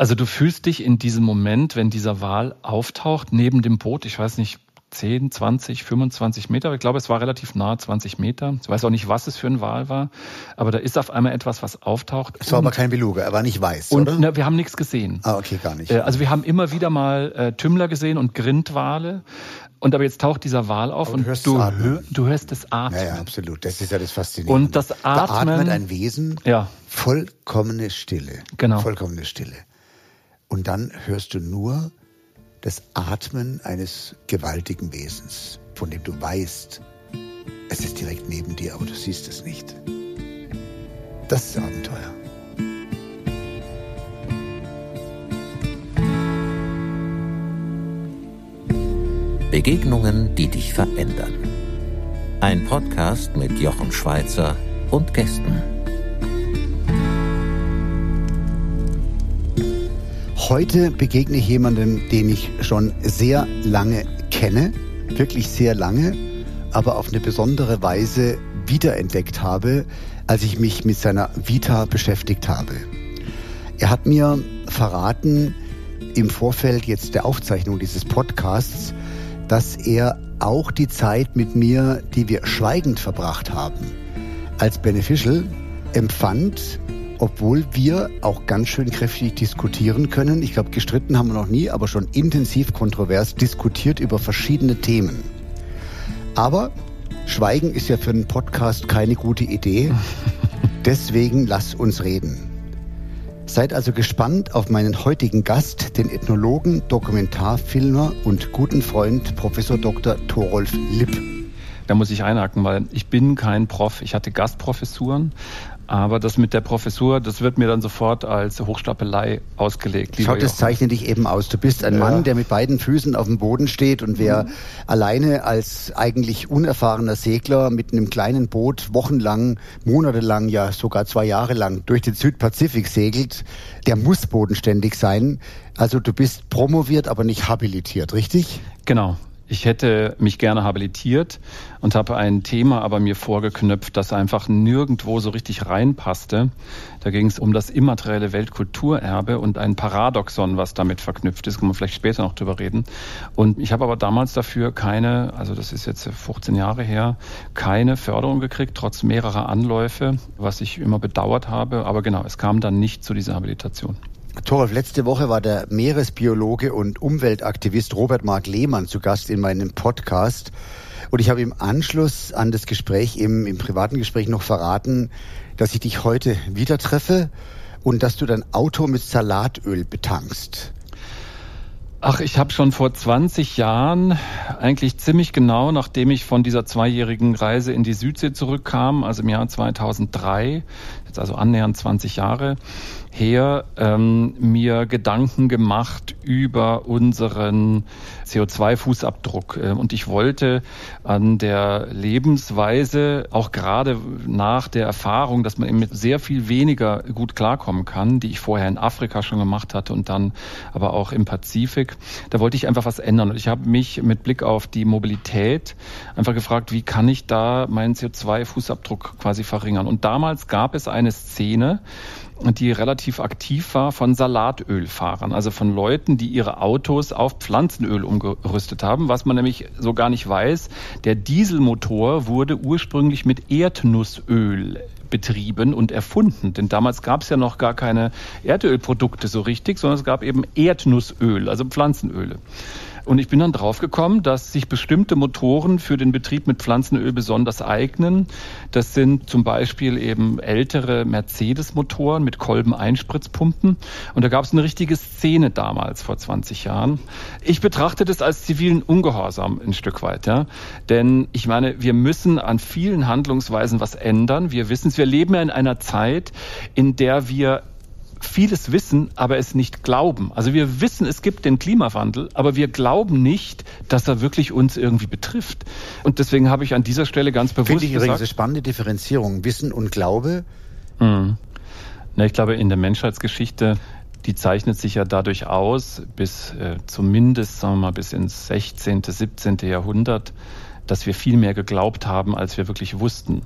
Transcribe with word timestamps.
Also 0.00 0.14
du 0.14 0.24
fühlst 0.24 0.64
dich 0.64 0.82
in 0.82 0.98
diesem 0.98 1.24
Moment, 1.24 1.76
wenn 1.76 1.90
dieser 1.90 2.22
Wal 2.22 2.54
auftaucht, 2.62 3.34
neben 3.34 3.60
dem 3.60 3.76
Boot, 3.76 4.06
ich 4.06 4.18
weiß 4.18 4.38
nicht, 4.38 4.58
10, 4.92 5.30
20, 5.30 5.84
25 5.84 6.48
Meter. 6.48 6.72
Ich 6.72 6.80
glaube, 6.80 6.96
es 6.96 7.10
war 7.10 7.20
relativ 7.20 7.54
nah, 7.54 7.76
20 7.76 8.18
Meter. 8.18 8.54
Ich 8.62 8.66
weiß 8.70 8.82
auch 8.86 8.90
nicht, 8.90 9.08
was 9.08 9.26
es 9.26 9.36
für 9.36 9.48
ein 9.48 9.60
Wal 9.60 9.90
war, 9.90 10.08
aber 10.56 10.70
da 10.70 10.78
ist 10.78 10.96
auf 10.96 11.10
einmal 11.10 11.34
etwas, 11.34 11.62
was 11.62 11.82
auftaucht. 11.82 12.38
Es 12.40 12.50
war 12.50 12.60
aber 12.60 12.70
kein 12.70 12.88
Beluga, 12.88 13.20
er 13.20 13.34
war 13.34 13.42
nicht 13.42 13.60
weiß, 13.60 13.92
und, 13.92 14.08
oder? 14.08 14.18
Ne, 14.18 14.36
wir 14.36 14.46
haben 14.46 14.56
nichts 14.56 14.74
gesehen. 14.78 15.20
Ah, 15.22 15.36
okay, 15.36 15.60
gar 15.62 15.74
nicht. 15.74 15.90
Äh, 15.90 15.98
also 15.98 16.18
wir 16.18 16.30
haben 16.30 16.44
immer 16.44 16.72
wieder 16.72 16.88
mal 16.88 17.32
äh, 17.32 17.52
Tümmler 17.52 17.86
gesehen 17.86 18.16
und 18.16 18.34
Grindwale. 18.34 19.22
Und 19.80 19.94
aber 19.94 20.04
jetzt 20.04 20.22
taucht 20.22 20.44
dieser 20.44 20.66
Wal 20.66 20.92
auf 20.92 21.12
und, 21.12 21.28
und 21.28 21.46
du, 21.46 21.58
hör, 21.58 22.02
du 22.10 22.26
hörst 22.26 22.52
es 22.52 22.72
atmen. 22.72 23.00
Ja, 23.00 23.16
ja, 23.16 23.20
absolut. 23.20 23.66
Das 23.66 23.82
ist 23.82 23.92
ja 23.92 23.98
das 23.98 24.12
Faszinierende. 24.12 24.64
Und 24.64 24.76
das 24.76 24.92
Atmen. 25.04 25.46
Da 25.46 25.54
atmet 25.58 25.68
ein 25.68 25.90
Wesen 25.90 26.40
ja. 26.44 26.68
vollkommene 26.88 27.90
Stille. 27.90 28.40
Genau. 28.56 28.78
Vollkommene 28.78 29.26
Stille. 29.26 29.56
Und 30.50 30.66
dann 30.66 30.90
hörst 31.06 31.32
du 31.32 31.38
nur 31.38 31.92
das 32.60 32.82
Atmen 32.94 33.60
eines 33.62 34.16
gewaltigen 34.26 34.92
Wesens, 34.92 35.60
von 35.74 35.90
dem 35.90 36.02
du 36.02 36.20
weißt, 36.20 36.82
es 37.70 37.80
ist 37.80 38.00
direkt 38.00 38.28
neben 38.28 38.56
dir, 38.56 38.74
aber 38.74 38.84
du 38.84 38.92
siehst 38.92 39.28
es 39.28 39.44
nicht. 39.44 39.76
Das 41.28 41.50
ist 41.50 41.58
Abenteuer. 41.58 42.14
Begegnungen, 49.52 50.34
die 50.34 50.48
dich 50.48 50.74
verändern. 50.74 51.34
Ein 52.40 52.64
Podcast 52.64 53.36
mit 53.36 53.52
Jochen 53.52 53.92
Schweizer 53.92 54.56
und 54.90 55.14
Gästen. 55.14 55.79
Heute 60.50 60.90
begegne 60.90 61.36
ich 61.36 61.46
jemandem, 61.46 62.08
den 62.10 62.28
ich 62.28 62.50
schon 62.60 62.92
sehr 63.02 63.46
lange 63.62 64.02
kenne, 64.32 64.72
wirklich 65.06 65.46
sehr 65.46 65.76
lange, 65.76 66.16
aber 66.72 66.98
auf 66.98 67.10
eine 67.10 67.20
besondere 67.20 67.80
Weise 67.82 68.36
wiederentdeckt 68.66 69.44
habe, 69.44 69.84
als 70.26 70.42
ich 70.42 70.58
mich 70.58 70.84
mit 70.84 70.96
seiner 70.96 71.30
Vita 71.36 71.84
beschäftigt 71.84 72.48
habe. 72.48 72.72
Er 73.78 73.90
hat 73.90 74.06
mir 74.06 74.40
verraten, 74.66 75.54
im 76.16 76.28
Vorfeld 76.28 76.84
jetzt 76.84 77.14
der 77.14 77.26
Aufzeichnung 77.26 77.78
dieses 77.78 78.04
Podcasts, 78.04 78.92
dass 79.46 79.76
er 79.76 80.18
auch 80.40 80.72
die 80.72 80.88
Zeit 80.88 81.36
mit 81.36 81.54
mir, 81.54 82.02
die 82.16 82.28
wir 82.28 82.44
schweigend 82.44 82.98
verbracht 82.98 83.54
haben, 83.54 83.86
als 84.58 84.78
beneficial 84.78 85.44
empfand 85.92 86.79
obwohl 87.20 87.64
wir 87.72 88.10
auch 88.22 88.46
ganz 88.46 88.68
schön 88.68 88.90
kräftig 88.90 89.34
diskutieren 89.36 90.10
können. 90.10 90.42
Ich 90.42 90.54
glaube, 90.54 90.70
gestritten 90.70 91.18
haben 91.18 91.28
wir 91.28 91.34
noch 91.34 91.46
nie, 91.46 91.70
aber 91.70 91.86
schon 91.86 92.08
intensiv 92.12 92.72
kontrovers 92.72 93.34
diskutiert 93.34 94.00
über 94.00 94.18
verschiedene 94.18 94.76
Themen. 94.76 95.22
Aber 96.34 96.72
Schweigen 97.26 97.72
ist 97.72 97.88
ja 97.88 97.96
für 97.96 98.10
einen 98.10 98.26
Podcast 98.26 98.88
keine 98.88 99.14
gute 99.14 99.44
Idee. 99.44 99.92
Deswegen 100.84 101.46
lass 101.46 101.74
uns 101.74 102.02
reden. 102.02 102.50
Seid 103.46 103.72
also 103.72 103.92
gespannt 103.92 104.54
auf 104.54 104.70
meinen 104.70 105.04
heutigen 105.04 105.44
Gast, 105.44 105.98
den 105.98 106.08
Ethnologen, 106.08 106.82
Dokumentarfilmer 106.88 108.12
und 108.24 108.52
guten 108.52 108.80
Freund 108.80 109.36
Professor 109.36 109.76
Dr. 109.76 110.16
Thorolf 110.28 110.72
Lipp. 110.92 111.39
Da 111.90 111.96
muss 111.96 112.12
ich 112.12 112.22
einhaken, 112.22 112.62
weil 112.62 112.84
ich 112.92 113.08
bin 113.08 113.34
kein 113.34 113.66
Prof. 113.66 114.00
Ich 114.00 114.14
hatte 114.14 114.30
Gastprofessuren, 114.30 115.32
aber 115.88 116.20
das 116.20 116.38
mit 116.38 116.54
der 116.54 116.60
Professur, 116.60 117.18
das 117.18 117.40
wird 117.40 117.58
mir 117.58 117.66
dann 117.66 117.80
sofort 117.80 118.24
als 118.24 118.60
Hochstapelei 118.60 119.40
ausgelegt. 119.56 120.16
Schau, 120.20 120.36
das 120.36 120.56
zeichnet 120.56 120.92
dich 120.92 121.08
eben 121.08 121.26
aus. 121.26 121.48
Du 121.48 121.58
bist 121.58 121.82
ein 121.82 121.94
ja. 121.94 121.98
Mann, 121.98 122.22
der 122.22 122.36
mit 122.36 122.48
beiden 122.48 122.78
Füßen 122.78 123.16
auf 123.16 123.26
dem 123.26 123.38
Boden 123.38 123.66
steht 123.66 124.04
und 124.04 124.20
wer 124.20 124.44
mhm. 124.44 124.50
alleine 124.86 125.42
als 125.42 125.92
eigentlich 125.96 126.48
unerfahrener 126.48 127.16
Segler 127.16 127.70
mit 127.70 127.92
einem 127.92 128.08
kleinen 128.08 128.46
Boot 128.46 128.90
wochenlang, 128.92 129.58
monatelang, 129.84 130.48
ja 130.48 130.70
sogar 130.70 131.06
zwei 131.06 131.24
Jahre 131.24 131.54
lang 131.54 131.82
durch 131.86 132.02
den 132.02 132.14
Südpazifik 132.14 132.86
segelt, 132.86 133.44
der 133.88 133.96
muss 133.96 134.28
bodenständig 134.28 134.94
sein. 134.94 135.40
Also 135.76 135.98
du 135.98 136.12
bist 136.12 136.48
promoviert, 136.50 137.08
aber 137.08 137.24
nicht 137.24 137.48
habilitiert, 137.48 138.12
richtig? 138.12 138.60
Genau. 138.84 139.16
Ich 139.52 139.64
hätte 139.64 140.14
mich 140.20 140.38
gerne 140.38 140.62
habilitiert 140.62 141.40
und 141.80 141.96
habe 141.96 142.16
ein 142.16 142.44
Thema 142.44 142.82
aber 142.82 143.00
mir 143.00 143.16
vorgeknüpft, 143.16 143.96
das 143.96 144.12
einfach 144.12 144.46
nirgendwo 144.46 145.18
so 145.18 145.30
richtig 145.30 145.66
reinpasste. 145.66 146.50
Da 147.00 147.10
ging 147.10 147.26
es 147.26 147.40
um 147.40 147.52
das 147.52 147.68
immaterielle 147.68 148.32
Weltkulturerbe 148.32 149.40
und 149.40 149.58
ein 149.58 149.74
Paradoxon, 149.74 150.56
was 150.56 150.74
damit 150.74 151.00
verknüpft 151.00 151.48
ist. 151.48 151.58
Kann 151.58 151.66
man 151.66 151.74
vielleicht 151.74 151.94
später 151.94 152.22
noch 152.22 152.34
drüber 152.34 152.60
reden. 152.60 152.84
Und 153.34 153.58
ich 153.58 153.72
habe 153.72 153.82
aber 153.82 153.96
damals 153.96 154.34
dafür 154.34 154.70
keine, 154.70 155.34
also 155.34 155.56
das 155.56 155.72
ist 155.72 155.84
jetzt 155.84 156.08
15 156.08 156.54
Jahre 156.54 156.84
her, 156.84 157.16
keine 157.52 157.96
Förderung 157.96 158.38
gekriegt, 158.38 158.76
trotz 158.76 159.02
mehrerer 159.02 159.48
Anläufe, 159.48 160.18
was 160.38 160.60
ich 160.60 160.78
immer 160.78 161.00
bedauert 161.00 161.48
habe. 161.48 161.86
Aber 161.86 162.02
genau, 162.02 162.22
es 162.24 162.38
kam 162.38 162.60
dann 162.60 162.78
nicht 162.78 163.02
zu 163.02 163.14
dieser 163.14 163.34
Habilitation. 163.34 163.96
Torolf, 164.44 164.72
letzte 164.72 165.04
Woche 165.04 165.28
war 165.28 165.40
der 165.40 165.66
Meeresbiologe 165.70 166.72
und 166.72 167.02
Umweltaktivist 167.02 167.94
Robert 167.94 168.24
Mark 168.24 168.46
Lehmann 168.46 168.86
zu 168.86 169.00
Gast 169.00 169.28
in 169.28 169.40
meinem 169.40 169.72
Podcast. 169.72 170.52
Und 171.10 171.20
ich 171.20 171.30
habe 171.30 171.42
im 171.42 171.52
Anschluss 171.58 172.32
an 172.32 172.52
das 172.52 172.66
Gespräch, 172.66 173.16
im, 173.16 173.46
im 173.46 173.58
privaten 173.58 173.98
Gespräch 173.98 174.28
noch 174.28 174.42
verraten, 174.42 175.10
dass 175.56 175.74
ich 175.74 175.80
dich 175.80 176.04
heute 176.04 176.36
wieder 176.48 176.78
treffe 176.78 177.28
und 177.82 178.02
dass 178.02 178.16
du 178.16 178.24
dein 178.24 178.44
Auto 178.52 178.86
mit 178.86 179.02
Salatöl 179.02 179.84
betankst. 179.84 180.72
Ach, 182.02 182.20
ich 182.20 182.38
habe 182.38 182.50
schon 182.50 182.72
vor 182.72 182.94
20 182.94 183.58
Jahren, 183.58 184.18
eigentlich 184.58 184.96
ziemlich 184.96 185.34
genau, 185.34 185.70
nachdem 185.70 186.10
ich 186.10 186.24
von 186.24 186.42
dieser 186.42 186.64
zweijährigen 186.64 187.34
Reise 187.34 187.74
in 187.74 187.82
die 187.82 187.92
Südsee 187.92 188.32
zurückkam, 188.32 189.04
also 189.04 189.20
im 189.22 189.28
Jahr 189.28 189.46
2003, 189.46 190.62
jetzt 191.10 191.18
also 191.18 191.34
annähernd 191.34 191.76
20 191.76 192.16
Jahre, 192.16 192.56
her 193.10 193.64
ähm, 193.76 194.34
mir 194.38 194.86
Gedanken 194.86 195.48
gemacht 195.48 196.14
über 196.22 196.86
unseren 196.86 197.84
CO2-Fußabdruck. 198.26 199.60
Ähm, 199.60 199.78
und 199.78 199.92
ich 199.92 200.06
wollte 200.06 200.62
an 201.02 201.38
der 201.38 201.88
Lebensweise, 201.90 203.26
auch 203.30 203.50
gerade 203.50 203.98
nach 204.26 204.68
der 204.68 204.86
Erfahrung, 204.86 205.42
dass 205.42 205.58
man 205.58 205.68
eben 205.68 205.80
mit 205.80 205.94
sehr 205.94 206.20
viel 206.20 206.48
weniger 206.48 207.02
gut 207.02 207.34
klarkommen 207.34 207.84
kann, 207.84 208.20
die 208.20 208.30
ich 208.30 208.40
vorher 208.40 208.68
in 208.68 208.78
Afrika 208.78 209.22
schon 209.22 209.38
gemacht 209.40 209.74
hatte 209.74 209.92
und 209.92 210.08
dann 210.08 210.32
aber 210.72 210.92
auch 210.92 211.12
im 211.12 211.24
Pazifik, 211.24 211.96
da 212.30 212.38
wollte 212.38 212.56
ich 212.56 212.68
einfach 212.68 212.84
was 212.84 213.00
ändern. 213.00 213.30
Und 213.30 213.36
ich 213.36 213.48
habe 213.48 213.68
mich 213.68 214.02
mit 214.02 214.22
Blick 214.22 214.42
auf 214.42 214.68
die 214.68 214.84
Mobilität 214.84 215.74
einfach 216.14 216.34
gefragt, 216.34 216.70
wie 216.70 216.82
kann 216.82 217.08
ich 217.08 217.26
da 217.26 217.66
meinen 217.68 217.94
CO2-Fußabdruck 217.94 219.18
quasi 219.18 219.42
verringern? 219.42 219.88
Und 219.88 220.04
damals 220.04 220.46
gab 220.46 220.74
es 220.76 220.86
eine 221.00 221.12
Szene, 221.12 221.80
die 222.42 222.72
relativ 222.72 223.20
aktiv 223.20 223.74
war 223.74 223.92
von 223.92 224.14
Salatölfahrern, 224.14 225.32
also 225.32 225.50
von 225.50 225.74
Leuten, 225.74 226.16
die 226.16 226.28
ihre 226.28 226.60
Autos 226.60 227.12
auf 227.12 227.38
Pflanzenöl 227.38 228.04
umgerüstet 228.04 228.82
haben, 228.82 229.08
was 229.08 229.26
man 229.26 229.36
nämlich 229.36 229.68
so 229.78 229.92
gar 229.92 230.08
nicht 230.08 230.28
weiß. 230.28 230.70
Der 231.04 231.14
Dieselmotor 231.14 232.26
wurde 232.26 232.56
ursprünglich 232.56 233.26
mit 233.26 233.50
Erdnussöl 233.50 234.80
betrieben 235.10 235.74
und 235.74 235.90
erfunden. 235.90 236.54
Denn 236.54 236.68
damals 236.68 237.02
gab 237.02 237.22
es 237.22 237.28
ja 237.28 237.36
noch 237.36 237.58
gar 237.58 237.74
keine 237.74 238.12
Erdölprodukte 238.44 239.28
so 239.28 239.40
richtig, 239.40 239.78
sondern 239.78 239.98
es 239.98 240.04
gab 240.04 240.22
eben 240.22 240.44
Erdnussöl, 240.54 241.48
also 241.48 241.64
Pflanzenöle. 241.64 242.36
Und 243.04 243.18
ich 243.18 243.28
bin 243.28 243.38
dann 243.38 243.52
draufgekommen, 243.52 244.22
dass 244.22 244.52
sich 244.52 244.68
bestimmte 244.68 245.16
Motoren 245.16 245.78
für 245.78 245.96
den 245.96 246.12
Betrieb 246.12 246.46
mit 246.46 246.58
Pflanzenöl 246.58 247.12
besonders 247.12 247.62
eignen. 247.62 248.26
Das 248.70 248.94
sind 248.94 249.28
zum 249.28 249.44
Beispiel 249.44 249.98
eben 249.98 250.38
ältere 250.38 251.04
Mercedes-Motoren 251.04 252.22
mit 252.22 252.38
Kolben-Einspritzpumpen. 252.38 253.76
Und 254.14 254.24
da 254.24 254.28
gab 254.28 254.44
es 254.44 254.52
eine 254.52 254.62
richtige 254.62 254.96
Szene 254.96 255.50
damals 255.50 256.02
vor 256.02 256.16
20 256.16 256.64
Jahren. 256.64 257.00
Ich 257.42 257.60
betrachte 257.60 258.04
das 258.04 258.22
als 258.22 258.44
zivilen 258.44 258.82
Ungehorsam 258.82 259.60
ein 259.64 259.72
Stück 259.72 260.02
weit, 260.02 260.26
ja. 260.26 260.46
Denn 260.88 261.28
ich 261.32 261.46
meine, 261.46 261.82
wir 261.82 261.94
müssen 261.94 262.38
an 262.38 262.58
vielen 262.58 263.08
Handlungsweisen 263.08 263.80
was 263.80 263.94
ändern. 263.94 264.50
Wir 264.50 264.68
wissen 264.68 264.88
es, 264.88 264.98
wir 264.98 265.06
leben 265.06 265.34
ja 265.34 265.42
in 265.42 265.50
einer 265.50 265.80
Zeit, 265.80 266.32
in 266.74 266.96
der 266.96 267.28
wir 267.28 267.62
vieles 268.20 268.70
wissen, 268.70 269.10
aber 269.16 269.38
es 269.38 269.54
nicht 269.54 269.82
glauben. 269.82 270.30
Also 270.34 270.52
wir 270.52 270.80
wissen, 270.80 271.06
es 271.06 271.22
gibt 271.22 271.44
den 271.44 271.58
Klimawandel, 271.58 272.28
aber 272.34 272.54
wir 272.54 272.68
glauben 272.68 273.22
nicht, 273.22 273.64
dass 273.88 274.06
er 274.06 274.20
wirklich 274.20 274.52
uns 274.52 274.76
irgendwie 274.76 275.06
betrifft. 275.06 275.64
Und 276.04 276.18
deswegen 276.18 276.50
habe 276.50 276.64
ich 276.64 276.74
an 276.74 276.84
dieser 276.84 277.06
Stelle 277.06 277.32
ganz 277.32 277.52
bewusst 277.52 277.68
Finde 277.68 277.84
ich 277.84 277.92
übrigens 277.92 278.04
gesagt, 278.04 278.20
eine 278.20 278.26
spannende 278.26 278.62
Differenzierung, 278.62 279.44
Wissen 279.44 279.72
und 279.72 279.90
Glaube. 279.90 280.44
Mhm. 280.98 281.38
Na, 282.16 282.24
ich 282.24 282.32
glaube, 282.32 282.54
in 282.54 282.68
der 282.68 282.78
Menschheitsgeschichte 282.78 283.78
die 284.26 284.34
zeichnet 284.34 284.78
sich 284.78 284.96
ja 284.96 285.04
dadurch 285.04 285.46
aus, 285.46 286.02
bis 286.16 286.52
äh, 286.52 286.76
zumindest, 286.86 287.60
sagen 287.60 287.74
wir 287.74 287.80
mal, 287.80 287.92
bis 287.92 288.12
ins 288.12 288.48
16., 288.48 289.02
17. 289.02 289.58
Jahrhundert, 289.62 290.32
dass 290.86 291.06
wir 291.06 291.14
viel 291.14 291.36
mehr 291.36 291.54
geglaubt 291.54 292.06
haben, 292.06 292.36
als 292.36 292.56
wir 292.56 292.68
wirklich 292.68 292.98
wussten. 292.98 293.42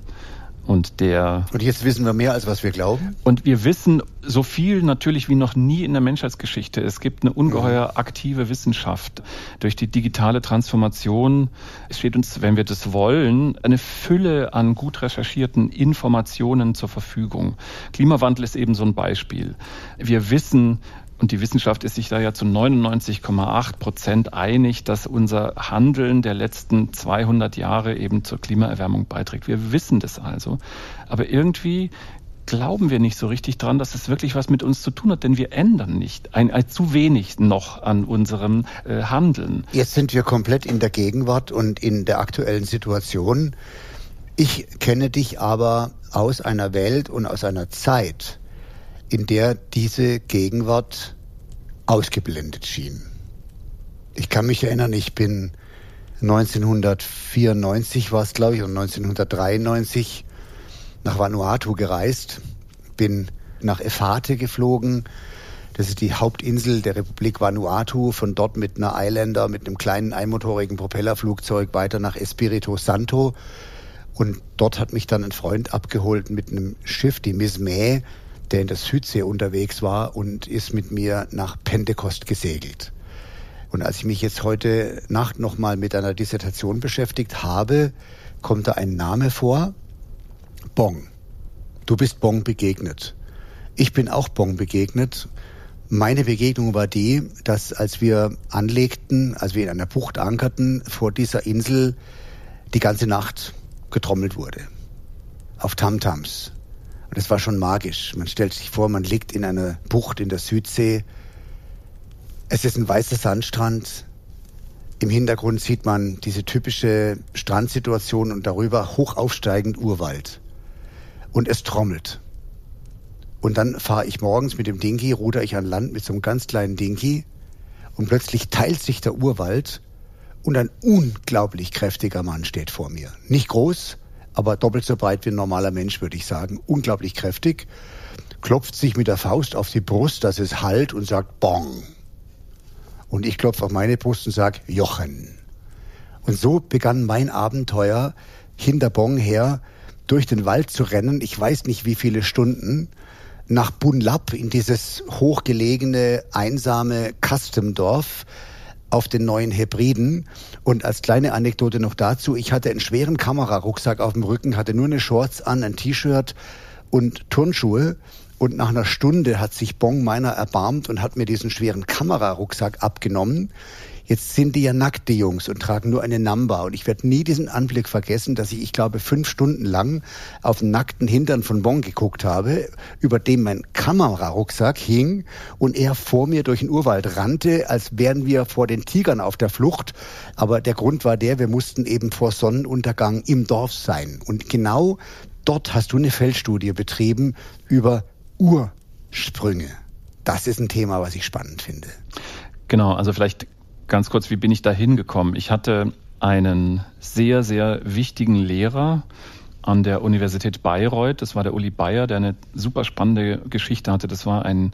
Und 0.65 0.99
der. 0.99 1.45
Und 1.53 1.61
jetzt 1.61 1.83
wissen 1.83 2.05
wir 2.05 2.13
mehr, 2.13 2.33
als 2.33 2.47
was 2.47 2.63
wir 2.63 2.71
glauben? 2.71 3.15
Und 3.23 3.45
wir 3.45 3.63
wissen 3.63 4.01
so 4.21 4.41
viel 4.41 4.81
natürlich 4.81 5.29
wie 5.29 5.35
noch 5.35 5.55
nie 5.55 5.83
in 5.83 5.93
der 5.93 6.01
Menschheitsgeschichte. 6.01 6.81
Es 6.81 6.99
gibt 6.99 7.23
eine 7.23 7.33
ungeheuer 7.33 7.93
aktive 7.95 8.49
Wissenschaft. 8.49 9.21
Durch 9.59 9.75
die 9.75 9.87
digitale 9.87 10.41
Transformation 10.41 11.49
steht 11.91 12.15
uns, 12.15 12.41
wenn 12.41 12.57
wir 12.57 12.63
das 12.63 12.91
wollen, 12.91 13.57
eine 13.63 13.77
Fülle 13.77 14.53
an 14.53 14.73
gut 14.73 15.01
recherchierten 15.03 15.69
Informationen 15.69 16.73
zur 16.73 16.89
Verfügung. 16.89 17.55
Klimawandel 17.93 18.43
ist 18.43 18.55
eben 18.55 18.73
so 18.73 18.83
ein 18.83 18.95
Beispiel. 18.95 19.55
Wir 19.97 20.31
wissen, 20.31 20.79
und 21.25 21.31
die 21.31 21.41
Wissenschaft 21.41 21.83
ist 21.83 21.95
sich 21.95 22.07
da 22.07 22.19
ja 22.19 22.35
zu 22.35 22.45
99,8 22.45 23.77
Prozent 23.77 24.33
einig, 24.35 24.83
dass 24.83 25.07
unser 25.07 25.55
Handeln 25.55 26.21
der 26.21 26.35
letzten 26.35 26.93
200 26.93 27.57
Jahre 27.57 27.97
eben 27.97 28.23
zur 28.23 28.39
Klimaerwärmung 28.39 29.07
beiträgt. 29.07 29.47
Wir 29.47 29.71
wissen 29.71 29.99
das 29.99 30.19
also. 30.19 30.59
Aber 31.09 31.27
irgendwie 31.27 31.89
glauben 32.45 32.91
wir 32.91 32.99
nicht 32.99 33.17
so 33.17 33.25
richtig 33.25 33.57
dran, 33.57 33.79
dass 33.79 33.95
es 33.95 34.07
wirklich 34.07 34.35
was 34.35 34.51
mit 34.51 34.61
uns 34.61 34.83
zu 34.83 34.91
tun 34.91 35.13
hat, 35.13 35.23
denn 35.23 35.35
wir 35.35 35.51
ändern 35.51 35.97
nicht 35.97 36.35
ein, 36.35 36.51
ein 36.51 36.69
zu 36.69 36.93
wenig 36.93 37.39
noch 37.39 37.81
an 37.81 38.03
unserem 38.03 38.65
äh, 38.83 39.01
Handeln. 39.01 39.65
Jetzt 39.71 39.95
sind 39.95 40.13
wir 40.13 40.21
komplett 40.21 40.67
in 40.67 40.77
der 40.77 40.91
Gegenwart 40.91 41.51
und 41.51 41.79
in 41.79 42.05
der 42.05 42.19
aktuellen 42.19 42.65
Situation. 42.65 43.55
Ich 44.35 44.67
kenne 44.77 45.09
dich 45.09 45.39
aber 45.39 45.89
aus 46.11 46.39
einer 46.41 46.75
Welt 46.75 47.09
und 47.09 47.25
aus 47.25 47.43
einer 47.43 47.71
Zeit, 47.71 48.39
in 49.09 49.25
der 49.25 49.55
diese 49.55 50.19
Gegenwart 50.19 51.14
ausgeblendet 51.85 52.65
schien. 52.65 53.01
Ich 54.13 54.29
kann 54.29 54.45
mich 54.45 54.63
erinnern, 54.63 54.93
ich 54.93 55.13
bin 55.13 55.51
1994 56.21 58.11
war 58.11 58.23
es, 58.23 58.33
glaube 58.33 58.55
ich, 58.55 58.63
und 58.63 58.69
1993 58.71 60.25
nach 61.03 61.19
Vanuatu 61.19 61.73
gereist, 61.73 62.41
bin 62.95 63.27
nach 63.61 63.81
Efate 63.81 64.37
geflogen. 64.37 65.03
Das 65.73 65.89
ist 65.89 65.99
die 65.99 66.13
Hauptinsel 66.13 66.81
der 66.81 66.95
Republik 66.95 67.41
Vanuatu. 67.41 68.13
Von 68.13 68.33
dort 68.33 68.55
mit 68.55 68.77
einer 68.77 68.95
Islander, 68.95 69.49
mit 69.49 69.67
einem 69.67 69.77
kleinen 69.77 70.13
einmotorigen 70.13 70.77
Propellerflugzeug 70.77 71.73
weiter 71.73 71.99
nach 71.99 72.15
Espirito 72.15 72.77
Santo. 72.77 73.33
Und 74.13 74.41
dort 74.55 74.79
hat 74.79 74.93
mich 74.93 75.07
dann 75.07 75.25
ein 75.25 75.33
Freund 75.33 75.73
abgeholt 75.73 76.29
mit 76.29 76.49
einem 76.49 76.77
Schiff, 76.85 77.19
die 77.19 77.33
Miss 77.33 77.59
May, 77.59 78.03
der 78.51 78.61
in 78.61 78.67
der 78.67 78.77
Südsee 78.77 79.23
unterwegs 79.23 79.81
war 79.81 80.15
und 80.15 80.47
ist 80.47 80.73
mit 80.73 80.91
mir 80.91 81.27
nach 81.31 81.57
Pentecost 81.63 82.25
gesegelt. 82.25 82.93
Und 83.69 83.81
als 83.81 83.97
ich 83.97 84.05
mich 84.05 84.21
jetzt 84.21 84.43
heute 84.43 85.01
Nacht 85.09 85.39
nochmal 85.39 85.75
mit 85.77 85.95
einer 85.95 86.13
Dissertation 86.13 86.79
beschäftigt 86.79 87.43
habe, 87.43 87.91
kommt 88.41 88.67
da 88.67 88.73
ein 88.73 88.95
Name 88.95 89.31
vor, 89.31 89.73
Bong. 90.75 91.07
Du 91.85 91.97
bist 91.97 92.19
Bong 92.19 92.43
begegnet. 92.43 93.15
Ich 93.75 93.91
bin 93.91 94.07
auch 94.07 94.29
Bong 94.29 94.55
begegnet. 94.55 95.27
Meine 95.89 96.23
Begegnung 96.23 96.73
war 96.73 96.87
die, 96.87 97.29
dass 97.43 97.73
als 97.73 98.01
wir 98.01 98.37
anlegten, 98.49 99.35
als 99.35 99.53
wir 99.53 99.63
in 99.63 99.69
einer 99.69 99.85
Bucht 99.85 100.17
ankerten, 100.17 100.81
vor 100.87 101.11
dieser 101.11 101.45
Insel 101.45 101.95
die 102.73 102.79
ganze 102.79 103.07
Nacht 103.07 103.53
getrommelt 103.91 104.35
wurde. 104.35 104.61
Auf 105.57 105.75
Tamtams. 105.75 106.54
Es 107.17 107.29
war 107.29 107.39
schon 107.39 107.57
magisch. 107.57 108.13
Man 108.17 108.27
stellt 108.27 108.53
sich 108.53 108.69
vor, 108.69 108.89
man 108.89 109.03
liegt 109.03 109.31
in 109.31 109.45
einer 109.45 109.79
Bucht 109.87 110.19
in 110.19 110.27
der 110.27 110.39
Südsee. 110.39 111.05
Es 112.49 112.65
ist 112.65 112.77
ein 112.77 112.87
weißer 112.87 113.15
Sandstrand. 113.15 114.05
Im 114.99 115.09
Hintergrund 115.09 115.61
sieht 115.61 115.85
man 115.85 116.19
diese 116.21 116.43
typische 116.43 117.17
Strandsituation 117.33 118.33
und 118.33 118.45
darüber 118.45 118.97
hoch 118.97 119.15
aufsteigend 119.15 119.77
Urwald 119.77 120.41
und 121.31 121.47
es 121.47 121.63
trommelt. 121.63 122.19
Und 123.39 123.57
dann 123.57 123.79
fahre 123.79 124.05
ich 124.05 124.21
morgens 124.21 124.57
mit 124.57 124.67
dem 124.67 124.79
Dinky, 124.79 125.13
ruder 125.13 125.41
ich 125.41 125.55
an 125.55 125.65
Land 125.65 125.93
mit 125.93 126.03
so 126.03 126.11
einem 126.11 126.21
ganz 126.21 126.47
kleinen 126.47 126.75
Dinky 126.75 127.25
und 127.95 128.09
plötzlich 128.09 128.49
teilt 128.49 128.81
sich 128.81 128.99
der 128.99 129.15
Urwald 129.15 129.81
und 130.43 130.57
ein 130.57 130.69
unglaublich 130.81 131.71
kräftiger 131.71 132.23
Mann 132.23 132.43
steht 132.43 132.71
vor 132.71 132.89
mir. 132.89 133.13
Nicht 133.27 133.47
groß, 133.47 133.97
aber 134.35 134.57
doppelt 134.57 134.85
so 134.85 134.95
breit 134.95 135.25
wie 135.25 135.29
ein 135.29 135.35
normaler 135.35 135.71
Mensch, 135.71 136.01
würde 136.01 136.17
ich 136.17 136.25
sagen. 136.25 136.59
Unglaublich 136.67 137.15
kräftig. 137.15 137.67
Klopft 138.41 138.75
sich 138.75 138.95
mit 138.95 139.07
der 139.07 139.17
Faust 139.17 139.55
auf 139.55 139.69
die 139.71 139.81
Brust, 139.81 140.23
dass 140.23 140.39
es 140.39 140.61
halt 140.61 140.93
und 140.93 141.07
sagt 141.07 141.39
Bong. 141.39 141.83
Und 143.09 143.25
ich 143.25 143.37
klopfe 143.37 143.65
auf 143.65 143.71
meine 143.71 143.97
Brust 143.97 144.27
und 144.27 144.33
sage 144.33 144.59
Jochen. 144.67 145.37
Und 146.23 146.37
so 146.37 146.59
begann 146.59 147.05
mein 147.05 147.29
Abenteuer 147.29 148.13
hinter 148.55 148.89
Bong 148.89 149.17
her, 149.17 149.61
durch 150.07 150.25
den 150.25 150.45
Wald 150.45 150.69
zu 150.69 150.83
rennen, 150.83 151.21
ich 151.21 151.39
weiß 151.39 151.65
nicht 151.65 151.85
wie 151.85 151.95
viele 151.95 152.21
Stunden, 152.21 152.89
nach 153.47 153.71
Bunlap 153.71 154.33
in 154.33 154.49
dieses 154.49 155.03
hochgelegene, 155.09 156.23
einsame 156.31 157.13
Custom-Dorf 157.21 158.25
auf 158.89 159.07
den 159.07 159.25
neuen 159.25 159.51
Hebriden. 159.51 160.27
Und 160.63 160.85
als 160.85 161.01
kleine 161.01 161.33
Anekdote 161.33 161.79
noch 161.79 161.93
dazu, 161.93 162.35
ich 162.35 162.51
hatte 162.51 162.69
einen 162.69 162.79
schweren 162.79 163.17
Kamerarucksack 163.17 163.99
auf 163.99 164.13
dem 164.13 164.23
Rücken, 164.23 164.57
hatte 164.57 164.73
nur 164.73 164.85
eine 164.85 164.99
Shorts 164.99 165.41
an, 165.41 165.63
ein 165.63 165.75
T-Shirt 165.75 166.35
und 166.89 167.29
Turnschuhe. 167.29 167.97
Und 168.37 168.55
nach 168.57 168.69
einer 168.69 168.85
Stunde 168.85 169.39
hat 169.39 169.53
sich 169.53 169.77
Bong 169.77 170.03
meiner 170.03 170.29
erbarmt 170.29 170.89
und 170.89 171.01
hat 171.01 171.15
mir 171.15 171.25
diesen 171.25 171.49
schweren 171.49 171.87
Kamerarucksack 171.87 172.83
abgenommen. 172.83 173.51
Jetzt 174.07 174.35
sind 174.35 174.55
die 174.55 174.61
ja 174.61 174.71
nackte 174.71 175.13
Jungs 175.13 175.49
und 175.49 175.59
tragen 175.59 175.89
nur 175.89 176.03
eine 176.03 176.19
Number. 176.19 176.63
Und 176.65 176.75
ich 176.75 176.85
werde 176.85 177.07
nie 177.07 177.23
diesen 177.23 177.49
Anblick 177.49 177.89
vergessen, 177.89 178.35
dass 178.35 178.51
ich, 178.51 178.61
ich 178.61 178.71
glaube, 178.71 178.99
fünf 178.99 179.27
Stunden 179.27 179.65
lang 179.65 180.03
auf 180.43 180.59
den 180.59 180.69
nackten 180.69 181.07
Hintern 181.07 181.41
von 181.41 181.63
Bon 181.63 181.81
geguckt 181.81 182.23
habe, 182.23 182.69
über 182.99 183.17
dem 183.17 183.41
mein 183.41 183.63
Kamerarucksack 183.73 184.77
hing 184.77 185.25
und 185.57 185.75
er 185.75 185.95
vor 185.95 186.27
mir 186.27 186.43
durch 186.43 186.59
den 186.59 186.69
Urwald 186.69 187.17
rannte, 187.17 187.67
als 187.69 187.97
wären 187.97 188.27
wir 188.27 188.45
vor 188.45 188.67
den 188.67 188.85
Tigern 188.85 189.21
auf 189.21 189.37
der 189.37 189.49
Flucht. 189.49 189.93
Aber 190.35 190.61
der 190.61 190.75
Grund 190.75 191.03
war 191.03 191.17
der, 191.17 191.39
wir 191.39 191.47
mussten 191.47 191.85
eben 191.85 192.11
vor 192.11 192.31
Sonnenuntergang 192.31 193.23
im 193.25 193.47
Dorf 193.47 193.73
sein. 193.73 194.19
Und 194.23 194.49
genau 194.49 194.99
dort 195.45 195.73
hast 195.73 195.93
du 195.93 195.97
eine 195.97 196.11
Feldstudie 196.11 196.73
betrieben 196.73 197.33
über 197.67 198.03
Ursprünge. 198.37 199.69
Das 200.23 200.47
ist 200.47 200.59
ein 200.59 200.69
Thema, 200.69 201.01
was 201.01 201.15
ich 201.15 201.25
spannend 201.25 201.61
finde. 201.61 201.87
Genau, 202.67 202.93
also 202.93 203.13
vielleicht 203.13 203.47
ganz 203.87 204.09
kurz, 204.09 204.29
wie 204.29 204.35
bin 204.35 204.51
ich 204.51 204.61
da 204.61 204.71
hingekommen? 204.71 205.35
Ich 205.35 205.51
hatte 205.51 205.93
einen 206.19 206.83
sehr, 206.99 207.43
sehr 207.43 207.81
wichtigen 207.83 208.35
Lehrer 208.35 209.03
an 209.61 209.83
der 209.83 210.01
Universität 210.01 210.63
Bayreuth. 210.63 211.21
Das 211.21 211.35
war 211.35 211.43
der 211.43 211.53
Uli 211.53 211.69
Bayer, 211.69 212.07
der 212.07 212.17
eine 212.17 212.35
super 212.53 212.83
spannende 212.83 213.39
Geschichte 213.49 213.91
hatte. 213.91 214.07
Das 214.07 214.25
war 214.25 214.45
ein 214.45 214.73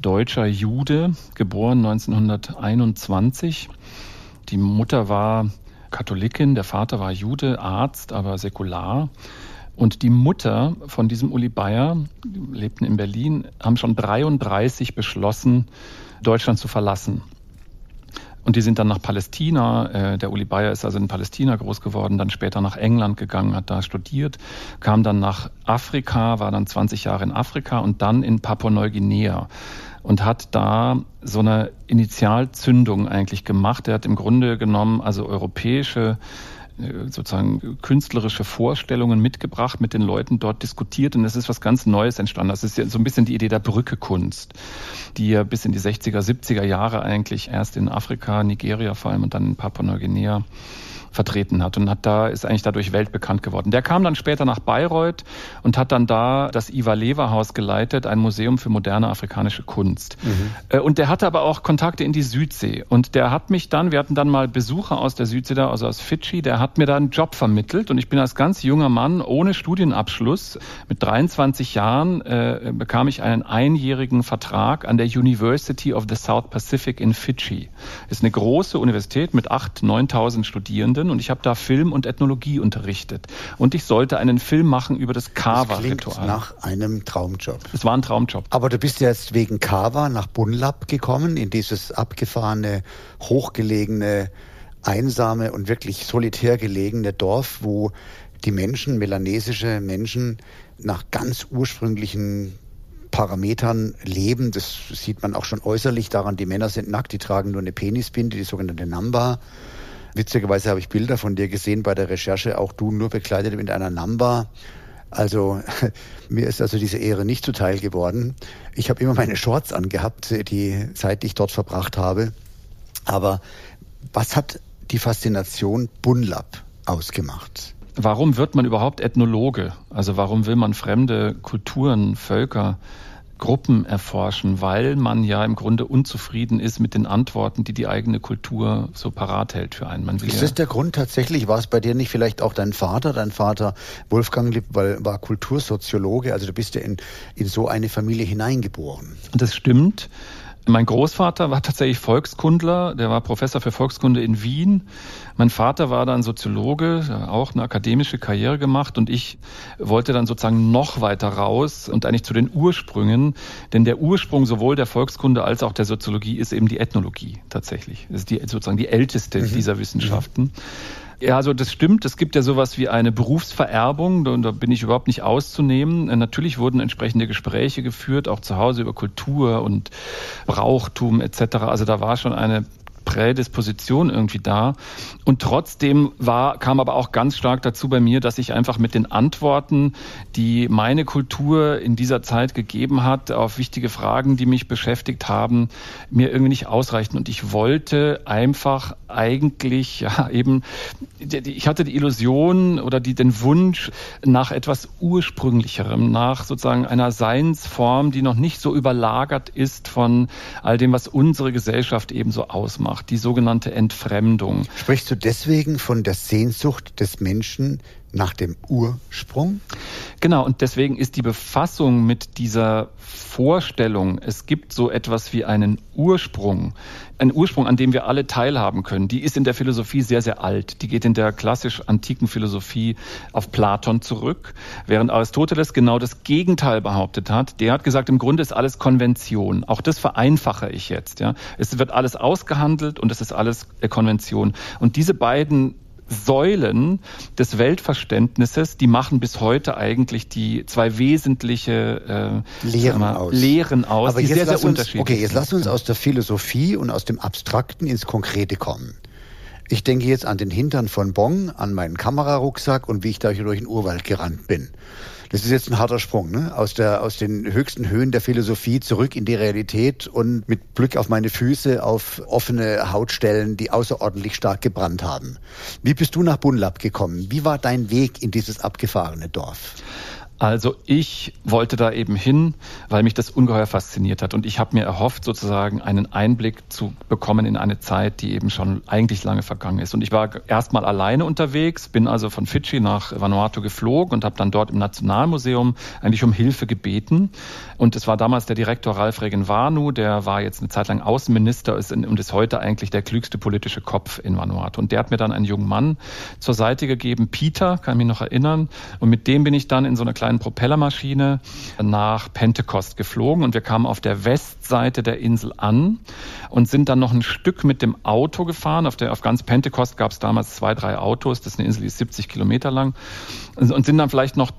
deutscher 0.00 0.46
Jude, 0.46 1.12
geboren 1.34 1.84
1921. 1.84 3.68
Die 4.48 4.58
Mutter 4.58 5.08
war 5.08 5.50
Katholikin, 5.90 6.54
der 6.54 6.64
Vater 6.64 7.00
war 7.00 7.12
Jude, 7.12 7.58
Arzt, 7.58 8.12
aber 8.12 8.38
säkular. 8.38 9.08
Und 9.76 10.02
die 10.02 10.10
Mutter 10.10 10.74
von 10.86 11.06
diesem 11.06 11.30
Uli 11.30 11.50
Bayer, 11.50 11.96
lebten 12.52 12.84
in 12.84 12.96
Berlin, 12.96 13.46
haben 13.62 13.76
schon 13.76 13.94
33 13.94 14.94
beschlossen, 14.94 15.68
Deutschland 16.22 16.58
zu 16.58 16.66
verlassen. 16.66 17.22
Und 18.46 18.54
die 18.54 18.60
sind 18.62 18.78
dann 18.78 18.86
nach 18.86 19.02
Palästina. 19.02 20.12
Äh, 20.12 20.18
der 20.18 20.30
Uli 20.30 20.44
Bayer 20.44 20.70
ist 20.70 20.84
also 20.84 20.98
in 20.98 21.08
Palästina 21.08 21.56
groß 21.56 21.80
geworden, 21.80 22.16
dann 22.16 22.30
später 22.30 22.60
nach 22.60 22.76
England 22.76 23.16
gegangen, 23.16 23.56
hat 23.56 23.70
da 23.70 23.82
studiert, 23.82 24.38
kam 24.78 25.02
dann 25.02 25.18
nach 25.18 25.50
Afrika, 25.64 26.38
war 26.38 26.52
dann 26.52 26.66
20 26.66 27.04
Jahre 27.04 27.24
in 27.24 27.32
Afrika 27.32 27.80
und 27.80 28.02
dann 28.02 28.22
in 28.22 28.40
Papua-Neuguinea 28.40 29.48
und 30.04 30.24
hat 30.24 30.54
da 30.54 31.00
so 31.22 31.40
eine 31.40 31.72
Initialzündung 31.88 33.08
eigentlich 33.08 33.44
gemacht. 33.44 33.88
Er 33.88 33.94
hat 33.94 34.06
im 34.06 34.14
Grunde 34.14 34.56
genommen 34.56 35.00
also 35.00 35.26
europäische 35.26 36.16
sozusagen 37.08 37.78
künstlerische 37.80 38.44
Vorstellungen 38.44 39.20
mitgebracht, 39.20 39.80
mit 39.80 39.94
den 39.94 40.02
Leuten 40.02 40.38
dort 40.38 40.62
diskutiert 40.62 41.16
und 41.16 41.24
es 41.24 41.36
ist 41.36 41.48
was 41.48 41.60
ganz 41.60 41.86
Neues 41.86 42.18
entstanden. 42.18 42.50
Das 42.50 42.64
ist 42.64 42.76
ja 42.76 42.86
so 42.86 42.98
ein 42.98 43.04
bisschen 43.04 43.24
die 43.24 43.34
Idee 43.34 43.48
der 43.48 43.58
Brückekunst, 43.58 44.52
die 45.16 45.30
ja 45.30 45.42
bis 45.42 45.64
in 45.64 45.72
die 45.72 45.80
60er, 45.80 46.20
70er 46.20 46.64
Jahre 46.64 47.02
eigentlich 47.02 47.48
erst 47.48 47.76
in 47.76 47.88
Afrika, 47.88 48.44
Nigeria 48.44 48.94
vor 48.94 49.10
allem 49.10 49.22
und 49.22 49.34
dann 49.34 49.46
in 49.46 49.56
Papua-Neuguinea 49.56 50.44
vertreten 51.16 51.64
hat 51.64 51.76
und 51.76 51.90
hat 51.90 52.06
da 52.06 52.28
ist 52.28 52.46
eigentlich 52.46 52.62
dadurch 52.62 52.92
weltbekannt 52.92 53.42
geworden. 53.42 53.72
Der 53.72 53.82
kam 53.82 54.04
dann 54.04 54.14
später 54.14 54.44
nach 54.44 54.60
Bayreuth 54.60 55.24
und 55.62 55.76
hat 55.76 55.90
dann 55.90 56.06
da 56.06 56.48
das 56.52 56.70
Iva 56.70 56.92
Lever 56.92 57.30
Haus 57.30 57.54
geleitet, 57.54 58.06
ein 58.06 58.18
Museum 58.18 58.58
für 58.58 58.68
moderne 58.68 59.08
afrikanische 59.08 59.64
Kunst. 59.64 60.16
Mhm. 60.22 60.50
Äh, 60.68 60.78
und 60.78 60.98
der 60.98 61.08
hatte 61.08 61.26
aber 61.26 61.42
auch 61.42 61.64
Kontakte 61.64 62.04
in 62.04 62.12
die 62.12 62.22
Südsee 62.22 62.84
und 62.88 63.14
der 63.16 63.32
hat 63.32 63.50
mich 63.50 63.68
dann, 63.68 63.90
wir 63.90 63.98
hatten 63.98 64.14
dann 64.14 64.28
mal 64.28 64.46
Besucher 64.46 64.98
aus 64.98 65.16
der 65.16 65.26
Südsee 65.26 65.54
da, 65.54 65.70
also 65.70 65.88
aus 65.88 66.00
Fidschi, 66.00 66.42
der 66.42 66.60
hat 66.60 66.78
mir 66.78 66.86
da 66.86 66.96
einen 66.96 67.10
Job 67.10 67.34
vermittelt 67.34 67.90
und 67.90 67.98
ich 67.98 68.08
bin 68.08 68.18
als 68.18 68.34
ganz 68.34 68.62
junger 68.62 68.88
Mann 68.88 69.20
ohne 69.20 69.54
Studienabschluss 69.54 70.58
mit 70.88 71.02
23 71.02 71.74
Jahren 71.74 72.20
äh, 72.20 72.72
bekam 72.72 73.08
ich 73.08 73.22
einen 73.22 73.42
einjährigen 73.42 74.22
Vertrag 74.22 74.86
an 74.86 74.98
der 74.98 75.06
University 75.06 75.94
of 75.94 76.04
the 76.08 76.14
South 76.14 76.50
Pacific 76.50 77.00
in 77.00 77.14
Fidschi. 77.14 77.70
Ist 78.10 78.22
eine 78.22 78.30
große 78.30 78.78
Universität 78.78 79.32
mit 79.32 79.50
8.000, 79.50 79.84
9.000 80.10 80.44
Studierenden 80.44 81.05
Schulen 81.06 81.10
und 81.10 81.20
ich 81.20 81.30
habe 81.30 81.40
da 81.42 81.54
Film 81.54 81.92
und 81.92 82.06
Ethnologie 82.06 82.58
unterrichtet. 82.58 83.26
Und 83.58 83.74
ich 83.74 83.84
sollte 83.84 84.18
einen 84.18 84.38
Film 84.38 84.66
machen 84.66 84.96
über 84.96 85.12
das 85.12 85.34
Kava-Ritual. 85.34 86.26
nach 86.26 86.62
einem 86.62 87.04
Traumjob. 87.04 87.60
Es 87.72 87.84
war 87.84 87.96
ein 87.96 88.02
Traumjob. 88.02 88.44
Aber 88.50 88.68
du 88.68 88.78
bist 88.78 89.00
jetzt 89.00 89.34
wegen 89.34 89.60
Kava 89.60 90.08
nach 90.08 90.26
Bunlab 90.26 90.88
gekommen, 90.88 91.36
in 91.36 91.50
dieses 91.50 91.92
abgefahrene, 91.92 92.82
hochgelegene, 93.20 94.30
einsame 94.82 95.52
und 95.52 95.68
wirklich 95.68 96.06
solitär 96.06 96.58
gelegene 96.58 97.12
Dorf, 97.12 97.58
wo 97.62 97.92
die 98.44 98.52
Menschen, 98.52 98.98
melanesische 98.98 99.80
Menschen, 99.80 100.38
nach 100.78 101.04
ganz 101.10 101.46
ursprünglichen 101.50 102.58
Parametern 103.10 103.94
leben. 104.04 104.50
Das 104.50 104.76
sieht 104.92 105.22
man 105.22 105.34
auch 105.34 105.44
schon 105.44 105.62
äußerlich 105.62 106.10
daran. 106.10 106.36
Die 106.36 106.46
Männer 106.46 106.68
sind 106.68 106.88
nackt, 106.88 107.12
die 107.12 107.18
tragen 107.18 107.50
nur 107.50 107.60
eine 107.60 107.72
Penisbinde, 107.72 108.36
die 108.36 108.44
sogenannte 108.44 108.86
Namba. 108.86 109.40
Witzigerweise 110.16 110.70
habe 110.70 110.80
ich 110.80 110.88
Bilder 110.88 111.18
von 111.18 111.36
dir 111.36 111.48
gesehen 111.48 111.82
bei 111.82 111.94
der 111.94 112.08
Recherche, 112.08 112.58
auch 112.58 112.72
du 112.72 112.90
nur 112.90 113.10
bekleidet 113.10 113.54
mit 113.54 113.70
einer 113.70 113.90
Namba. 113.90 114.48
Also 115.10 115.60
mir 116.30 116.46
ist 116.46 116.62
also 116.62 116.78
diese 116.78 116.96
Ehre 116.96 117.26
nicht 117.26 117.44
zuteil 117.44 117.78
geworden. 117.78 118.34
Ich 118.74 118.88
habe 118.88 119.02
immer 119.02 119.12
meine 119.12 119.36
Shorts 119.36 119.74
angehabt, 119.74 120.34
die 120.50 120.88
Zeit, 120.94 121.22
die 121.22 121.26
ich 121.26 121.34
dort 121.34 121.50
verbracht 121.52 121.98
habe. 121.98 122.32
Aber 123.04 123.42
was 124.14 124.36
hat 124.36 124.58
die 124.90 124.98
Faszination 124.98 125.90
Bunlab 126.00 126.62
ausgemacht? 126.86 127.74
Warum 127.94 128.38
wird 128.38 128.54
man 128.54 128.64
überhaupt 128.64 129.02
Ethnologe? 129.02 129.74
Also 129.90 130.16
warum 130.16 130.46
will 130.46 130.56
man 130.56 130.72
fremde 130.72 131.34
Kulturen, 131.34 132.16
Völker, 132.16 132.78
Gruppen 133.38 133.84
erforschen? 133.84 134.60
Weil 134.60 134.96
man 134.96 135.24
ja 135.24 135.44
im 135.44 135.54
Grunde 135.56 135.84
unzufrieden 135.84 136.60
ist 136.60 136.80
mit 136.80 136.94
den 136.94 137.06
Antworten, 137.06 137.64
die 137.64 137.72
die 137.72 137.86
eigene 137.86 138.20
Kultur 138.20 138.88
so 138.94 139.10
parat 139.10 139.54
hält 139.54 139.74
für 139.74 139.86
einen. 139.88 140.04
Man 140.04 140.16
ist 140.16 140.42
das 140.42 140.54
der 140.54 140.66
Grund 140.66 140.94
tatsächlich? 140.94 141.48
War 141.48 141.58
es 141.58 141.66
bei 141.66 141.80
dir 141.80 141.94
nicht 141.94 142.08
vielleicht 142.08 142.42
auch 142.42 142.54
dein 142.54 142.72
Vater? 142.72 143.12
Dein 143.12 143.30
Vater 143.30 143.74
Wolfgang 144.10 144.52
Lipp 144.52 144.66
war 144.70 145.18
Kultursoziologe, 145.18 146.32
also 146.32 146.46
du 146.46 146.52
bist 146.52 146.74
ja 146.74 146.80
in, 146.80 146.96
in 147.34 147.46
so 147.46 147.68
eine 147.68 147.88
Familie 147.88 148.24
hineingeboren. 148.24 149.16
Das 149.32 149.54
stimmt. 149.54 150.08
Mein 150.68 150.84
Großvater 150.84 151.52
war 151.52 151.62
tatsächlich 151.62 152.00
Volkskundler, 152.00 152.96
der 152.96 153.08
war 153.08 153.20
Professor 153.20 153.60
für 153.60 153.70
Volkskunde 153.70 154.22
in 154.24 154.42
Wien. 154.42 154.88
Mein 155.36 155.50
Vater 155.50 155.90
war 155.90 156.06
dann 156.06 156.22
Soziologe, 156.22 157.26
auch 157.28 157.52
eine 157.52 157.62
akademische 157.62 158.18
Karriere 158.18 158.58
gemacht 158.58 158.96
und 158.96 159.10
ich 159.10 159.38
wollte 159.78 160.12
dann 160.12 160.26
sozusagen 160.26 160.70
noch 160.70 161.00
weiter 161.00 161.28
raus 161.28 161.88
und 161.88 162.06
eigentlich 162.06 162.24
zu 162.24 162.32
den 162.32 162.50
Ursprüngen, 162.52 163.34
denn 163.72 163.84
der 163.84 163.98
Ursprung 163.98 164.46
sowohl 164.46 164.76
der 164.76 164.86
Volkskunde 164.86 165.44
als 165.44 165.62
auch 165.62 165.72
der 165.72 165.84
Soziologie 165.84 166.36
ist 166.36 166.52
eben 166.52 166.68
die 166.68 166.78
Ethnologie 166.78 167.38
tatsächlich. 167.50 168.06
Das 168.08 168.20
ist 168.20 168.30
die, 168.30 168.38
sozusagen 168.40 168.78
die 168.78 168.88
älteste 168.88 169.40
mhm. 169.40 169.52
dieser 169.52 169.78
Wissenschaften. 169.78 170.42
Mhm. 170.42 170.50
Ja, 171.18 171.36
also 171.36 171.54
das 171.54 171.72
stimmt. 171.72 172.04
Es 172.04 172.18
gibt 172.18 172.34
ja 172.34 172.42
sowas 172.42 172.76
wie 172.76 172.90
eine 172.90 173.10
Berufsvererbung 173.10 174.26
und 174.26 174.42
da 174.42 174.50
bin 174.50 174.70
ich 174.70 174.82
überhaupt 174.82 175.06
nicht 175.06 175.22
auszunehmen. 175.22 176.10
Äh, 176.10 176.16
natürlich 176.16 176.58
wurden 176.58 176.80
entsprechende 176.80 177.26
Gespräche 177.26 177.82
geführt, 177.82 178.28
auch 178.28 178.40
zu 178.40 178.56
Hause 178.56 178.82
über 178.82 178.92
Kultur 178.92 179.62
und 179.62 179.90
Brauchtum 180.46 181.22
etc. 181.22 181.56
Also 181.56 181.86
da 181.86 182.00
war 182.00 182.18
schon 182.18 182.34
eine 182.34 182.66
Prädisposition 183.06 184.10
irgendwie 184.10 184.40
da. 184.40 184.74
Und 185.24 185.40
trotzdem 185.40 186.12
war, 186.18 186.58
kam 186.58 186.80
aber 186.80 186.94
auch 186.94 187.12
ganz 187.12 187.38
stark 187.38 187.62
dazu 187.62 187.88
bei 187.88 188.00
mir, 188.00 188.20
dass 188.20 188.36
ich 188.36 188.52
einfach 188.52 188.78
mit 188.78 188.94
den 188.94 189.10
Antworten, 189.10 189.94
die 190.34 190.68
meine 190.68 191.06
Kultur 191.06 191.80
in 191.80 191.96
dieser 191.96 192.20
Zeit 192.20 192.54
gegeben 192.54 193.04
hat, 193.04 193.32
auf 193.32 193.56
wichtige 193.56 193.88
Fragen, 193.88 194.36
die 194.36 194.44
mich 194.44 194.68
beschäftigt 194.68 195.28
haben, 195.30 195.68
mir 196.10 196.30
irgendwie 196.30 196.50
nicht 196.50 196.66
ausreichten. 196.66 197.16
Und 197.16 197.30
ich 197.30 197.52
wollte 197.52 198.20
einfach 198.26 198.94
eigentlich, 199.08 200.00
ja, 200.00 200.28
eben, 200.28 200.62
ich 201.18 201.68
hatte 201.68 201.84
die 201.84 201.94
Illusion 201.94 202.80
oder 202.80 203.00
die, 203.00 203.14
den 203.14 203.40
Wunsch 203.40 203.90
nach 204.24 204.50
etwas 204.50 204.88
Ursprünglicherem, 205.00 206.10
nach 206.10 206.44
sozusagen 206.44 206.86
einer 206.86 207.12
Seinsform, 207.12 208.10
die 208.10 208.22
noch 208.22 208.34
nicht 208.34 208.60
so 208.60 208.74
überlagert 208.74 209.48
ist 209.48 209.86
von 209.86 210.26
all 210.62 210.76
dem, 210.76 210.92
was 210.92 211.06
unsere 211.06 211.52
Gesellschaft 211.52 212.10
eben 212.10 212.32
so 212.32 212.48
ausmacht 212.48 212.95
macht, 212.96 213.10
die 213.10 213.18
sogenannte 213.18 213.72
Entfremdung. 213.72 214.62
Sprichst 214.74 215.10
du 215.10 215.16
deswegen 215.16 215.78
von 215.78 216.02
der 216.02 216.14
Sehnsucht 216.14 216.98
des 216.98 217.20
Menschen 217.20 217.82
nach 218.12 218.32
dem 218.32 218.56
Ursprung? 218.68 219.60
Genau, 220.20 220.44
und 220.44 220.60
deswegen 220.60 220.96
ist 220.96 221.16
die 221.16 221.22
Befassung 221.22 222.06
mit 222.06 222.38
dieser 222.38 222.88
Vorstellung, 222.96 224.18
es 224.18 224.46
gibt 224.46 224.72
so 224.72 224.90
etwas 224.90 225.32
wie 225.32 225.44
einen 225.44 225.78
Ursprung, 225.94 226.74
einen 227.18 227.32
Ursprung, 227.34 227.66
an 227.66 227.76
dem 227.76 227.92
wir 227.92 228.06
alle 228.06 228.26
teilhaben 228.26 228.82
können, 228.82 229.08
die 229.08 229.22
ist 229.22 229.36
in 229.36 229.44
der 229.44 229.54
Philosophie 229.54 230.02
sehr, 230.02 230.22
sehr 230.22 230.42
alt. 230.42 230.82
Die 230.82 230.88
geht 230.88 231.04
in 231.04 231.14
der 231.14 231.32
klassisch 231.32 231.82
antiken 231.86 232.28
Philosophie 232.28 232.96
auf 233.32 233.50
Platon 233.50 234.02
zurück, 234.02 234.54
während 234.86 235.10
Aristoteles 235.10 235.72
genau 235.72 235.98
das 235.98 236.24
Gegenteil 236.24 236.80
behauptet 236.80 237.30
hat. 237.30 237.60
Der 237.60 237.72
hat 237.72 237.84
gesagt, 237.84 238.08
im 238.08 238.18
Grunde 238.18 238.42
ist 238.42 238.52
alles 238.52 238.78
Konvention. 238.78 239.64
Auch 239.64 239.80
das 239.80 239.98
vereinfache 239.98 240.70
ich 240.70 240.88
jetzt. 240.88 241.20
Ja. 241.20 241.34
Es 241.58 241.78
wird 241.78 241.90
alles 241.90 242.16
ausgehandelt 242.16 242.98
und 242.98 243.10
es 243.10 243.20
ist 243.20 243.32
alles 243.32 243.66
Konvention. 243.88 244.54
Und 244.80 244.96
diese 244.96 245.14
beiden 245.14 245.74
Säulen 246.08 247.00
des 247.38 247.58
Weltverständnisses, 247.58 248.76
die 248.76 248.86
machen 248.86 249.20
bis 249.20 249.40
heute 249.40 249.76
eigentlich 249.76 250.28
die 250.28 250.64
zwei 250.66 250.98
wesentliche 250.98 252.44
äh, 252.62 252.66
Lehren, 252.66 253.00
mal, 253.00 253.16
aus. 253.16 253.32
Lehren 253.34 253.84
aus, 253.84 254.10
Aber 254.10 254.20
die 254.20 254.26
sehr, 254.26 254.46
sehr 254.46 254.62
unterschiedlich 254.62 254.92
sind. 254.92 255.00
Okay, 255.00 255.20
jetzt 255.20 255.34
lass 255.34 255.52
uns 255.52 255.66
aus 255.66 255.84
der 255.84 255.94
Philosophie 255.94 256.76
und 256.76 256.90
aus 256.90 257.04
dem 257.04 257.18
Abstrakten 257.18 257.86
ins 257.86 258.06
Konkrete 258.06 258.56
kommen. 258.56 258.94
Ich 259.68 259.82
denke 259.82 260.06
jetzt 260.06 260.24
an 260.24 260.38
den 260.38 260.50
Hintern 260.50 260.88
von 260.88 261.12
Bong, 261.12 261.50
an 261.50 261.74
meinen 261.74 261.96
Kamerarucksack 261.96 262.88
und 262.88 263.02
wie 263.02 263.10
ich 263.10 263.18
da 263.18 263.32
durch 263.32 263.58
den 263.58 263.66
Urwald 263.66 264.04
gerannt 264.04 264.46
bin. 264.46 264.68
Das 265.30 265.44
ist 265.44 265.50
jetzt 265.50 265.70
ein 265.70 265.78
harter 265.78 265.98
Sprung, 265.98 266.30
ne? 266.30 266.56
Aus 266.56 266.74
der, 266.74 267.02
aus 267.02 267.16
den 267.16 267.52
höchsten 267.52 267.88
Höhen 267.88 268.12
der 268.12 268.20
Philosophie 268.20 268.80
zurück 268.80 269.16
in 269.16 269.24
die 269.24 269.34
Realität 269.34 270.06
und 270.06 270.48
mit 270.48 270.74
Blick 270.74 270.96
auf 270.96 271.08
meine 271.08 271.28
Füße 271.28 271.82
auf 271.82 272.22
offene 272.26 272.92
Hautstellen, 272.92 273.56
die 273.56 273.70
außerordentlich 273.70 274.34
stark 274.34 274.60
gebrannt 274.60 275.02
haben. 275.02 275.38
Wie 275.82 275.94
bist 275.94 276.14
du 276.14 276.22
nach 276.22 276.36
Bunlab 276.36 276.78
gekommen? 276.78 277.26
Wie 277.30 277.44
war 277.44 277.58
dein 277.58 277.90
Weg 277.90 278.22
in 278.22 278.30
dieses 278.30 278.60
abgefahrene 278.60 279.28
Dorf? 279.28 279.74
Also 280.38 280.76
ich 280.84 281.32
wollte 281.44 281.76
da 281.76 281.90
eben 281.90 282.14
hin, 282.14 282.54
weil 282.90 283.02
mich 283.02 283.14
das 283.14 283.30
ungeheuer 283.30 283.66
fasziniert 283.66 284.20
hat. 284.20 284.34
Und 284.34 284.44
ich 284.44 284.58
habe 284.58 284.76
mir 284.76 284.84
erhofft, 284.84 285.24
sozusagen 285.24 285.80
einen 285.80 286.12
Einblick 286.12 286.70
zu 286.70 286.92
bekommen 287.08 287.46
in 287.46 287.56
eine 287.56 287.78
Zeit, 287.80 288.20
die 288.20 288.34
eben 288.34 288.50
schon 288.50 288.82
eigentlich 288.86 289.24
lange 289.24 289.42
vergangen 289.42 289.78
ist. 289.78 289.94
Und 289.94 290.02
ich 290.02 290.12
war 290.12 290.28
erstmal 290.46 290.84
alleine 290.84 291.24
unterwegs, 291.24 291.88
bin 291.88 292.06
also 292.06 292.28
von 292.28 292.44
Fidschi 292.44 292.80
nach 292.80 293.18
Vanuatu 293.18 293.62
geflogen 293.62 294.12
und 294.12 294.24
habe 294.24 294.36
dann 294.36 294.50
dort 294.50 294.70
im 294.70 294.78
Nationalmuseum 294.78 295.74
eigentlich 296.02 296.22
um 296.22 296.34
Hilfe 296.34 296.66
gebeten. 296.66 297.30
Und 297.78 297.96
es 297.96 298.06
war 298.06 298.16
damals 298.16 298.46
der 298.46 298.56
Direktor 298.56 298.96
Ralf 298.96 299.22
Regenwanu, 299.22 299.90
der 299.90 300.26
war 300.26 300.42
jetzt 300.42 300.60
eine 300.60 300.68
Zeit 300.68 300.88
lang 300.88 301.00
Außenminister 301.00 301.74
und 301.74 302.20
ist 302.20 302.32
heute 302.32 302.60
eigentlich 302.60 302.90
der 302.90 303.02
klügste 303.02 303.38
politische 303.38 303.80
Kopf 303.80 304.20
in 304.22 304.36
Vanuatu. 304.36 304.80
Und 304.80 304.92
der 304.92 304.98
hat 304.98 305.10
mir 305.10 305.16
dann 305.16 305.32
einen 305.32 305.44
jungen 305.44 305.66
Mann 305.66 305.96
zur 306.38 306.54
Seite 306.54 306.86
gegeben, 306.86 307.28
Peter, 307.28 307.78
kann 307.78 307.96
mich 307.96 308.06
noch 308.06 308.20
erinnern. 308.20 308.68
Und 309.00 309.08
mit 309.08 309.26
dem 309.26 309.44
bin 309.44 309.54
ich 309.54 309.66
dann 309.66 309.84
in 309.84 309.96
so 309.96 310.02
eine 310.02 310.12
kleine 310.12 310.26
kleinen 310.26 310.38
Propellermaschine 310.40 311.40
nach 311.80 312.32
Pentecost 312.32 312.96
geflogen 312.96 313.44
und 313.44 313.54
wir 313.54 313.60
kamen 313.60 313.86
auf 313.86 314.00
der 314.00 314.24
Westseite 314.24 315.04
der 315.04 315.20
Insel 315.20 315.52
an 315.56 316.00
und 316.50 316.68
sind 316.68 316.88
dann 316.88 316.98
noch 316.98 317.12
ein 317.12 317.22
Stück 317.22 317.62
mit 317.62 317.80
dem 317.80 317.96
Auto 318.04 318.44
gefahren. 318.44 318.86
Auf, 318.86 318.96
der, 318.96 319.12
auf 319.12 319.20
ganz 319.20 319.44
Pentecost 319.44 319.96
gab 319.96 320.10
es 320.10 320.18
damals 320.18 320.56
zwei, 320.56 320.74
drei 320.74 320.98
Autos. 320.98 321.40
Das 321.40 321.54
ist 321.54 321.58
eine 321.60 321.66
Insel, 321.66 321.82
die 321.82 321.86
ist 321.86 321.98
70 321.98 322.28
Kilometer 322.28 322.72
lang 322.72 322.94
und 323.54 323.86
sind 323.86 323.98
dann 323.98 324.10
vielleicht 324.10 324.36
noch 324.36 324.50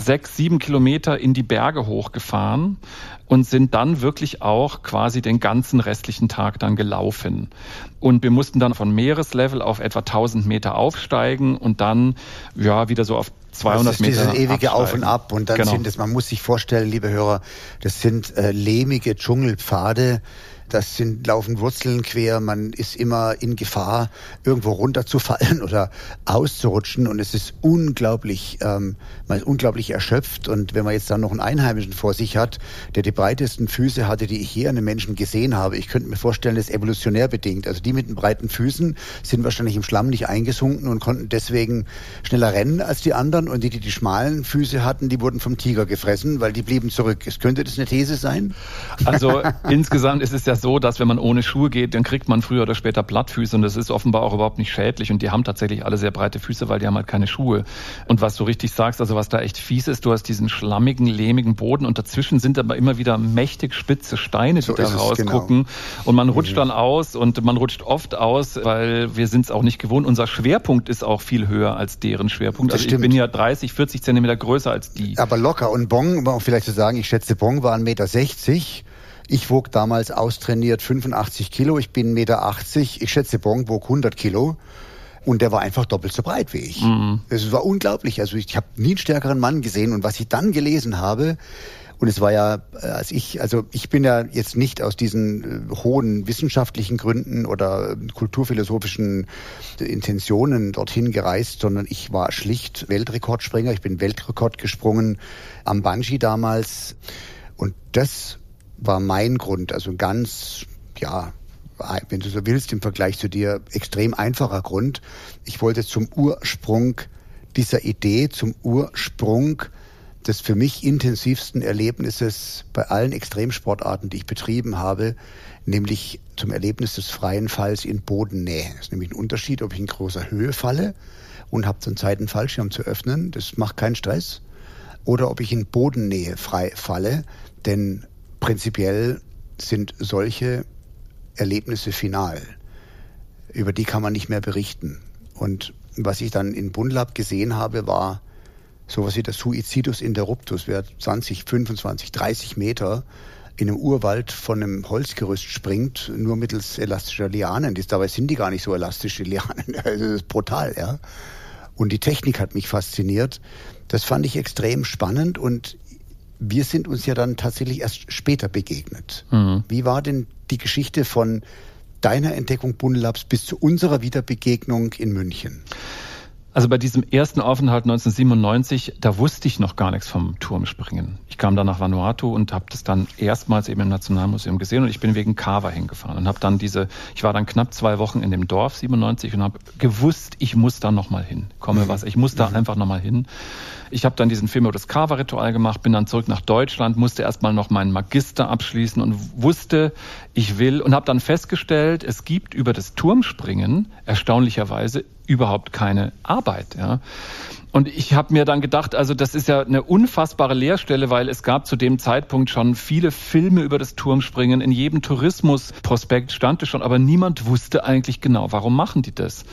sechs, 0.00 0.36
sieben 0.36 0.58
Kilometer 0.58 1.18
in 1.18 1.34
die 1.34 1.42
Berge 1.42 1.86
hochgefahren 1.86 2.78
und 3.26 3.44
sind 3.44 3.74
dann 3.74 4.00
wirklich 4.00 4.42
auch 4.42 4.82
quasi 4.82 5.22
den 5.22 5.38
ganzen 5.38 5.80
restlichen 5.80 6.28
Tag 6.28 6.58
dann 6.58 6.74
gelaufen. 6.74 7.48
Und 8.00 8.22
wir 8.22 8.30
mussten 8.30 8.58
dann 8.58 8.74
von 8.74 8.90
Meereslevel 8.90 9.62
auf 9.62 9.78
etwa 9.78 10.00
1000 10.00 10.46
Meter 10.46 10.74
aufsteigen 10.74 11.56
und 11.56 11.80
dann 11.80 12.16
ja 12.56 12.88
wieder 12.88 13.04
so 13.04 13.16
auf 13.16 13.30
200 13.52 13.86
das 13.86 13.94
ist 13.94 14.00
Meter. 14.00 14.32
Dieses 14.32 14.34
ewige 14.34 14.72
absteigen. 14.72 14.74
Auf 14.74 14.94
und 14.94 15.04
Ab 15.04 15.32
und 15.32 15.50
dann 15.50 15.56
genau. 15.58 15.70
sind 15.70 15.86
es, 15.86 15.98
man 15.98 16.10
muss 16.10 16.28
sich 16.28 16.42
vorstellen, 16.42 16.90
liebe 16.90 17.08
Hörer, 17.08 17.40
das 17.82 18.00
sind 18.00 18.36
äh, 18.36 18.52
lehmige 18.52 19.14
Dschungelpfade, 19.14 20.22
das 20.74 20.96
sind, 20.96 21.26
laufen 21.26 21.60
Wurzeln 21.60 22.02
quer, 22.02 22.40
man 22.40 22.72
ist 22.72 22.96
immer 22.96 23.34
in 23.40 23.56
Gefahr, 23.56 24.10
irgendwo 24.44 24.72
runterzufallen 24.72 25.62
oder 25.64 25.90
auszurutschen 26.24 27.06
und 27.06 27.18
es 27.18 27.34
ist 27.34 27.54
unglaublich, 27.60 28.58
ähm, 28.62 28.96
man 29.28 29.38
ist 29.38 29.46
unglaublich 29.46 29.90
erschöpft 29.90 30.48
und 30.48 30.74
wenn 30.74 30.84
man 30.84 30.94
jetzt 30.94 31.10
dann 31.10 31.20
noch 31.20 31.30
einen 31.30 31.40
Einheimischen 31.40 31.92
vor 31.92 32.14
sich 32.14 32.36
hat, 32.36 32.58
der 32.94 33.02
die 33.02 33.12
breitesten 33.12 33.68
Füße 33.68 34.06
hatte, 34.06 34.26
die 34.26 34.40
ich 34.40 34.54
je 34.54 34.68
an 34.68 34.76
einem 34.76 34.84
Menschen 34.84 35.14
gesehen 35.14 35.56
habe, 35.56 35.76
ich 35.76 35.88
könnte 35.88 36.08
mir 36.08 36.16
vorstellen, 36.16 36.56
das 36.56 36.68
ist 36.68 36.74
evolutionär 36.74 37.28
bedingt. 37.28 37.66
Also 37.66 37.80
die 37.80 37.92
mit 37.92 38.08
den 38.08 38.14
breiten 38.14 38.48
Füßen 38.48 38.96
sind 39.22 39.44
wahrscheinlich 39.44 39.76
im 39.76 39.82
Schlamm 39.82 40.08
nicht 40.08 40.28
eingesunken 40.28 40.88
und 40.88 41.00
konnten 41.00 41.28
deswegen 41.28 41.86
schneller 42.22 42.52
rennen 42.52 42.80
als 42.80 43.00
die 43.02 43.14
anderen 43.14 43.48
und 43.48 43.64
die, 43.64 43.70
die 43.70 43.80
die 43.80 43.92
schmalen 43.92 44.44
Füße 44.44 44.84
hatten, 44.84 45.08
die 45.08 45.20
wurden 45.20 45.40
vom 45.40 45.56
Tiger 45.56 45.86
gefressen, 45.86 46.40
weil 46.40 46.52
die 46.52 46.62
blieben 46.62 46.90
zurück. 46.90 47.26
Es 47.26 47.38
könnte 47.38 47.64
das 47.64 47.78
eine 47.78 47.86
These 47.86 48.16
sein? 48.16 48.54
Also 49.04 49.42
insgesamt 49.68 50.22
ist 50.22 50.32
es 50.32 50.44
ja 50.44 50.56
so, 50.60 50.78
dass 50.78 51.00
wenn 51.00 51.08
man 51.08 51.18
ohne 51.18 51.42
Schuhe 51.42 51.70
geht, 51.70 51.94
dann 51.94 52.02
kriegt 52.02 52.28
man 52.28 52.42
früher 52.42 52.62
oder 52.62 52.74
später 52.74 53.02
Plattfüße 53.02 53.56
und 53.56 53.62
das 53.62 53.76
ist 53.76 53.90
offenbar 53.90 54.22
auch 54.22 54.34
überhaupt 54.34 54.58
nicht 54.58 54.72
schädlich 54.72 55.10
und 55.10 55.22
die 55.22 55.30
haben 55.30 55.44
tatsächlich 55.44 55.84
alle 55.84 55.96
sehr 55.96 56.10
breite 56.10 56.38
Füße, 56.38 56.68
weil 56.68 56.78
die 56.78 56.86
haben 56.86 56.96
halt 56.96 57.06
keine 57.06 57.26
Schuhe. 57.26 57.64
Und 58.06 58.20
was 58.20 58.36
du 58.36 58.44
richtig 58.44 58.72
sagst, 58.72 59.00
also 59.00 59.14
was 59.14 59.28
da 59.28 59.40
echt 59.40 59.58
fies 59.58 59.88
ist, 59.88 60.04
du 60.04 60.12
hast 60.12 60.24
diesen 60.24 60.48
schlammigen, 60.48 61.06
lehmigen 61.06 61.54
Boden 61.54 61.86
und 61.86 61.98
dazwischen 61.98 62.38
sind 62.38 62.58
aber 62.58 62.76
immer 62.76 62.98
wieder 62.98 63.18
mächtig 63.18 63.74
spitze 63.74 64.16
Steine, 64.16 64.60
die 64.60 64.66
so 64.66 64.74
da 64.74 64.84
rausgucken 64.84 65.64
genau. 65.64 65.68
und 66.04 66.14
man 66.14 66.28
rutscht 66.28 66.52
mhm. 66.52 66.56
dann 66.56 66.70
aus 66.70 67.16
und 67.16 67.42
man 67.44 67.56
rutscht 67.56 67.82
oft 67.82 68.14
aus, 68.14 68.58
weil 68.62 69.16
wir 69.16 69.26
sind 69.26 69.46
es 69.46 69.50
auch 69.50 69.62
nicht 69.62 69.78
gewohnt. 69.78 70.06
Unser 70.06 70.26
Schwerpunkt 70.26 70.88
ist 70.88 71.04
auch 71.04 71.20
viel 71.20 71.48
höher 71.48 71.76
als 71.76 71.98
deren 71.98 72.28
Schwerpunkt. 72.28 72.72
Das 72.72 72.80
also 72.80 72.88
stimmt. 72.88 73.04
ich 73.04 73.10
bin 73.10 73.16
ja 73.16 73.26
30, 73.26 73.72
40 73.72 74.02
Zentimeter 74.02 74.36
größer 74.36 74.70
als 74.70 74.92
die. 74.92 75.18
Aber 75.18 75.36
locker 75.36 75.70
und 75.70 75.88
Bong, 75.88 76.18
um 76.18 76.28
auch 76.28 76.42
vielleicht 76.42 76.66
zu 76.66 76.72
sagen, 76.72 76.98
ich 76.98 77.08
schätze, 77.08 77.36
Bong 77.36 77.62
war 77.62 77.76
1,60 77.76 77.82
Meter. 77.82 78.04
Ich 79.32 79.48
wog 79.48 79.70
damals 79.70 80.10
austrainiert 80.10 80.82
85 80.82 81.52
Kilo, 81.52 81.78
ich 81.78 81.90
bin 81.90 82.08
1,80 82.08 82.12
Meter. 82.14 82.60
Ich 82.74 83.12
schätze, 83.12 83.38
Bong 83.38 83.68
wog 83.68 83.84
100 83.84 84.16
Kilo. 84.16 84.56
Und 85.24 85.40
der 85.40 85.52
war 85.52 85.60
einfach 85.60 85.86
doppelt 85.86 86.12
so 86.12 86.24
breit 86.24 86.52
wie 86.52 86.58
ich. 86.58 86.82
Mhm. 86.82 87.20
Es 87.28 87.52
war 87.52 87.64
unglaublich. 87.64 88.20
Also 88.20 88.36
ich 88.36 88.56
habe 88.56 88.66
nie 88.74 88.88
einen 88.88 88.98
stärkeren 88.98 89.38
Mann 89.38 89.60
gesehen. 89.60 89.92
Und 89.92 90.02
was 90.02 90.18
ich 90.18 90.26
dann 90.26 90.50
gelesen 90.50 90.98
habe, 90.98 91.36
und 92.00 92.08
es 92.08 92.20
war 92.20 92.32
ja, 92.32 92.62
äh, 92.82 92.86
als 92.86 93.12
ich, 93.12 93.40
also 93.40 93.66
ich 93.70 93.88
bin 93.88 94.02
ja 94.02 94.24
jetzt 94.24 94.56
nicht 94.56 94.82
aus 94.82 94.96
diesen 94.96 95.70
äh, 95.70 95.74
hohen 95.76 96.26
wissenschaftlichen 96.26 96.96
Gründen 96.96 97.46
oder 97.46 97.94
kulturphilosophischen 98.12 99.28
Intentionen 99.78 100.72
dorthin 100.72 101.12
gereist, 101.12 101.60
sondern 101.60 101.86
ich 101.88 102.12
war 102.12 102.32
schlicht 102.32 102.88
Weltrekordspringer. 102.88 103.70
Ich 103.70 103.80
bin 103.80 104.00
Weltrekord 104.00 104.58
gesprungen 104.58 105.18
am 105.64 105.82
Bungee 105.82 106.18
damals. 106.18 106.96
Und 107.56 107.74
das 107.92 108.39
war 108.80 109.00
mein 109.00 109.38
Grund, 109.38 109.72
also 109.72 109.94
ganz, 109.94 110.66
ja, 110.98 111.32
wenn 112.08 112.20
du 112.20 112.28
so 112.28 112.44
willst, 112.44 112.72
im 112.72 112.82
Vergleich 112.82 113.18
zu 113.18 113.28
dir 113.28 113.60
extrem 113.72 114.14
einfacher 114.14 114.60
Grund. 114.62 115.00
Ich 115.44 115.62
wollte 115.62 115.84
zum 115.84 116.08
Ursprung 116.14 117.00
dieser 117.56 117.84
Idee, 117.84 118.28
zum 118.28 118.54
Ursprung 118.62 119.62
des 120.26 120.40
für 120.40 120.54
mich 120.54 120.84
intensivsten 120.84 121.62
Erlebnisses 121.62 122.64
bei 122.72 122.82
allen 122.88 123.12
Extremsportarten, 123.12 124.10
die 124.10 124.18
ich 124.18 124.26
betrieben 124.26 124.76
habe, 124.76 125.16
nämlich 125.64 126.20
zum 126.36 126.50
Erlebnis 126.50 126.96
des 126.96 127.08
freien 127.08 127.48
Falls 127.48 127.84
in 127.84 128.02
Bodennähe. 128.02 128.68
Das 128.76 128.86
ist 128.86 128.92
nämlich 128.92 129.10
ein 129.10 129.16
Unterschied, 129.16 129.62
ob 129.62 129.72
ich 129.72 129.80
in 129.80 129.86
großer 129.86 130.30
Höhe 130.30 130.52
falle 130.52 130.94
und 131.50 131.66
habe 131.66 131.78
zur 131.80 131.96
Zeit 131.96 132.18
einen 132.18 132.28
Fallschirm 132.28 132.70
zu 132.70 132.82
öffnen, 132.82 133.30
das 133.30 133.56
macht 133.56 133.78
keinen 133.78 133.94
Stress, 133.94 134.42
oder 135.04 135.30
ob 135.30 135.40
ich 135.40 135.52
in 135.52 135.66
Bodennähe 135.66 136.36
frei 136.36 136.72
falle, 136.74 137.24
denn 137.64 138.06
prinzipiell 138.40 139.20
sind 139.60 139.94
solche 139.98 140.64
Erlebnisse 141.36 141.92
final. 141.92 142.40
Über 143.52 143.72
die 143.72 143.84
kann 143.84 144.02
man 144.02 144.12
nicht 144.12 144.28
mehr 144.28 144.40
berichten. 144.40 145.00
Und 145.34 145.74
was 145.96 146.20
ich 146.20 146.30
dann 146.30 146.54
in 146.54 146.72
Bundlab 146.72 147.14
gesehen 147.14 147.56
habe, 147.56 147.86
war 147.86 148.22
sowas 148.86 149.16
wie 149.16 149.22
der 149.22 149.34
Suicidus 149.34 150.00
interruptus, 150.00 150.66
wer 150.66 150.84
20, 150.98 151.44
25, 151.44 152.12
30 152.12 152.56
Meter 152.56 153.04
in 153.56 153.68
einem 153.68 153.78
Urwald 153.78 154.32
von 154.32 154.62
einem 154.62 154.88
Holzgerüst 154.88 155.44
springt, 155.44 156.10
nur 156.16 156.36
mittels 156.36 156.78
elastischer 156.78 157.28
Lianen. 157.28 157.74
Dabei 157.88 158.08
sind 158.08 158.28
die 158.28 158.36
gar 158.36 158.50
nicht 158.50 158.62
so 158.62 158.74
elastische 158.74 159.22
Lianen. 159.22 159.64
Das 159.84 160.00
ist 160.00 160.28
brutal, 160.28 160.74
ja. 160.76 160.98
Und 161.74 161.92
die 161.92 161.98
Technik 161.98 162.40
hat 162.40 162.54
mich 162.54 162.68
fasziniert. 162.68 163.40
Das 163.88 164.04
fand 164.04 164.26
ich 164.26 164.36
extrem 164.36 164.84
spannend 164.84 165.38
und 165.38 165.78
wir 166.40 166.64
sind 166.64 166.88
uns 166.88 167.06
ja 167.06 167.14
dann 167.14 167.36
tatsächlich 167.36 167.82
erst 167.82 168.12
später 168.12 168.48
begegnet. 168.48 169.24
Mhm. 169.30 169.62
Wie 169.68 169.84
war 169.84 170.02
denn 170.02 170.26
die 170.50 170.58
Geschichte 170.58 171.04
von 171.04 171.42
deiner 172.00 172.34
Entdeckung 172.34 172.74
Bundelabs 172.74 173.24
bis 173.24 173.44
zu 173.44 173.58
unserer 173.58 174.02
Wiederbegegnung 174.02 174.94
in 174.94 175.12
München? 175.12 175.62
Also 176.52 176.68
bei 176.68 176.78
diesem 176.78 177.04
ersten 177.04 177.40
Aufenthalt 177.40 177.84
1997, 177.84 178.94
da 179.00 179.18
wusste 179.18 179.46
ich 179.46 179.60
noch 179.60 179.76
gar 179.76 179.92
nichts 179.92 180.08
vom 180.08 180.38
Turmspringen. 180.40 181.18
Ich 181.28 181.38
kam 181.38 181.54
dann 181.54 181.66
nach 181.66 181.78
Vanuatu 181.78 182.34
und 182.34 182.52
habe 182.52 182.64
das 182.70 182.82
dann 182.82 183.06
erstmals 183.18 183.68
eben 183.68 183.80
im 183.82 183.88
Nationalmuseum 183.88 184.58
gesehen 184.58 184.82
und 184.82 184.88
ich 184.88 184.98
bin 184.98 185.14
wegen 185.14 185.36
Kava 185.36 185.70
hingefahren 185.70 186.18
und 186.18 186.26
habe 186.26 186.40
dann 186.40 186.58
diese, 186.58 186.88
ich 187.14 187.22
war 187.22 187.32
dann 187.32 187.46
knapp 187.46 187.72
zwei 187.72 188.00
Wochen 188.00 188.24
in 188.24 188.32
dem 188.32 188.48
Dorf 188.48 188.76
97 188.76 189.32
und 189.34 189.42
habe 189.44 189.60
gewusst, 189.78 190.34
ich 190.40 190.56
muss 190.56 190.80
da 190.80 190.90
nochmal 190.90 191.22
hin. 191.22 191.46
Komme 191.60 191.86
was, 191.86 192.02
ich 192.02 192.16
muss 192.16 192.34
da 192.34 192.50
mhm. 192.50 192.56
einfach 192.56 192.74
nochmal 192.74 193.00
hin. 193.00 193.26
Ich 193.92 194.04
habe 194.04 194.16
dann 194.16 194.28
diesen 194.28 194.48
Film 194.48 194.64
über 194.64 194.72
das 194.72 194.88
Kava-Ritual 194.88 195.52
gemacht, 195.52 195.82
bin 195.82 195.92
dann 195.92 196.08
zurück 196.08 196.26
nach 196.26 196.40
Deutschland, 196.40 196.96
musste 196.96 197.22
erstmal 197.22 197.52
noch 197.52 197.70
meinen 197.70 197.92
Magister 197.92 198.48
abschließen 198.48 199.00
und 199.00 199.40
wusste, 199.40 199.92
ich 200.34 200.58
will 200.58 200.80
und 200.80 200.94
habe 200.94 201.06
dann 201.06 201.20
festgestellt, 201.20 202.02
es 202.02 202.24
gibt 202.24 202.54
über 202.54 202.72
das 202.72 202.94
Turmspringen 202.94 203.88
erstaunlicherweise 204.04 205.04
überhaupt 205.30 205.72
keine 205.72 206.12
Arbeit. 206.24 206.74
Ja. 206.76 206.98
Und 207.70 207.86
ich 207.86 208.14
habe 208.14 208.32
mir 208.32 208.44
dann 208.44 208.60
gedacht, 208.60 208.96
also 208.96 209.14
das 209.14 209.36
ist 209.36 209.46
ja 209.46 209.60
eine 209.60 209.84
unfassbare 209.84 210.54
Leerstelle, 210.54 211.08
weil 211.08 211.28
es 211.28 211.44
gab 211.44 211.68
zu 211.68 211.76
dem 211.76 212.00
Zeitpunkt 212.00 212.50
schon 212.50 212.74
viele 212.74 213.12
Filme 213.12 213.62
über 213.62 213.78
das 213.78 213.94
Turmspringen. 213.94 214.60
In 214.60 214.72
jedem 214.72 215.02
Tourismusprospekt 215.02 216.32
stand 216.32 216.64
es 216.64 216.68
schon, 216.68 216.82
aber 216.82 216.98
niemand 216.98 217.46
wusste 217.46 217.84
eigentlich 217.84 218.20
genau, 218.20 218.50
warum 218.50 218.74
machen 218.74 219.02
die 219.02 219.14
das. 219.14 219.44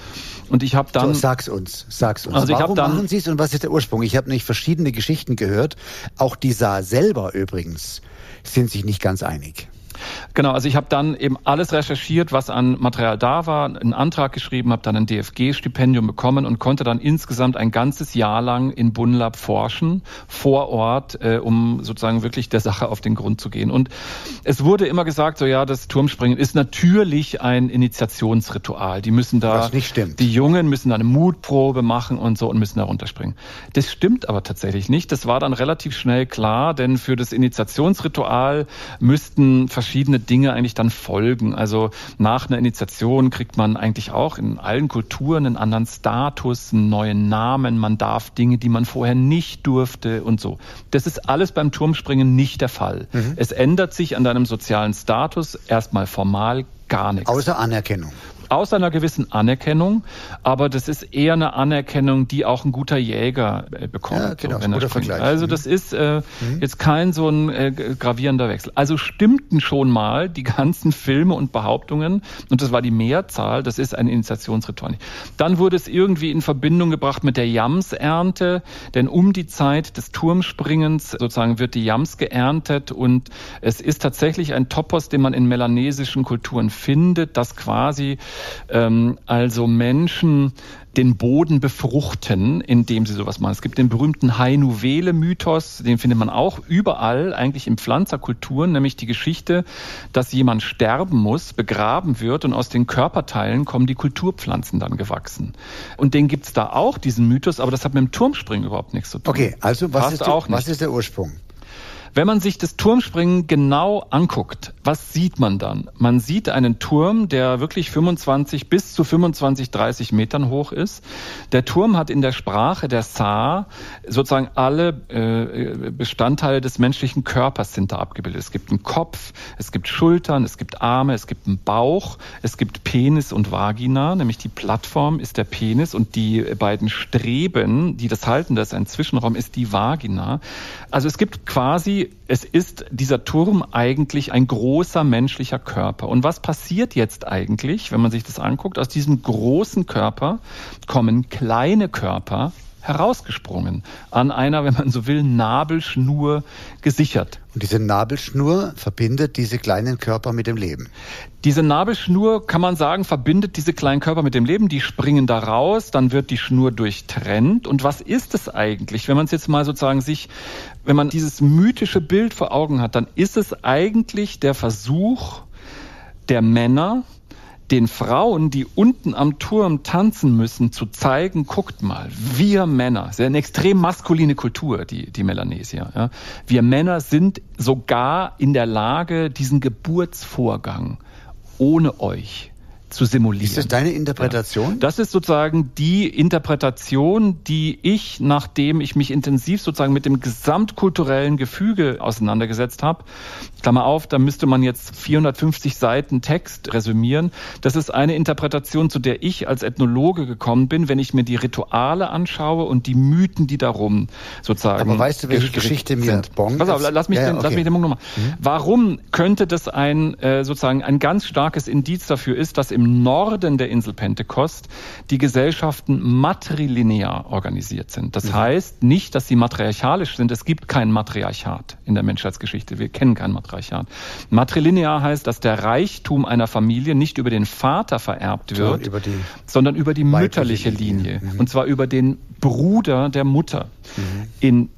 Und 0.50 0.64
ich 0.64 0.74
habe 0.74 0.92
dann. 0.92 1.14
So, 1.14 1.20
sag's 1.20 1.48
uns, 1.48 1.86
sag's 1.90 2.26
uns. 2.26 2.36
Also 2.36 2.54
warum 2.54 2.76
dann, 2.76 2.96
machen 2.96 3.08
sie 3.08 3.18
es 3.18 3.28
und 3.28 3.38
was 3.38 3.54
ist 3.54 3.62
der 3.62 3.72
Ursprung? 3.72 4.02
Ich 4.02 4.18
habe 4.18 4.28
nämlich 4.28 4.44
verschiedene 4.44 4.92
Geschichten 4.92 5.36
gehört. 5.36 5.76
Auch 6.18 6.36
die 6.36 6.54
Saar 6.54 6.82
selber 6.82 7.36
übrigens 7.36 8.02
sind 8.44 8.72
sich 8.72 8.84
nicht 8.84 9.00
ganz 9.00 9.22
einig. 9.22 9.70
Genau, 10.34 10.52
also 10.52 10.68
ich 10.68 10.76
habe 10.76 10.88
dann 10.90 11.16
eben 11.16 11.38
alles 11.44 11.74
recherchiert, 11.74 12.32
was 12.32 12.50
an 12.50 12.78
Material 12.80 13.18
da 13.18 13.46
war, 13.46 13.66
einen 13.66 13.94
Antrag 13.94 14.34
geschrieben, 14.34 14.72
habe 14.72 14.82
dann 14.82 14.96
ein 14.96 15.06
DFG-Stipendium 15.06 16.08
bekommen 16.08 16.46
und 16.46 16.60
konnte 16.60 16.84
dann 16.84 17.00
insgesamt 17.00 17.58
ein 17.58 17.72
ganzes 17.72 18.14
Jahr 18.14 18.42
lang 18.42 18.72
in 18.72 18.94
Bunlab 18.94 19.36
forschen, 19.36 20.02
vor 20.28 20.70
Ort, 20.70 21.20
äh, 21.22 21.38
um 21.38 21.80
sozusagen 21.84 22.24
wirklich 22.24 22.50
der 22.50 22.60
Sache 22.60 22.90
auf 22.90 23.02
den 23.02 23.16
Grund 23.16 23.42
zu 23.42 23.50
gehen. 23.50 23.72
Und 23.72 23.90
es 24.44 24.64
wurde 24.64 24.88
immer 24.88 25.06
gesagt, 25.06 25.38
so 25.38 25.46
ja, 25.46 25.66
das 25.66 25.88
Turmspringen 25.88 26.38
ist 26.38 26.56
natürlich 26.56 27.42
ein 27.42 27.70
Initiationsritual. 27.70 29.02
Die 29.02 29.12
müssen 29.12 29.40
da, 29.40 29.60
was 29.60 29.74
nicht 29.74 29.88
stimmt. 29.88 30.20
die 30.20 30.32
Jungen 30.32 30.68
müssen 30.68 30.90
da 30.90 30.96
eine 30.96 31.04
Mutprobe 31.04 31.82
machen 31.82 32.18
und 32.18 32.38
so 32.38 32.50
und 32.50 32.60
müssen 32.60 32.80
da 32.80 32.86
runterspringen. 32.86 33.36
Das 33.74 33.92
stimmt 33.92 34.30
aber 34.30 34.44
tatsächlich 34.44 34.90
nicht. 34.90 35.12
Das 35.12 35.26
war 35.26 35.40
dann 35.40 35.54
relativ 35.54 35.96
schnell 35.96 36.26
klar, 36.26 36.74
denn 36.74 36.98
für 36.98 37.16
das 37.16 37.32
Initiationsritual 37.32 38.68
müssten 39.00 39.68
verschiedene 39.68 39.87
Dinge 39.94 40.54
eigentlich 40.54 40.74
dann 40.74 40.90
folgen. 40.90 41.56
Also 41.56 41.92
nach 42.18 42.48
einer 42.48 42.58
Initiation 42.58 43.30
kriegt 43.30 43.58
man 43.58 43.78
eigentlich 43.78 44.12
auch 44.12 44.38
in 44.38 44.60
allen 44.60 44.88
Kulturen 44.88 45.46
einen 45.46 45.58
anderen 45.58 45.86
Status, 45.86 46.74
einen 46.74 46.90
neuen 46.90 47.30
Namen. 47.30 47.78
Man 47.78 47.98
darf 47.98 48.30
Dinge, 48.32 48.58
die 48.58 48.70
man 48.70 48.86
vorher 48.86 49.16
nicht 49.16 49.66
durfte 49.66 50.24
und 50.24 50.40
so. 50.40 50.58
Das 50.92 51.08
ist 51.08 51.30
alles 51.30 51.52
beim 51.52 51.72
Turmspringen 51.72 52.36
nicht 52.36 52.62
der 52.62 52.70
Fall. 52.70 53.08
Mhm. 53.12 53.34
Es 53.36 53.52
ändert 53.52 53.94
sich 53.94 54.18
an 54.18 54.24
deinem 54.24 54.46
sozialen 54.46 54.94
Status 54.94 55.56
erstmal 55.56 56.08
formal 56.08 56.66
gar 56.88 57.14
nichts. 57.14 57.30
Außer 57.30 57.58
Anerkennung 57.58 58.12
aus 58.50 58.74
einer 58.74 58.92
gewissen 58.92 59.32
Anerkennung, 59.32 60.04
aber 60.44 60.70
das 60.70 60.88
ist 60.88 61.04
eher 61.04 61.34
eine 61.34 61.54
Anerkennung, 61.54 62.28
die 62.28 62.46
auch 62.46 62.66
ein 62.66 62.72
guter 62.72 62.98
Jäger 62.98 63.66
äh, 63.72 63.88
bekommt. 63.88 64.22
Ja, 64.22 64.34
genau, 64.34 64.60
so, 64.60 64.70
guter 64.70 64.90
Vergleich. 64.90 65.22
Also 65.22 65.46
mhm. 65.46 65.50
das 65.50 65.66
ist 65.66 65.94
äh, 65.94 66.22
mhm. 66.42 66.62
jetzt 66.62 66.80
kein 66.80 67.14
so 67.14 67.30
ein 67.30 67.50
äh, 67.50 67.72
gravierender 67.72 68.50
Wechsel. 68.50 68.72
Also 68.76 68.98
stimmten 68.98 69.60
schon 69.60 69.90
mal 69.90 70.30
die 70.30 70.44
ganzen 70.58 70.92
Filme 70.92 71.34
und 71.34 71.52
Behauptungen 71.52 72.22
und 72.50 72.62
das 72.62 72.72
war 72.72 72.82
die 72.82 72.92
Mehrzahl, 72.92 73.64
das 73.64 73.80
ist 73.80 73.96
ein 73.96 74.08
Initiationsritual. 74.08 74.96
Dann 75.38 75.58
wurde 75.58 75.76
es 75.76 75.88
irgendwie 75.88 76.32
in 76.32 76.42
Verbindung 76.42 76.90
gebracht 76.90 77.24
mit 77.24 77.38
der 77.38 77.50
Jamsernte, 77.50 78.64
denn 78.94 79.08
um 79.08 79.34
die 79.34 79.48
Zeit 79.48 79.98
des 79.98 80.12
Turmspringens 80.12 81.12
sozusagen 81.12 81.60
wird 81.60 81.76
die 81.76 81.84
Jams 81.84 82.18
geerntet 82.18 82.92
und 82.92 83.30
es 83.62 83.82
ist 83.82 84.02
tatsächlich 84.02 84.54
ein 84.54 84.70
Topos, 84.70 85.10
den 85.10 85.22
man 85.22 85.34
in 85.34 85.48
melanesischen 85.48 86.24
Kulturen 86.24 86.70
findet, 86.70 87.38
das 87.38 87.56
quasi 87.56 88.18
ähm, 88.70 89.18
also 89.26 89.68
Menschen 89.68 90.54
den 90.98 91.16
Boden 91.16 91.60
befruchten, 91.60 92.60
indem 92.62 93.06
sie 93.06 93.14
sowas 93.14 93.40
machen. 93.40 93.52
Es 93.52 93.62
gibt 93.62 93.78
den 93.78 93.88
berühmten 93.88 94.40
Hainuvele-Mythos, 94.40 95.84
den 95.86 96.00
findet 96.00 96.18
man 96.18 96.30
auch 96.30 96.60
überall, 96.68 97.34
eigentlich 97.34 97.68
in 97.68 97.78
Pflanzerkulturen, 97.78 98.72
nämlich 98.72 98.96
die 98.96 99.06
Geschichte, 99.06 99.64
dass 100.12 100.32
jemand 100.32 100.64
sterben 100.64 101.18
muss, 101.18 101.54
begraben 101.54 102.20
wird 102.20 102.46
und 102.46 102.54
aus 102.54 102.70
den 102.70 102.88
Körperteilen 102.88 103.66
kommen 103.66 103.86
die 103.86 103.96
Kulturpflanzen 103.96 104.80
dann 104.80 104.98
gewachsen. 104.98 105.54
Und 105.98 106.16
den 106.16 106.28
gibt's 106.28 106.54
da 106.54 106.68
auch, 106.68 106.98
diesen 106.98 107.28
Mythos, 107.28 107.60
aber 107.60 107.70
das 107.70 107.86
hat 107.86 107.94
mit 107.94 108.02
dem 108.02 108.12
Turmspringen 108.12 108.66
überhaupt 108.66 108.94
nichts 108.96 109.12
zu 109.12 109.20
tun. 109.20 109.30
Okay, 109.30 109.56
also 109.62 109.94
was, 109.94 110.14
ist 110.14 110.26
der, 110.26 110.44
was 110.48 110.68
ist 110.68 110.82
der 110.82 110.92
Ursprung? 110.92 111.32
Wenn 112.18 112.26
man 112.26 112.40
sich 112.40 112.58
das 112.58 112.78
Turmspringen 112.78 113.46
genau 113.46 114.08
anguckt, 114.10 114.74
was 114.84 115.14
sieht 115.14 115.40
man 115.40 115.60
dann? 115.60 115.88
Man 116.00 116.20
sieht 116.20 116.50
einen 116.50 116.80
Turm, 116.80 117.30
der 117.30 117.60
wirklich 117.60 117.92
25 117.92 118.70
bis 118.70 118.94
zu 118.96 119.04
25, 119.04 119.70
30 119.70 120.14
Metern 120.14 120.50
hoch 120.50 120.72
ist. 120.72 121.06
Der 121.52 121.64
Turm 121.64 121.96
hat 121.96 122.10
in 122.10 122.24
der 122.24 122.32
Sprache 122.32 122.88
der 122.88 123.04
Saar 123.04 123.68
sozusagen 124.08 124.50
alle 124.56 125.00
äh, 125.10 125.92
Bestandteile 125.92 126.60
des 126.60 126.80
menschlichen 126.80 127.24
Körpers 127.24 127.76
sind 127.76 127.92
da 127.92 127.98
abgebildet. 127.98 128.42
Es 128.42 128.50
gibt 128.50 128.72
einen 128.72 128.82
Kopf, 128.82 129.32
es 129.60 129.72
gibt 129.72 129.88
Schultern, 129.88 130.44
es 130.44 130.58
gibt 130.58 130.82
Arme, 130.82 131.14
es 131.14 131.28
gibt 131.28 131.46
einen 131.46 131.60
Bauch, 131.60 132.18
es 132.42 132.58
gibt 132.58 132.84
Penis 132.84 133.32
und 133.32 133.52
Vagina, 133.52 134.16
nämlich 134.16 134.40
die 134.40 134.50
Plattform 134.50 135.20
ist 135.20 135.38
der 135.38 135.44
Penis 135.44 135.94
und 135.94 136.16
die 136.16 136.42
beiden 136.42 136.90
Streben, 136.90 137.96
die 137.98 138.08
das 138.08 138.26
halten, 138.26 138.56
das 138.56 138.70
ist 138.70 138.74
ein 138.74 138.88
Zwischenraum, 138.88 139.36
ist 139.36 139.56
die 139.56 139.72
Vagina. 139.72 140.40
Also 140.90 141.08
es 141.08 141.20
gibt 141.20 141.46
quasi, 141.46 142.07
es 142.28 142.44
ist 142.44 142.86
dieser 142.92 143.24
Turm 143.24 143.64
eigentlich 143.72 144.32
ein 144.32 144.48
großer 144.48 145.04
menschlicher 145.04 145.60
Körper. 145.60 146.10
Und 146.10 146.24
was 146.24 146.40
passiert 146.40 146.96
jetzt 146.96 147.28
eigentlich, 147.28 147.92
wenn 147.92 148.02
man 148.02 148.12
sich 148.12 148.24
das 148.24 148.40
anguckt? 148.40 148.80
Aus 148.80 148.90
diesem 148.90 149.22
großen 149.22 149.86
Körper 149.86 150.40
kommen 150.88 151.30
kleine 151.30 151.90
Körper 151.90 152.52
herausgesprungen, 152.88 153.84
an 154.12 154.32
einer, 154.32 154.64
wenn 154.64 154.74
man 154.74 154.90
so 154.90 155.08
will, 155.08 155.24
Nabelschnur 155.24 156.44
gesichert. 156.82 157.40
Und 157.54 157.64
diese 157.64 157.80
Nabelschnur 157.80 158.74
verbindet 158.76 159.38
diese 159.38 159.58
kleinen 159.58 159.98
Körper 159.98 160.32
mit 160.32 160.48
dem 160.48 160.58
Leben. 160.58 160.90
Diese 161.44 161.64
Nabelschnur, 161.64 162.46
kann 162.46 162.62
man 162.62 162.76
sagen, 162.76 163.04
verbindet 163.04 163.58
diese 163.58 163.74
kleinen 163.74 164.00
Körper 164.00 164.22
mit 164.22 164.36
dem 164.36 164.46
Leben. 164.46 164.70
Die 164.70 164.82
springen 164.82 165.28
da 165.28 165.40
raus, 165.40 165.92
dann 165.92 166.12
wird 166.12 166.30
die 166.30 166.38
Schnur 166.38 166.72
durchtrennt. 166.72 167.68
Und 167.68 167.84
was 167.84 168.02
ist 168.02 168.34
es 168.34 168.48
eigentlich, 168.50 169.08
wenn 169.08 169.16
man 169.16 169.26
es 169.26 169.32
jetzt 169.32 169.50
mal 169.50 169.66
sozusagen 169.66 170.02
sich, 170.02 170.30
wenn 170.86 170.96
man 170.96 171.10
dieses 171.10 171.42
mythische 171.42 172.02
Bild 172.02 172.34
vor 172.34 172.52
Augen 172.52 172.82
hat, 172.82 172.96
dann 172.96 173.08
ist 173.16 173.38
es 173.38 173.64
eigentlich 173.64 174.40
der 174.40 174.54
Versuch 174.54 175.42
der 176.30 176.42
Männer, 176.42 177.04
den 177.72 177.88
Frauen, 177.88 178.50
die 178.50 178.66
unten 178.66 179.14
am 179.14 179.40
Turm 179.40 179.84
tanzen 179.84 180.36
müssen, 180.36 180.72
zu 180.72 180.86
zeigen, 180.86 181.46
guckt 181.46 181.84
mal, 181.84 182.10
wir 182.12 182.66
Männer, 182.66 183.10
ist 183.10 183.20
ja 183.20 183.26
eine 183.26 183.38
extrem 183.38 183.78
maskuline 183.78 184.36
Kultur, 184.36 184.86
die, 184.86 185.12
die 185.12 185.24
Melanesier. 185.24 185.92
Ja. 185.94 186.10
Wir 186.46 186.62
Männer 186.62 187.02
sind 187.02 187.42
sogar 187.58 188.36
in 188.38 188.54
der 188.54 188.66
Lage, 188.66 189.30
diesen 189.30 189.60
Geburtsvorgang 189.60 190.98
ohne 191.58 192.00
euch 192.00 192.52
zu 192.90 193.06
simulieren. 193.06 193.46
Ist 193.46 193.58
das 193.58 193.68
deine 193.68 193.92
Interpretation? 193.92 194.74
Ja. 194.74 194.78
Das 194.80 195.00
ist 195.00 195.12
sozusagen 195.12 195.72
die 195.78 196.08
Interpretation, 196.08 197.44
die 197.44 197.80
ich, 197.82 198.20
nachdem 198.20 198.82
ich 198.82 198.96
mich 198.96 199.12
intensiv 199.12 199.62
sozusagen 199.62 199.94
mit 199.94 200.06
dem 200.06 200.20
gesamtkulturellen 200.20 201.38
Gefüge 201.38 201.98
auseinandergesetzt 202.00 202.84
habe, 202.84 203.04
Klammer 203.62 203.86
auf, 203.86 204.08
da 204.08 204.20
müsste 204.20 204.46
man 204.46 204.64
jetzt 204.64 204.96
450 204.96 205.76
Seiten 205.76 206.22
Text 206.22 206.74
resümieren. 206.74 207.32
Das 207.62 207.76
ist 207.76 207.94
eine 207.94 208.16
Interpretation, 208.16 208.90
zu 208.90 209.00
der 209.00 209.24
ich 209.24 209.48
als 209.48 209.64
Ethnologe 209.64 210.26
gekommen 210.26 210.68
bin, 210.68 210.88
wenn 210.88 211.00
ich 211.00 211.14
mir 211.14 211.24
die 211.24 211.36
Rituale 211.36 212.10
anschaue 212.10 212.66
und 212.66 212.88
die 212.88 212.96
Mythen, 212.96 213.48
die 213.48 213.58
darum 213.58 214.08
sozusagen. 214.42 214.82
Aber 214.82 215.00
weißt 215.00 215.24
du, 215.24 215.30
welche 215.30 215.50
Geschichte 215.50 215.96
mir 215.96 216.06
sind. 216.06 216.36
Bon 216.36 216.58
Pass 216.58 216.70
auf, 216.70 216.82
lass 216.90 217.10
mich, 217.10 217.20
ja, 217.20 217.26
den, 217.26 217.36
okay. 217.36 217.44
lass 217.44 217.56
mich 217.56 217.64
den 217.64 217.74
Punkt 217.74 217.90
nochmal. 217.90 218.00
Mhm. 218.16 218.34
Warum 218.40 219.00
könnte 219.12 219.48
das 219.48 219.68
ein 219.68 220.14
äh, 220.20 220.44
sozusagen 220.44 220.84
ein 220.84 221.00
ganz 221.00 221.26
starkes 221.26 221.68
Indiz 221.68 222.08
dafür 222.08 222.38
ist, 222.38 222.58
dass 222.58 222.72
im 222.78 223.02
Norden 223.02 223.58
der 223.58 223.70
Insel 223.70 223.94
Pentecost 223.94 224.70
die 225.10 225.18
Gesellschaften 225.18 226.00
matrilinear 226.00 227.26
organisiert 227.32 227.90
sind. 227.90 228.16
Das 228.16 228.26
mhm. 228.26 228.34
heißt 228.34 228.84
nicht, 228.84 229.16
dass 229.16 229.28
sie 229.28 229.36
matriarchalisch 229.36 230.16
sind. 230.16 230.32
Es 230.32 230.46
gibt 230.46 230.68
kein 230.68 230.92
Matriarchat 230.92 231.78
in 231.86 231.96
der 231.96 232.04
Menschheitsgeschichte. 232.04 232.78
Wir 232.78 232.90
kennen 232.90 233.16
kein 233.16 233.32
Matriarchat. 233.32 233.88
Matrilinear 234.30 235.02
heißt, 235.02 235.26
dass 235.26 235.40
der 235.40 235.64
Reichtum 235.64 236.24
einer 236.26 236.46
Familie 236.46 236.94
nicht 236.94 237.18
über 237.18 237.32
den 237.32 237.48
Vater 237.48 237.98
vererbt 237.98 238.56
wird, 238.56 238.86
über 238.86 239.02
sondern 239.48 239.76
über 239.76 239.96
die 239.96 240.04
mütterliche 240.04 240.70
Linie. 240.70 241.20
Mhm. 241.20 241.40
Und 241.40 241.50
zwar 241.50 241.66
über 241.66 241.88
den 241.88 242.20
Bruder 242.40 243.10
der 243.10 243.24
Mutter. 243.24 243.70
Mhm. 243.98 244.28
In 244.40 244.70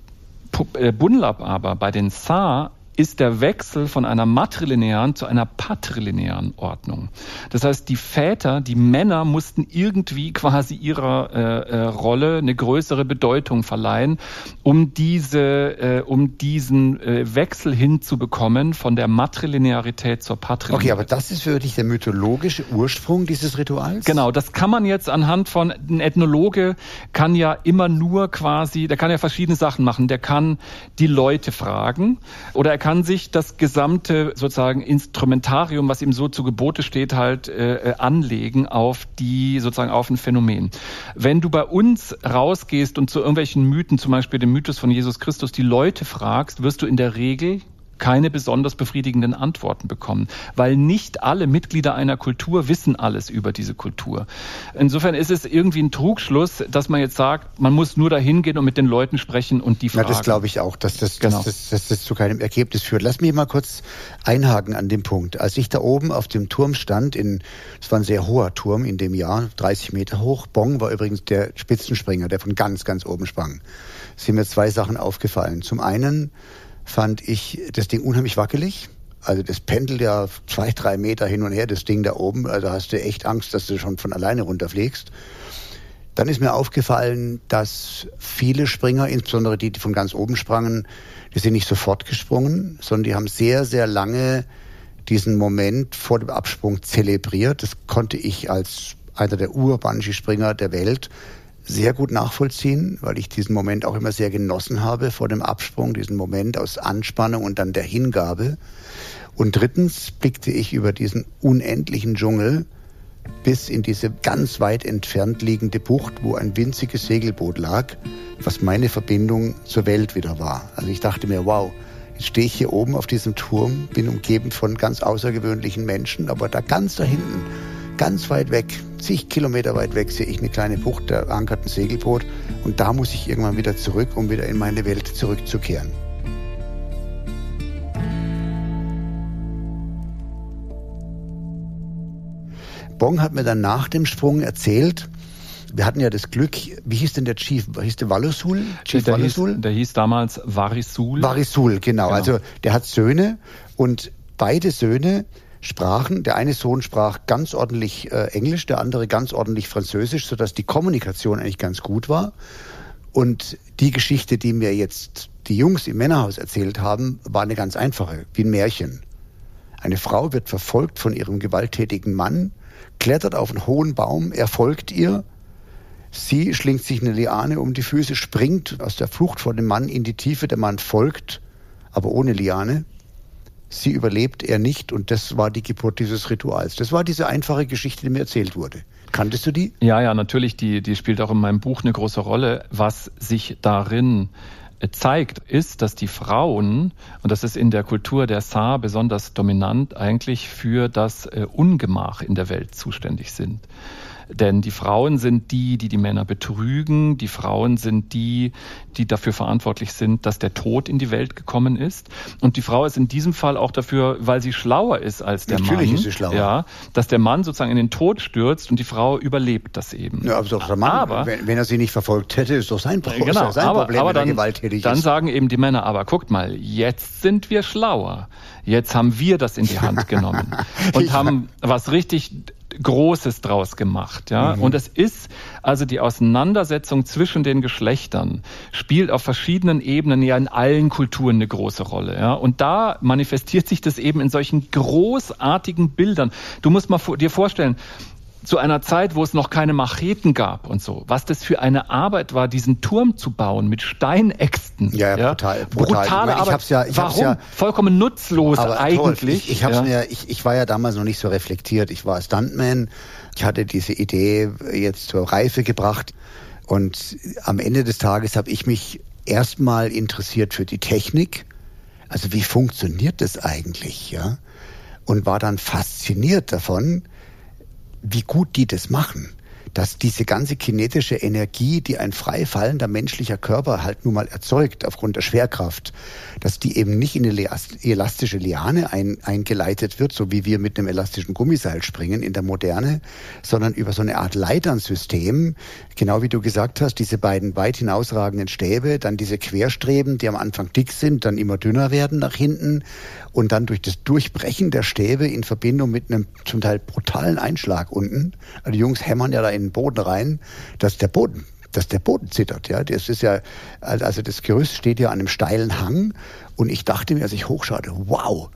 äh, 0.76 0.94
Bunlab 0.94 1.42
aber, 1.42 1.76
bei 1.76 1.92
den 1.92 2.10
Saar, 2.10 2.72
ist 3.00 3.22
der 3.22 3.40
Wechsel 3.40 3.88
von 3.88 4.04
einer 4.04 4.26
matrilinearen 4.26 5.16
zu 5.16 5.26
einer 5.26 5.46
patrilinearen 5.46 6.54
Ordnung. 6.58 7.08
Das 7.50 7.64
heißt, 7.64 7.88
die 7.88 7.96
Väter, 7.96 8.60
die 8.60 8.76
Männer 8.76 9.24
mussten 9.24 9.66
irgendwie 9.70 10.34
quasi 10.34 10.76
ihrer 10.76 11.30
äh, 11.34 11.70
äh, 11.70 11.82
Rolle 11.86 12.40
eine 12.40 12.54
größere 12.54 13.06
Bedeutung 13.06 13.64
verleihen, 13.64 14.18
um 14.64 14.94
diese, 14.94 15.40
äh, 15.40 16.02
um 16.02 16.38
diesen 16.38 17.00
äh, 17.00 17.36
Wechsel 17.36 17.74
hinzubekommen 17.74 18.74
von 18.74 18.98
der 18.98 19.08
Matrilinearität 19.08 20.22
zur 20.22 20.36
Patrilinearität. 20.36 20.92
Okay, 20.92 20.92
aber 20.92 21.06
das 21.06 21.32
ist 21.32 21.44
für 21.44 21.58
dich 21.60 21.76
der 21.76 21.86
mythologische 21.86 22.66
Ursprung 22.70 23.26
dieses 23.26 23.58
Rituals? 23.58 24.04
Genau, 24.04 24.32
das 24.32 24.52
kann 24.52 24.70
man 24.70 24.84
jetzt 24.84 25.10
anhand 25.10 25.48
von, 25.48 25.72
ein 25.72 26.02
Ethnologe 26.02 26.76
kann 27.14 27.34
ja 27.34 27.54
immer 27.64 27.88
nur 27.88 28.30
quasi, 28.30 28.90
der 28.90 28.98
kann 28.98 29.10
ja 29.10 29.18
verschiedene 29.18 29.56
Sachen 29.56 29.86
machen. 29.86 30.10
Der 30.10 30.18
kann 30.18 30.58
die 31.00 31.08
Leute 31.08 31.54
fragen 31.54 32.18
oder 32.54 32.72
er 32.72 32.78
kann 32.78 32.88
kann 32.89 33.04
sich 33.04 33.30
das 33.30 33.58
gesamte 33.58 34.34
sozusagen 34.36 34.82
Instrumentarium, 34.82 35.88
was 35.88 36.02
ihm 36.02 36.12
so 36.12 36.28
zu 36.28 36.43
Gebote 36.43 36.82
steht, 36.82 37.13
halt 37.13 37.47
äh, 37.47 37.93
anlegen 37.99 38.65
auf 38.65 39.08
die 39.19 39.60
sozusagen 39.60 39.91
auf 39.91 40.10
ein 40.10 40.17
Phänomen. 40.17 40.71
Wenn 41.13 41.39
du 41.39 41.52
bei 41.52 41.63
uns 41.63 42.17
rausgehst 42.25 42.97
und 42.97 43.12
zu 43.12 43.19
irgendwelchen 43.19 43.63
Mythen, 43.63 43.99
zum 43.99 44.12
Beispiel 44.12 44.39
dem 44.39 44.52
Mythos 44.54 44.80
von 44.80 44.89
Jesus 44.89 45.19
Christus, 45.19 45.52
die 45.52 45.62
Leute 45.62 46.04
fragst, 46.04 46.63
wirst 46.63 46.82
du 46.82 46.88
in 46.88 46.97
der 46.97 47.15
Regel 47.15 47.62
keine 48.00 48.30
besonders 48.30 48.76
befriedigenden 48.76 49.34
Antworten 49.34 49.88
bekommen, 49.88 50.28
weil 50.56 50.76
nicht 50.76 51.24
alle 51.24 51.48
Mitglieder 51.48 51.96
einer 51.96 52.18
Kultur 52.18 52.68
wissen 52.68 52.96
alles 52.96 53.30
über 53.30 53.52
diese 53.52 53.76
Kultur. 53.76 54.26
Insofern 54.74 55.16
ist 55.16 55.32
es 55.32 55.46
irgendwie 55.46 55.84
ein 55.84 55.92
Trugschluss, 55.92 56.64
dass 56.70 56.90
man 56.90 57.00
jetzt 57.02 57.16
sagt, 57.16 57.60
man 57.60 57.74
muss 57.74 57.98
nur 57.98 58.10
dahin 58.10 58.42
gehen 58.42 58.58
und 58.58 58.66
mit 58.66 58.78
den 58.78 58.86
Leuten 58.86 59.18
sprechen 59.18 59.62
und 59.62 59.82
die 59.82 59.90
fragen. 59.90 60.08
Ja, 60.08 60.14
das 60.14 60.24
glaube 60.24 60.48
ich 60.48 60.60
auch, 60.60 60.76
dass 60.76 60.98
das, 60.98 61.20
genau. 61.20 61.38
dass, 61.38 61.46
das, 61.46 61.70
dass 61.70 61.88
das 61.90 62.04
zu 62.04 62.16
keinem 62.16 62.40
Ergebnis 62.40 62.84
führt. 62.84 63.02
Lass 63.02 63.22
mich 63.22 63.34
mal 63.34 63.46
kurz 63.46 63.84
einhaken 64.24 64.76
an 64.76 64.90
dem 64.90 65.04
Punkt. 65.04 65.40
Als 65.40 65.58
ich 65.58 65.70
da 65.70 65.80
oben 65.80 66.12
auf 66.12 66.28
dem 66.28 66.50
Turm 66.50 66.74
stand, 66.74 67.16
in, 67.16 67.42
es 67.82 67.92
war 67.92 68.00
ein 68.00 68.04
sehr 68.04 68.28
hoher 68.28 68.54
Turm 68.54 68.86
in 68.86 68.98
dem 68.98 69.14
Jahr, 69.14 69.50
30 69.58 69.94
Meter 69.94 70.20
hoch. 70.22 70.48
Bong 70.48 70.82
war 70.82 70.92
übrigens 70.92 71.24
der 71.26 71.52
Spitzenspringer, 71.56 72.28
der 72.28 72.40
von 72.40 72.56
ganz, 72.56 72.86
ganz 72.86 73.06
oben 73.06 73.26
sprang. 73.26 73.62
sind 74.16 74.36
mir 74.36 74.46
zwei 74.46 74.70
Sachen 74.70 74.98
aufgefallen. 74.98 75.62
Zum 75.62 75.80
einen 75.80 76.32
fand 76.89 77.28
ich 77.28 77.62
das 77.73 77.88
Ding 77.88 78.02
unheimlich 78.02 78.38
wackelig. 78.38 78.89
Also 79.21 79.43
das 79.43 79.60
pendelt 79.60 80.02
ja 80.02 80.28
zwei, 80.47 80.71
drei 80.71 80.97
Meter 80.97 81.28
hin 81.28 81.43
und 81.43 81.52
her, 81.52 81.67
das 81.67 81.84
Ding 81.84 82.04
da 82.04 82.13
oben. 82.13 82.47
Also 82.47 82.69
hast 82.69 82.91
du 82.93 83.02
echt 83.02 83.25
Angst, 83.25 83.54
dass 83.54 83.67
du 83.67 83.78
schon 83.78 83.97
von 83.97 84.13
alleine 84.13 84.43
runterfliegst. 84.43 85.12
Dann 86.15 86.28
ist 86.28 86.41
mir 86.41 86.54
aufgefallen, 86.54 87.41
dass 87.47 88.08
viele 88.17 88.67
Springer, 88.67 89.08
insbesondere 89.08 89.58
die, 89.58 89.71
die 89.71 89.80
von 89.80 89.93
ganz 89.93 90.13
oben 90.13 90.36
sprangen, 90.36 90.88
die 91.34 91.39
sind 91.39 91.54
nicht 91.54 91.67
sofort 91.67 92.06
gesprungen, 92.06 92.80
sondern 92.82 93.04
die 93.04 93.15
haben 93.15 93.28
sehr, 93.28 93.65
sehr 93.65 93.88
lange 93.88 94.45
diesen 95.08 95.38
Moment 95.38 95.95
vor 95.95 96.19
dem 96.19 96.30
Absprung 96.30 96.82
zelebriert. 96.82 97.63
Das 97.63 97.71
konnte 97.88 98.17
ich 98.17 98.49
als 98.49 98.95
einer 99.15 99.38
der 99.38 99.56
Ur-Bungee-Springer 99.56 100.54
der 100.54 100.71
Welt 100.71 101.10
sehr 101.70 101.94
gut 101.94 102.12
nachvollziehen, 102.12 102.98
weil 103.02 103.20
ich 103.20 103.30
diesen 103.30 103.54
Moment 103.54 103.86
auch 103.86 103.96
immer 103.96 104.12
sehr 104.12 104.32
genossen 104.32 104.84
habe 104.84 105.12
vor 105.12 105.28
dem 105.28 105.44
Absprung, 105.44 105.94
diesen 105.94 106.16
Moment 106.16 106.58
aus 106.58 106.80
Anspannung 106.80 107.44
und 107.44 107.60
dann 107.60 107.74
der 107.74 107.84
Hingabe. 107.84 108.58
Und 109.36 109.52
drittens 109.52 110.10
blickte 110.12 110.52
ich 110.52 110.74
über 110.74 110.92
diesen 110.92 111.26
unendlichen 111.42 112.16
Dschungel 112.16 112.66
bis 113.44 113.70
in 113.70 113.84
diese 113.84 114.10
ganz 114.10 114.60
weit 114.60 114.84
entfernt 114.84 115.44
liegende 115.44 115.80
Bucht, 115.80 116.24
wo 116.24 116.34
ein 116.34 116.58
winziges 116.58 117.06
Segelboot 117.06 117.60
lag, 117.60 117.96
was 118.44 118.64
meine 118.64 118.90
Verbindung 118.90 119.54
zur 119.64 119.86
Welt 119.86 120.16
wieder 120.16 120.40
war. 120.40 120.70
Also 120.76 120.90
ich 120.90 121.00
dachte 121.00 121.28
mir, 121.28 121.46
wow, 121.46 121.72
jetzt 122.14 122.26
stehe 122.26 122.48
ich 122.48 122.54
hier 122.54 122.74
oben 122.74 122.96
auf 122.96 123.06
diesem 123.06 123.36
Turm, 123.36 123.88
bin 123.94 124.10
umgeben 124.10 124.50
von 124.50 124.76
ganz 124.76 125.04
außergewöhnlichen 125.04 125.86
Menschen, 125.86 126.30
aber 126.30 126.50
da 126.50 126.62
ganz 126.62 126.96
da 126.96 127.04
hinten 127.04 127.44
Ganz 128.00 128.30
weit 128.30 128.50
weg, 128.50 128.80
zig 129.02 129.28
Kilometer 129.28 129.76
weit 129.76 129.94
weg, 129.94 130.10
sehe 130.10 130.26
ich 130.26 130.40
eine 130.40 130.48
kleine 130.48 130.78
Bucht, 130.78 131.12
da 131.12 131.24
ankert 131.24 131.66
ein 131.66 131.68
Segelboot 131.68 132.26
und 132.64 132.80
da 132.80 132.94
muss 132.94 133.14
ich 133.14 133.28
irgendwann 133.28 133.58
wieder 133.58 133.76
zurück, 133.76 134.16
um 134.16 134.30
wieder 134.30 134.46
in 134.48 134.58
meine 134.58 134.86
Welt 134.86 135.06
zurückzukehren. 135.06 135.92
Bong 142.98 143.22
hat 143.22 143.34
mir 143.34 143.44
dann 143.44 143.60
nach 143.60 143.90
dem 143.90 144.06
Sprung 144.06 144.40
erzählt, 144.40 145.10
wir 145.74 145.86
hatten 145.86 146.00
ja 146.00 146.10
das 146.10 146.32
Glück, 146.32 146.56
wie 146.86 146.96
hieß 146.96 147.12
denn 147.12 147.26
der 147.26 147.36
Chief? 147.36 147.66
Hieß 147.82 147.98
der 147.98 148.10
Wallisul? 148.10 148.64
Chief 148.86 149.04
der 149.04 149.16
Wallisul? 149.16 149.56
Hieß, 149.56 149.62
der 149.62 149.72
hieß 149.72 149.92
damals 149.92 150.40
Varisul. 150.46 151.22
Varisul, 151.22 151.82
genau. 151.82 152.06
genau. 152.06 152.16
Also 152.16 152.40
der 152.64 152.72
hat 152.72 152.86
Söhne 152.86 153.40
und 153.76 154.14
beide 154.38 154.72
Söhne 154.72 155.26
sprachen. 155.62 156.24
Der 156.24 156.36
eine 156.36 156.54
Sohn 156.54 156.82
sprach 156.82 157.26
ganz 157.26 157.54
ordentlich 157.54 158.12
äh, 158.12 158.28
Englisch, 158.28 158.65
der 158.65 158.80
andere 158.80 159.08
ganz 159.08 159.34
ordentlich 159.34 159.67
Französisch, 159.67 160.26
sodass 160.26 160.54
die 160.54 160.63
Kommunikation 160.63 161.39
eigentlich 161.39 161.58
ganz 161.58 161.82
gut 161.82 162.10
war. 162.10 162.34
Und 163.12 163.58
die 163.80 163.91
Geschichte, 163.91 164.38
die 164.38 164.54
mir 164.54 164.76
jetzt 164.76 165.30
die 165.48 165.58
Jungs 165.58 165.88
im 165.88 165.98
Männerhaus 165.98 166.38
erzählt 166.38 166.80
haben, 166.80 167.19
war 167.24 167.41
eine 167.41 167.56
ganz 167.56 167.76
einfache, 167.76 168.26
wie 168.34 168.43
ein 168.43 168.52
Märchen. 168.52 169.02
Eine 169.82 169.98
Frau 169.98 170.34
wird 170.34 170.50
verfolgt 170.50 171.00
von 171.00 171.13
ihrem 171.13 171.39
gewalttätigen 171.39 172.13
Mann, 172.13 172.52
klettert 173.00 173.34
auf 173.34 173.50
einen 173.50 173.65
hohen 173.65 173.95
Baum, 173.95 174.32
er 174.32 174.48
folgt 174.48 174.91
ihr, 174.91 175.24
sie 176.12 176.54
schlingt 176.54 176.84
sich 176.84 177.02
eine 177.02 177.13
Liane 177.13 177.60
um 177.60 177.74
die 177.74 177.82
Füße, 177.82 178.15
springt 178.15 178.78
aus 178.82 178.98
der 178.98 179.08
Flucht 179.08 179.39
vor 179.39 179.54
dem 179.54 179.65
Mann 179.65 179.88
in 179.88 180.04
die 180.04 180.15
Tiefe, 180.15 180.48
der 180.48 180.58
Mann 180.58 180.80
folgt, 180.80 181.41
aber 181.91 182.10
ohne 182.10 182.34
Liane. 182.34 182.86
Sie 183.70 183.92
überlebt 183.92 184.44
er 184.44 184.60
nicht 184.60 184.92
und 184.92 185.12
das 185.12 185.38
war 185.38 185.52
die 185.52 185.62
Geburt 185.62 186.00
dieses 186.00 186.30
Rituals. 186.30 186.76
Das 186.76 186.92
war 186.92 187.04
diese 187.04 187.28
einfache 187.28 187.68
Geschichte, 187.68 188.02
die 188.02 188.10
mir 188.10 188.20
erzählt 188.20 188.56
wurde. 188.56 188.82
Kanntest 189.12 189.46
du 189.46 189.52
die? 189.52 189.74
Ja, 189.82 190.02
ja, 190.02 190.14
natürlich. 190.14 190.56
Die, 190.56 190.82
die 190.82 190.96
spielt 190.96 191.22
auch 191.22 191.32
in 191.32 191.38
meinem 191.38 191.60
Buch 191.60 191.84
eine 191.84 191.94
große 191.94 192.20
Rolle. 192.20 192.66
Was 192.72 193.12
sich 193.20 193.58
darin 193.62 194.30
zeigt, 194.92 195.40
ist, 195.40 195.82
dass 195.82 195.96
die 195.96 196.08
Frauen, 196.08 196.94
und 197.22 197.32
das 197.32 197.44
ist 197.44 197.58
in 197.58 197.70
der 197.70 197.84
Kultur 197.84 198.28
der 198.28 198.42
Saar 198.42 198.80
besonders 198.80 199.34
dominant, 199.34 199.98
eigentlich 199.98 200.48
für 200.48 200.88
das 200.90 201.26
äh, 201.26 201.46
Ungemach 201.52 202.22
in 202.22 202.36
der 202.36 202.50
Welt 202.50 202.76
zuständig 202.76 203.32
sind. 203.32 203.60
Denn 204.32 204.62
die 204.62 204.72
Frauen 204.72 205.18
sind 205.18 205.52
die, 205.52 205.78
die 205.78 205.89
die 205.89 205.98
Männer 205.98 206.24
betrügen. 206.24 207.18
Die 207.18 207.28
Frauen 207.28 207.78
sind 207.78 208.13
die, 208.13 208.52
die 208.96 209.08
dafür 209.08 209.34
verantwortlich 209.34 209.92
sind, 209.92 210.26
dass 210.26 210.38
der 210.38 210.54
Tod 210.54 210.88
in 210.88 211.00
die 211.00 211.10
Welt 211.10 211.36
gekommen 211.36 211.76
ist. 211.76 212.10
Und 212.39 212.56
die 212.56 212.62
Frau 212.62 212.86
ist 212.86 212.96
in 212.96 213.08
diesem 213.08 213.34
Fall 213.34 213.58
auch 213.58 213.72
dafür, 213.72 214.18
weil 214.20 214.42
sie 214.42 214.54
schlauer 214.54 215.00
ist 215.00 215.24
als 215.24 215.48
der 215.48 215.60
Natürlich 215.60 215.70
Mann. 215.70 215.80
Natürlich 215.80 215.94
ist 215.94 216.04
sie 216.04 216.12
schlauer. 216.12 216.34
Ja, 216.36 216.65
dass 216.94 217.08
der 217.08 217.18
Mann 217.18 217.44
sozusagen 217.44 217.72
in 217.72 217.78
den 217.78 217.89
Tod 217.89 218.22
stürzt 218.22 218.70
und 218.70 218.80
die 218.80 218.84
Frau 218.84 219.18
überlebt 219.18 219.76
das 219.76 219.94
eben. 219.94 220.22
Ja, 220.24 220.38
aber 220.38 220.48
doch 220.48 220.68
der 220.68 220.76
Mann, 220.76 220.92
aber, 220.92 221.26
wenn, 221.26 221.48
wenn, 221.48 221.58
er 221.58 221.65
sie 221.65 221.80
nicht 221.80 221.92
verfolgt 221.92 222.38
hätte, 222.38 222.54
ist 222.54 222.70
doch 222.70 222.80
sein, 222.80 223.02
Problem. 223.02 223.26
genau, 223.26 223.52
sein 223.52 223.65
aber, 223.65 223.82
Problem, 223.82 224.02
aber 224.02 224.13
dann, 224.13 224.28
gewalttätig 224.28 224.84
dann 224.84 224.98
ist. 224.98 225.04
sagen 225.04 225.28
eben 225.28 225.50
die 225.50 225.58
Männer, 225.58 225.86
aber 225.86 226.06
guckt 226.06 226.30
mal, 226.30 226.56
jetzt 226.56 227.22
sind 227.22 227.50
wir 227.50 227.63
schlauer. 227.63 228.28
Jetzt 228.63 228.94
haben 228.94 229.18
wir 229.18 229.39
das 229.39 229.58
in 229.58 229.65
die 229.65 229.80
Hand 229.80 230.08
genommen 230.08 230.52
und 230.94 231.12
haben 231.12 231.50
was 231.62 231.92
richtig 231.92 232.32
Großes 232.82 233.42
draus 233.42 233.76
gemacht, 233.76 234.32
ja. 234.32 234.56
Mhm. 234.56 234.62
Und 234.62 234.76
es 234.76 234.88
ist 234.88 235.30
also 235.62 235.86
die 235.86 236.00
Auseinandersetzung 236.00 237.06
zwischen 237.06 237.44
den 237.44 237.62
Geschlechtern 237.62 238.44
spielt 238.72 239.12
auf 239.12 239.24
verschiedenen 239.24 239.82
Ebenen 239.82 240.22
ja 240.22 240.38
in 240.38 240.48
allen 240.48 240.90
Kulturen 240.90 241.38
eine 241.38 241.48
große 241.48 241.84
Rolle, 241.84 242.18
ja. 242.18 242.34
Und 242.34 242.62
da 242.62 242.98
manifestiert 243.02 243.68
sich 243.68 243.82
das 243.82 243.98
eben 243.98 244.22
in 244.22 244.30
solchen 244.30 244.70
großartigen 244.72 245.92
Bildern. 245.92 246.32
Du 246.62 246.70
musst 246.70 246.90
mal 246.90 247.00
dir 247.18 247.30
vorstellen, 247.30 247.76
zu 248.43 248.58
einer 248.58 248.82
Zeit, 248.82 249.15
wo 249.15 249.23
es 249.23 249.34
noch 249.34 249.49
keine 249.49 249.73
Macheten 249.73 250.34
gab 250.34 250.67
und 250.67 250.82
so, 250.82 251.04
was 251.08 251.25
das 251.25 251.43
für 251.43 251.60
eine 251.60 251.89
Arbeit 251.89 252.34
war, 252.34 252.47
diesen 252.47 252.82
Turm 252.82 253.17
zu 253.17 253.32
bauen 253.32 253.67
mit 253.67 253.82
Steinäxten. 253.82 254.95
Ja, 254.95 255.17
ja, 255.17 255.30
brutal. 255.30 255.65
brutal. 255.65 256.06
Brutale 256.06 256.32
ich 256.32 256.38
Arbeit. 256.38 256.69
Ja, 256.69 256.86
ich 256.86 256.97
Warum? 256.97 257.21
Ja, 257.21 257.38
Vollkommen 257.52 257.97
nutzlos 257.97 258.58
aber 258.58 258.80
eigentlich. 258.80 259.49
ich, 259.49 259.52
ich, 259.52 259.63
hab's 259.63 259.75
ja. 259.75 259.82
mir, 259.82 260.08
ich, 260.10 260.30
ich 260.30 260.45
war 260.45 260.56
ja 260.56 260.65
damals 260.65 260.95
noch 260.95 261.04
nicht 261.04 261.19
so 261.19 261.28
reflektiert. 261.28 261.91
Ich 261.91 262.06
war 262.06 262.21
Stuntman. 262.21 262.89
Ich 263.36 263.43
hatte 263.43 263.65
diese 263.65 263.93
Idee 263.93 264.49
jetzt 264.73 265.10
zur 265.10 265.32
Reife 265.32 265.63
gebracht. 265.63 266.13
Und 266.65 267.17
am 267.43 267.60
Ende 267.60 267.84
des 267.84 267.97
Tages 267.97 268.36
habe 268.36 268.49
ich 268.52 268.65
mich 268.65 269.02
erstmal 269.25 269.91
interessiert 269.91 270.54
für 270.54 270.65
die 270.65 270.78
Technik. 270.78 271.45
Also 272.08 272.32
wie 272.32 272.41
funktioniert 272.41 273.21
das 273.21 273.38
eigentlich, 273.38 274.12
ja? 274.12 274.38
Und 275.06 275.25
war 275.25 275.39
dann 275.39 275.58
fasziniert 275.58 276.52
davon, 276.52 277.04
wie 278.02 278.22
gut 278.22 278.56
die 278.56 278.68
das 278.68 278.90
machen 278.90 279.34
dass 279.74 279.98
diese 279.98 280.26
ganze 280.26 280.56
kinetische 280.56 281.16
Energie, 281.16 281.82
die 281.82 281.98
ein 281.98 282.12
frei 282.12 282.46
fallender 282.46 282.88
menschlicher 282.88 283.38
Körper 283.38 283.84
halt 283.84 284.06
nun 284.06 284.14
mal 284.14 284.28
erzeugt 284.28 284.86
aufgrund 284.86 285.16
der 285.16 285.22
Schwerkraft, 285.22 285.94
dass 286.40 286.60
die 286.60 286.78
eben 286.78 286.98
nicht 286.98 287.16
in 287.16 287.26
eine 287.26 287.50
elastische 287.82 288.38
Liane 288.38 288.92
ein, 288.92 289.18
eingeleitet 289.24 290.00
wird, 290.00 290.12
so 290.12 290.32
wie 290.32 290.46
wir 290.46 290.60
mit 290.60 290.78
einem 290.78 290.88
elastischen 290.88 291.34
Gummiseil 291.34 291.84
springen 291.84 292.24
in 292.24 292.34
der 292.34 292.44
Moderne, 292.44 293.02
sondern 293.44 293.74
über 293.74 293.94
so 293.94 294.02
eine 294.02 294.18
Art 294.18 294.36
Leiternsystem, 294.36 295.56
genau 295.96 296.22
wie 296.22 296.30
du 296.30 296.42
gesagt 296.42 296.82
hast, 296.82 296.96
diese 296.96 297.18
beiden 297.18 297.56
weit 297.56 297.78
hinausragenden 297.78 298.48
Stäbe, 298.48 299.00
dann 299.00 299.18
diese 299.18 299.38
Querstreben, 299.38 300.18
die 300.18 300.28
am 300.28 300.36
Anfang 300.36 300.72
dick 300.74 300.92
sind, 300.92 301.26
dann 301.26 301.38
immer 301.38 301.58
dünner 301.58 301.92
werden 301.92 302.20
nach 302.20 302.36
hinten 302.36 302.84
und 303.32 303.52
dann 303.52 303.66
durch 303.66 303.82
das 303.82 304.04
Durchbrechen 304.04 304.72
der 304.72 304.84
Stäbe 304.84 305.28
in 305.28 305.44
Verbindung 305.44 305.92
mit 305.92 306.12
einem 306.12 306.26
zum 306.46 306.62
Teil 306.62 306.80
brutalen 306.80 307.38
Einschlag 307.38 307.92
unten, 307.92 308.34
also 308.64 308.72
die 308.72 308.80
Jungs 308.80 309.06
hämmern 309.06 309.32
ja 309.32 309.42
da 309.42 309.50
in 309.60 309.65
den 309.67 309.72
Boden 309.72 310.00
rein, 310.00 310.39
dass 310.80 310.98
der 310.98 311.08
Boden 311.08 311.45
dass 311.72 311.88
der 311.88 312.00
Boden 312.00 312.32
zittert, 312.32 312.67
ja. 312.67 312.84
Das 312.84 313.10
ist 313.10 313.22
ja, 313.22 313.41
also 313.80 314.24
das 314.24 314.41
Gerüst 314.41 314.76
steht 314.76 315.00
ja 315.00 315.10
an 315.10 315.19
einem 315.19 315.28
steilen 315.28 315.80
Hang 315.80 316.15
und 316.56 316.69
ich 316.69 316.84
dachte 316.84 317.13
mir, 317.13 317.22
als 317.22 317.34
ich 317.34 317.48
hochschaute, 317.48 317.91
wow, 317.93 318.50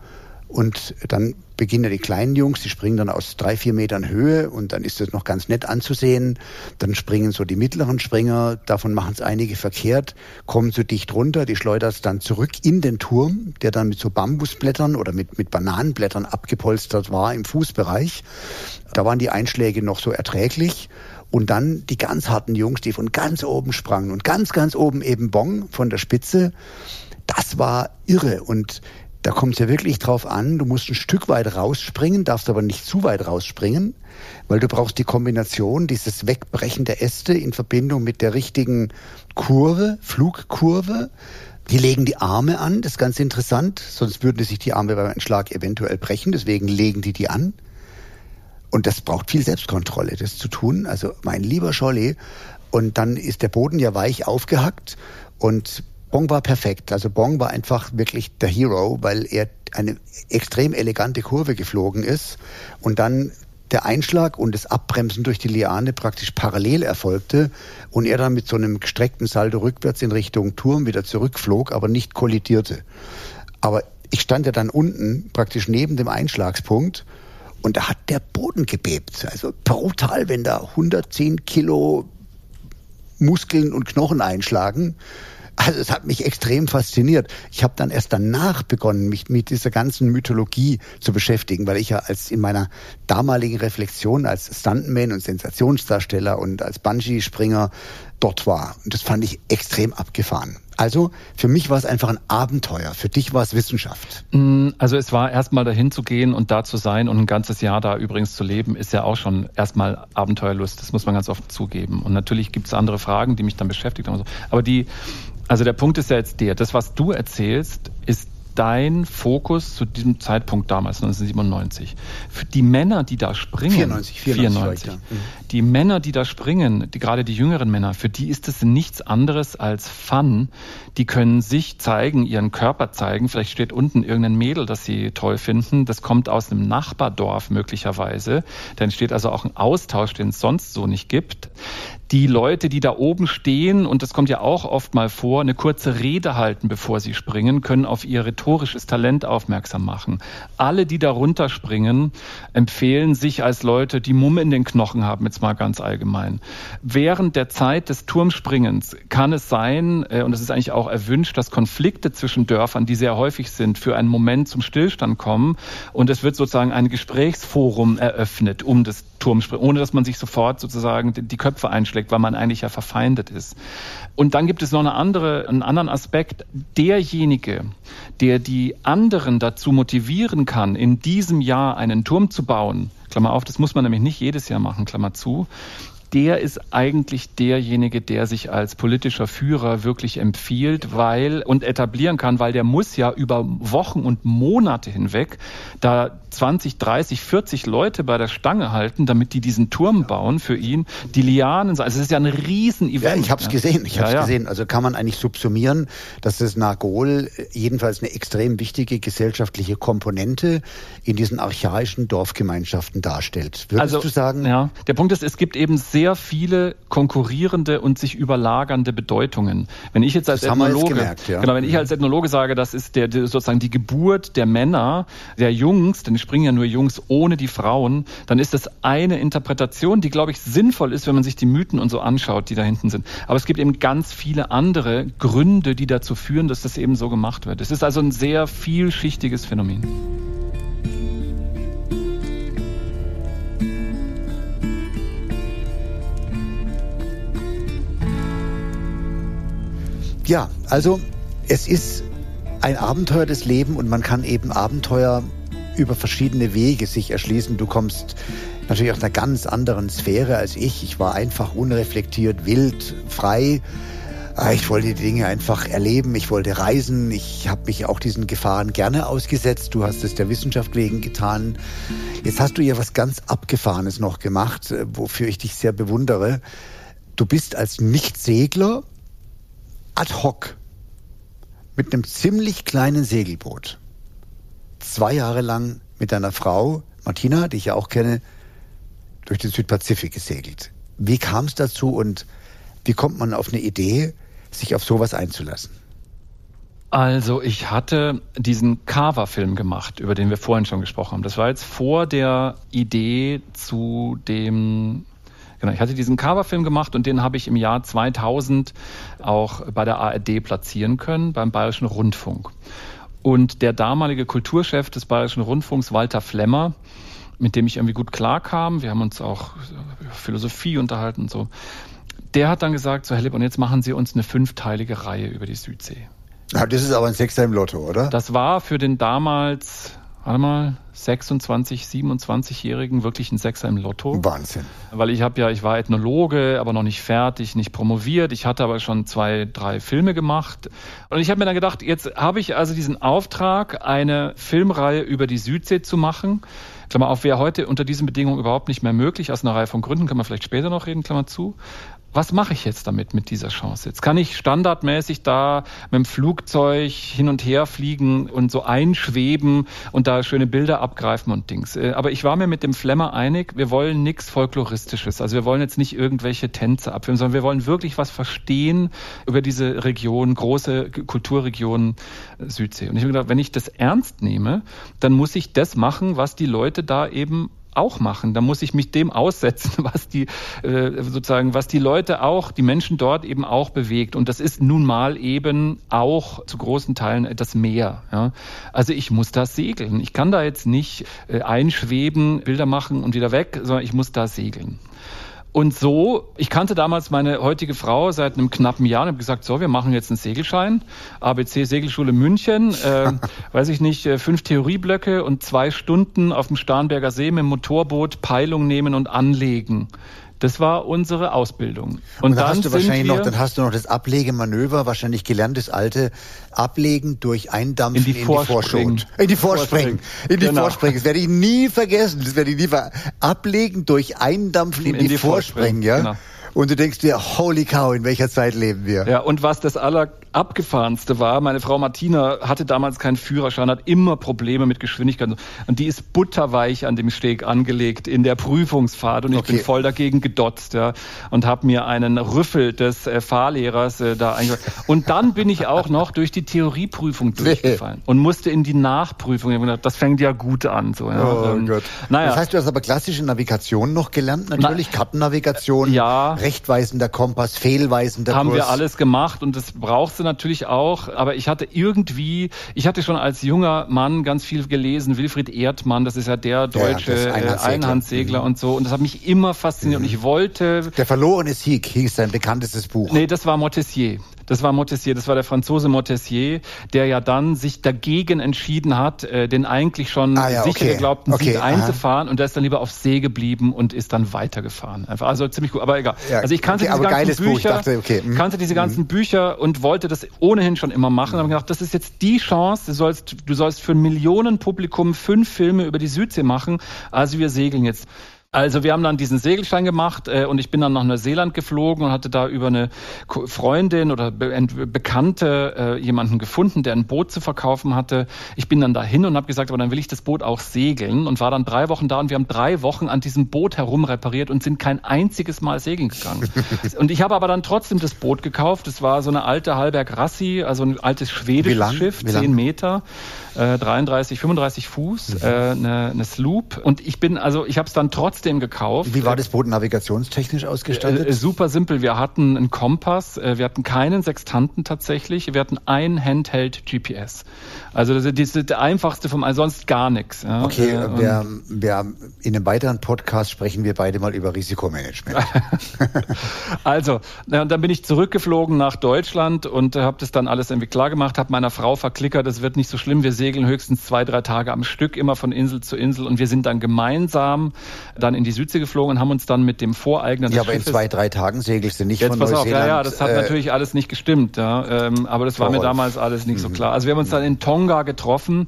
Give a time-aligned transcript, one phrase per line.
[0.53, 4.71] und dann beginnen die kleinen Jungs, die springen dann aus drei, vier Metern Höhe und
[4.71, 6.37] dann ist das noch ganz nett anzusehen.
[6.77, 10.13] Dann springen so die mittleren Springer, davon machen es einige verkehrt,
[10.45, 13.97] kommen so dicht runter, die schleudern es dann zurück in den Turm, der dann mit
[13.97, 18.23] so Bambusblättern oder mit, mit Bananenblättern abgepolstert war im Fußbereich.
[18.93, 20.89] Da waren die Einschläge noch so erträglich.
[21.31, 25.01] Und dann die ganz harten Jungs, die von ganz oben sprangen und ganz, ganz oben
[25.01, 26.51] eben Bong von der Spitze.
[27.25, 28.43] Das war irre.
[28.43, 28.81] Und
[29.23, 32.62] da kommt es ja wirklich drauf an, du musst ein Stück weit rausspringen, darfst aber
[32.62, 33.95] nicht zu weit rausspringen,
[34.49, 38.89] weil du brauchst die Kombination, dieses Wegbrechen der Äste in Verbindung mit der richtigen
[39.33, 41.09] Kurve, Flugkurve.
[41.69, 45.12] Die legen die Arme an, das ist ganz interessant, sonst würden sich die Arme beim
[45.12, 47.53] Entschlag eventuell brechen, deswegen legen die die an.
[48.71, 50.86] Und das braucht viel Selbstkontrolle, das zu tun.
[50.86, 52.17] Also mein lieber Scholli,
[52.71, 54.97] und dann ist der Boden ja weich aufgehackt
[55.38, 55.83] und
[56.13, 56.91] Bong war perfekt.
[56.91, 59.97] Also Bong war einfach wirklich der Hero, weil er eine
[60.30, 62.38] extrem elegante Kurve geflogen ist
[62.82, 63.32] und dann
[63.71, 67.49] der Einschlag und das Abbremsen durch die Liane praktisch parallel erfolgte
[67.89, 71.88] und er dann mit so einem gestreckten Saldo rückwärts in Richtung Turm wieder zurückflog, aber
[71.88, 72.84] nicht kollidierte.
[73.60, 77.08] Aber ich stand ja dann unten praktisch neben dem Einschlagspunkt
[77.63, 79.26] und da hat der Boden gebebt.
[79.32, 82.08] Also brutal, wenn da 110 Kilo
[83.17, 84.95] Muskeln und Knochen einschlagen.
[85.55, 87.31] Also es hat mich extrem fasziniert.
[87.51, 91.89] Ich habe dann erst danach begonnen, mich mit dieser ganzen Mythologie zu beschäftigen, weil ich
[91.89, 92.69] ja als in meiner
[93.07, 97.69] damaligen Reflexion als Stuntman und Sensationsdarsteller und als Bungee-Springer
[98.19, 98.75] dort war.
[98.83, 100.57] Und das fand ich extrem abgefahren.
[100.77, 102.93] Also für mich war es einfach ein Abenteuer.
[102.93, 104.25] Für dich war es Wissenschaft.
[104.31, 107.61] Mm, also es war erstmal dahin zu gehen und da zu sein und ein ganzes
[107.61, 110.81] Jahr da übrigens zu leben, ist ja auch schon erstmal Abenteuerlust.
[110.81, 112.01] Das muss man ganz oft zugeben.
[112.01, 114.23] Und natürlich gibt es andere Fragen, die mich dann beschäftigt haben.
[114.49, 114.87] Aber die,
[115.47, 119.86] also der Punkt ist ja jetzt der, das, was du erzählst, ist dein Fokus zu
[119.86, 121.95] diesem Zeitpunkt damals, 1997?
[122.29, 125.21] Für die Männer, die da springen, 94, 94, 94 mhm.
[125.51, 129.01] die Männer, die da springen, die, gerade die jüngeren Männer, für die ist es nichts
[129.01, 130.49] anderes als Fun.
[130.97, 133.29] Die können sich zeigen, ihren Körper zeigen.
[133.29, 135.86] Vielleicht steht unten irgendein Mädel, das sie toll finden.
[135.86, 138.43] Das kommt aus einem Nachbardorf möglicherweise.
[138.75, 141.49] Da entsteht also auch ein Austausch, den es sonst so nicht gibt
[142.11, 145.55] die Leute, die da oben stehen, und das kommt ja auch oft mal vor, eine
[145.55, 150.19] kurze Rede halten, bevor sie springen, können auf ihr rhetorisches Talent aufmerksam machen.
[150.57, 152.11] Alle, die da runterspringen,
[152.53, 156.39] empfehlen sich als Leute, die Mumme in den Knochen haben, jetzt mal ganz allgemein.
[156.81, 161.37] Während der Zeit des Turmspringens kann es sein, äh, und es ist eigentlich auch erwünscht,
[161.37, 165.57] dass Konflikte zwischen Dörfern, die sehr häufig sind, für einen Moment zum Stillstand kommen
[165.93, 170.59] und es wird sozusagen ein Gesprächsforum eröffnet um das Turmspringen, ohne dass man sich sofort
[170.59, 173.55] sozusagen die Köpfe einschlägt, weil man eigentlich ja verfeindet ist.
[174.15, 176.45] Und dann gibt es noch eine andere, einen anderen Aspekt.
[176.77, 177.65] Derjenige,
[178.19, 183.43] der die anderen dazu motivieren kann, in diesem Jahr einen Turm zu bauen, Klammer auf,
[183.43, 185.47] das muss man nämlich nicht jedes Jahr machen, Klammer zu,
[186.13, 192.37] der ist eigentlich derjenige, der sich als politischer Führer wirklich empfiehlt, weil und etablieren kann,
[192.39, 195.39] weil der muss ja über Wochen und Monate hinweg
[195.79, 200.55] da 20, 30, 40 Leute bei der Stange halten, damit die diesen Turm bauen für
[200.55, 200.85] ihn.
[201.15, 203.03] Die Lianen, also es ist ja ein Riesen-Event.
[203.03, 203.51] Ja, ich habe es ja.
[203.51, 204.25] gesehen, ich habe es ja, ja.
[204.25, 204.47] gesehen.
[204.47, 205.87] Also kann man eigentlich subsumieren,
[206.21, 210.61] dass das Nagol jedenfalls eine extrem wichtige gesellschaftliche Komponente
[211.03, 213.67] in diesen archaischen Dorfgemeinschaften darstellt.
[213.69, 214.45] Würdest also, du sagen?
[214.45, 219.67] Ja, der Punkt ist, es gibt eben sehr viele konkurrierende und sich überlagernde Bedeutungen.
[219.91, 221.41] Wenn ich jetzt als das Ethnologe, gemerkt, ja.
[221.41, 225.05] genau, wenn ich als Ethnologe sage, das ist der, sozusagen die Geburt der Männer,
[225.37, 229.99] der Jungs, denn springen ja nur Jungs ohne die Frauen, dann ist das eine Interpretation,
[229.99, 232.63] die, glaube ich, sinnvoll ist, wenn man sich die Mythen und so anschaut, die da
[232.63, 233.05] hinten sind.
[233.27, 237.09] Aber es gibt eben ganz viele andere Gründe, die dazu führen, dass das eben so
[237.09, 237.59] gemacht wird.
[237.59, 239.83] Es ist also ein sehr vielschichtiges Phänomen.
[250.25, 251.01] Ja, also
[251.49, 252.05] es ist
[252.62, 255.21] ein Abenteuer des Lebens und man kann eben Abenteuer
[255.77, 257.57] über verschiedene Wege sich erschließen.
[257.57, 258.15] Du kommst
[258.67, 260.83] natürlich aus einer ganz anderen Sphäre als ich.
[260.83, 263.62] Ich war einfach unreflektiert, wild, frei.
[264.36, 268.25] Ah, ich wollte die Dinge einfach erleben, ich wollte reisen, ich habe mich auch diesen
[268.25, 269.75] Gefahren gerne ausgesetzt.
[269.75, 271.59] Du hast es der Wissenschaft wegen getan.
[272.23, 276.41] Jetzt hast du ja was ganz Abgefahrenes noch gemacht, äh, wofür ich dich sehr bewundere.
[277.15, 278.83] Du bist als Nichtsegler
[279.93, 280.57] ad hoc
[281.75, 283.79] mit einem ziemlich kleinen Segelboot
[284.83, 288.21] zwei Jahre lang mit deiner Frau, Martina, die ich ja auch kenne,
[289.25, 290.71] durch den Südpazifik gesegelt.
[290.97, 292.25] Wie kam es dazu und
[292.85, 294.13] wie kommt man auf eine Idee,
[294.51, 295.71] sich auf sowas einzulassen?
[296.89, 301.23] Also ich hatte diesen Carver-Film gemacht, über den wir vorhin schon gesprochen haben.
[301.23, 305.05] Das war jetzt vor der Idee zu dem
[305.63, 308.73] Genau, ich hatte diesen Carver-Film gemacht und den habe ich im Jahr 2000
[309.21, 312.49] auch bei der ARD platzieren können, beim Bayerischen Rundfunk.
[313.23, 316.73] Und der damalige Kulturchef des Bayerischen Rundfunks, Walter Flemmer,
[317.39, 319.55] mit dem ich irgendwie gut klarkam, wir haben uns auch
[319.99, 321.47] über Philosophie unterhalten und so,
[322.33, 325.27] der hat dann gesagt, so Herr Lipp, und jetzt machen Sie uns eine fünfteilige Reihe
[325.27, 326.07] über die Südsee.
[326.51, 328.09] Ja, das ist aber ein Sechser im Lotto, oder?
[328.09, 334.23] Das war für den damals warte mal, 26, 27-Jährigen wirklich ein Sechser im Lotto.
[334.23, 334.65] Wahnsinn.
[334.91, 338.31] Weil ich habe ja, ich war Ethnologe, aber noch nicht fertig, nicht promoviert.
[338.31, 340.69] Ich hatte aber schon zwei, drei Filme gemacht.
[341.09, 345.27] Und ich habe mir dann gedacht, jetzt habe ich also diesen Auftrag, eine Filmreihe über
[345.27, 346.41] die Südsee zu machen.
[346.89, 349.81] Klammer auf, wäre heute unter diesen Bedingungen überhaupt nicht mehr möglich, aus einer Reihe von
[349.81, 351.55] Gründen, können wir vielleicht später noch reden, Klammer zu
[352.13, 353.89] was mache ich jetzt damit, mit dieser Chance?
[353.89, 359.67] Jetzt kann ich standardmäßig da mit dem Flugzeug hin und her fliegen und so einschweben
[359.91, 361.76] und da schöne Bilder abgreifen und Dings.
[361.76, 365.21] Äh, aber ich war mir mit dem Flemmer einig, wir wollen nichts Folkloristisches.
[365.21, 368.89] Also wir wollen jetzt nicht irgendwelche Tänze abfilmen, sondern wir wollen wirklich was verstehen
[369.28, 371.95] über diese Region, große Kulturregion
[372.39, 372.89] äh, Südsee.
[372.89, 374.62] Und ich habe gedacht, wenn ich das ernst nehme,
[374.99, 378.33] dann muss ich das machen, was die Leute da eben auch machen.
[378.33, 380.27] Da muss ich mich dem aussetzen, was die
[380.63, 384.15] äh, sozusagen, was die Leute auch, die Menschen dort eben auch bewegt.
[384.15, 388.03] Und das ist nun mal eben auch zu großen Teilen etwas mehr.
[388.12, 388.31] Ja.
[388.71, 389.99] Also ich muss da segeln.
[389.99, 394.12] Ich kann da jetzt nicht äh, einschweben, Bilder machen und wieder weg, sondern ich muss
[394.12, 394.79] da segeln.
[395.53, 399.43] Und so, ich kannte damals meine heutige Frau seit einem knappen Jahr und habe gesagt,
[399.43, 400.81] so, wir machen jetzt einen Segelschein.
[401.19, 403.11] ABC Segelschule München, äh,
[403.51, 407.45] weiß ich nicht, äh, fünf Theorieblöcke und zwei Stunden auf dem Starnberger See mit dem
[407.45, 409.89] Motorboot Peilung nehmen und anlegen
[410.43, 411.99] Das war unsere Ausbildung.
[412.19, 415.56] Und, und dann, hast du wahrscheinlich noch, dann hast du noch das Ablegemanöver, wahrscheinlich gelernt,
[415.56, 416.12] das alte
[416.51, 419.01] Ablegen durch Eindampfen in die, in die Vorspringen.
[419.17, 419.99] In die Vorspringen.
[420.27, 420.63] In die genau.
[420.63, 420.95] Vorspringen.
[420.95, 422.23] Das werde ich nie vergessen.
[422.25, 425.99] Das werde ich nie ver Ablegen durch Eindampfen in, in die, die Vorspringen, ja.
[425.99, 426.15] Genau.
[426.53, 429.08] Und du denkst dir, holy cow, in welcher Zeit leben wir?
[429.08, 429.77] Ja, und was das
[430.33, 435.29] allerabgefahrenste war, meine Frau Martina hatte damals keinen Führerschein, hat immer Probleme mit Geschwindigkeit.
[435.67, 439.25] Und die ist butterweich an dem Steg angelegt in der Prüfungsfahrt.
[439.25, 439.53] Und ich okay.
[439.53, 440.93] bin voll dagegen gedotzt, ja.
[441.29, 444.59] Und habe mir einen Rüffel des äh, Fahrlehrers äh, da eingebaut.
[444.88, 449.51] Und dann bin ich auch noch durch die Theorieprüfung durchgefallen und musste in die Nachprüfung.
[449.51, 450.93] Ich gedacht, das fängt ja gut an.
[450.93, 451.23] So, ja.
[451.23, 451.84] Oh ähm, Gott.
[452.09, 452.29] Naja.
[452.29, 455.93] Das heißt, du hast aber klassische Navigation noch gelernt, natürlich, Na, Kartennavigation.
[455.93, 458.57] Ja rechtweisender Kompass, fehlweisender Haben Kurs.
[458.57, 461.09] wir alles gemacht und das brauchst du natürlich auch.
[461.09, 465.17] Aber ich hatte irgendwie, ich hatte schon als junger Mann ganz viel gelesen.
[465.17, 468.45] Wilfried Erdmann, das ist ja der deutsche ja, Einhandsegler, Einhandsegler mhm.
[468.45, 468.74] und so.
[468.76, 470.05] Und das hat mich immer fasziniert mhm.
[470.05, 470.91] und ich wollte.
[470.97, 473.11] Der verlorene Sieg hieß sein bekanntestes Buch.
[473.11, 474.19] Nee, das war Montessier.
[474.45, 476.61] Das war Montessier, das war der Franzose Montessier,
[476.93, 480.93] der ja dann sich dagegen entschieden hat, äh, den eigentlich schon ah, ja, sicher okay.
[480.93, 484.33] geglaubten okay, Sieg einzufahren und der ist dann lieber auf See geblieben und ist dann
[484.33, 485.07] weitergefahren.
[485.07, 486.15] Einfach, also ziemlich gut, aber egal.
[486.29, 488.35] Ja, also ich kannte okay, diese ganzen Bücher, dachte, hm.
[488.35, 489.07] kannte diese ganzen hm.
[489.07, 491.33] Bücher und wollte das ohnehin schon immer machen.
[491.33, 491.39] Hm.
[491.39, 492.83] habe gedacht, das ist jetzt die Chance.
[492.87, 496.79] Du sollst, du sollst für ein Millionenpublikum fünf Filme über die Südsee machen.
[497.11, 498.07] Also wir segeln jetzt.
[498.54, 502.06] Also wir haben dann diesen Segelschein gemacht äh, und ich bin dann nach Neuseeland geflogen
[502.06, 502.89] und hatte da über eine
[503.47, 504.54] Freundin oder Be
[504.86, 508.28] Bekannte äh, jemanden gefunden, der ein Boot zu verkaufen hatte.
[508.56, 511.26] Ich bin dann dahin und habe gesagt, aber dann will ich das Boot auch segeln
[511.26, 514.06] und war dann drei Wochen da und wir haben drei Wochen an diesem Boot herum
[514.06, 516.47] repariert und sind kein einziges Mal segeln gegangen.
[516.99, 518.86] und ich habe aber dann trotzdem das Boot gekauft.
[518.86, 523.01] Das war so eine alte Halberg Rassi, also ein altes schwedisches Schiff, zehn Meter,
[523.56, 525.39] äh, 33, 35 Fuß, mhm.
[525.41, 526.78] äh, eine, eine Sloop.
[526.84, 529.13] Und ich bin also, ich habe es dann trotzdem trotzdem gekauft.
[529.13, 531.27] Wie war das Boot navigationstechnisch ausgestattet?
[531.27, 532.01] Äh, äh, super simpel.
[532.01, 537.45] Wir hatten einen Kompass, äh, wir hatten keinen Sextanten tatsächlich, wir hatten ein Handheld GPS.
[537.93, 540.43] Also das ist der einfachste vom, also sonst gar nichts.
[540.43, 540.65] Ja.
[540.65, 542.05] Okay, äh, wir, wir,
[542.41, 545.37] in einem weiteren Podcast sprechen wir beide mal über Risikomanagement.
[546.83, 551.09] also, na, dann bin ich zurückgeflogen nach Deutschland und habe das dann alles irgendwie klar
[551.09, 554.41] gemacht, habe meiner Frau verklickert, es wird nicht so schlimm, wir segeln höchstens zwei, drei
[554.41, 557.73] Tage am Stück, immer von Insel zu Insel und wir sind dann gemeinsam
[558.17, 560.84] dann in die Südsee geflogen und haben uns dann mit dem Voreigner Ja, aber in
[560.84, 562.84] zwei, drei Tagen segelst du nicht Jetzt von pass Neuseeland.
[562.84, 565.69] Auf, ja, ja, das hat äh, natürlich alles nicht gestimmt, ja, ähm, aber das war
[565.69, 566.61] mir damals alles nicht mhm.
[566.61, 566.93] so klar.
[566.93, 568.67] Also wir haben uns dann in Tonga getroffen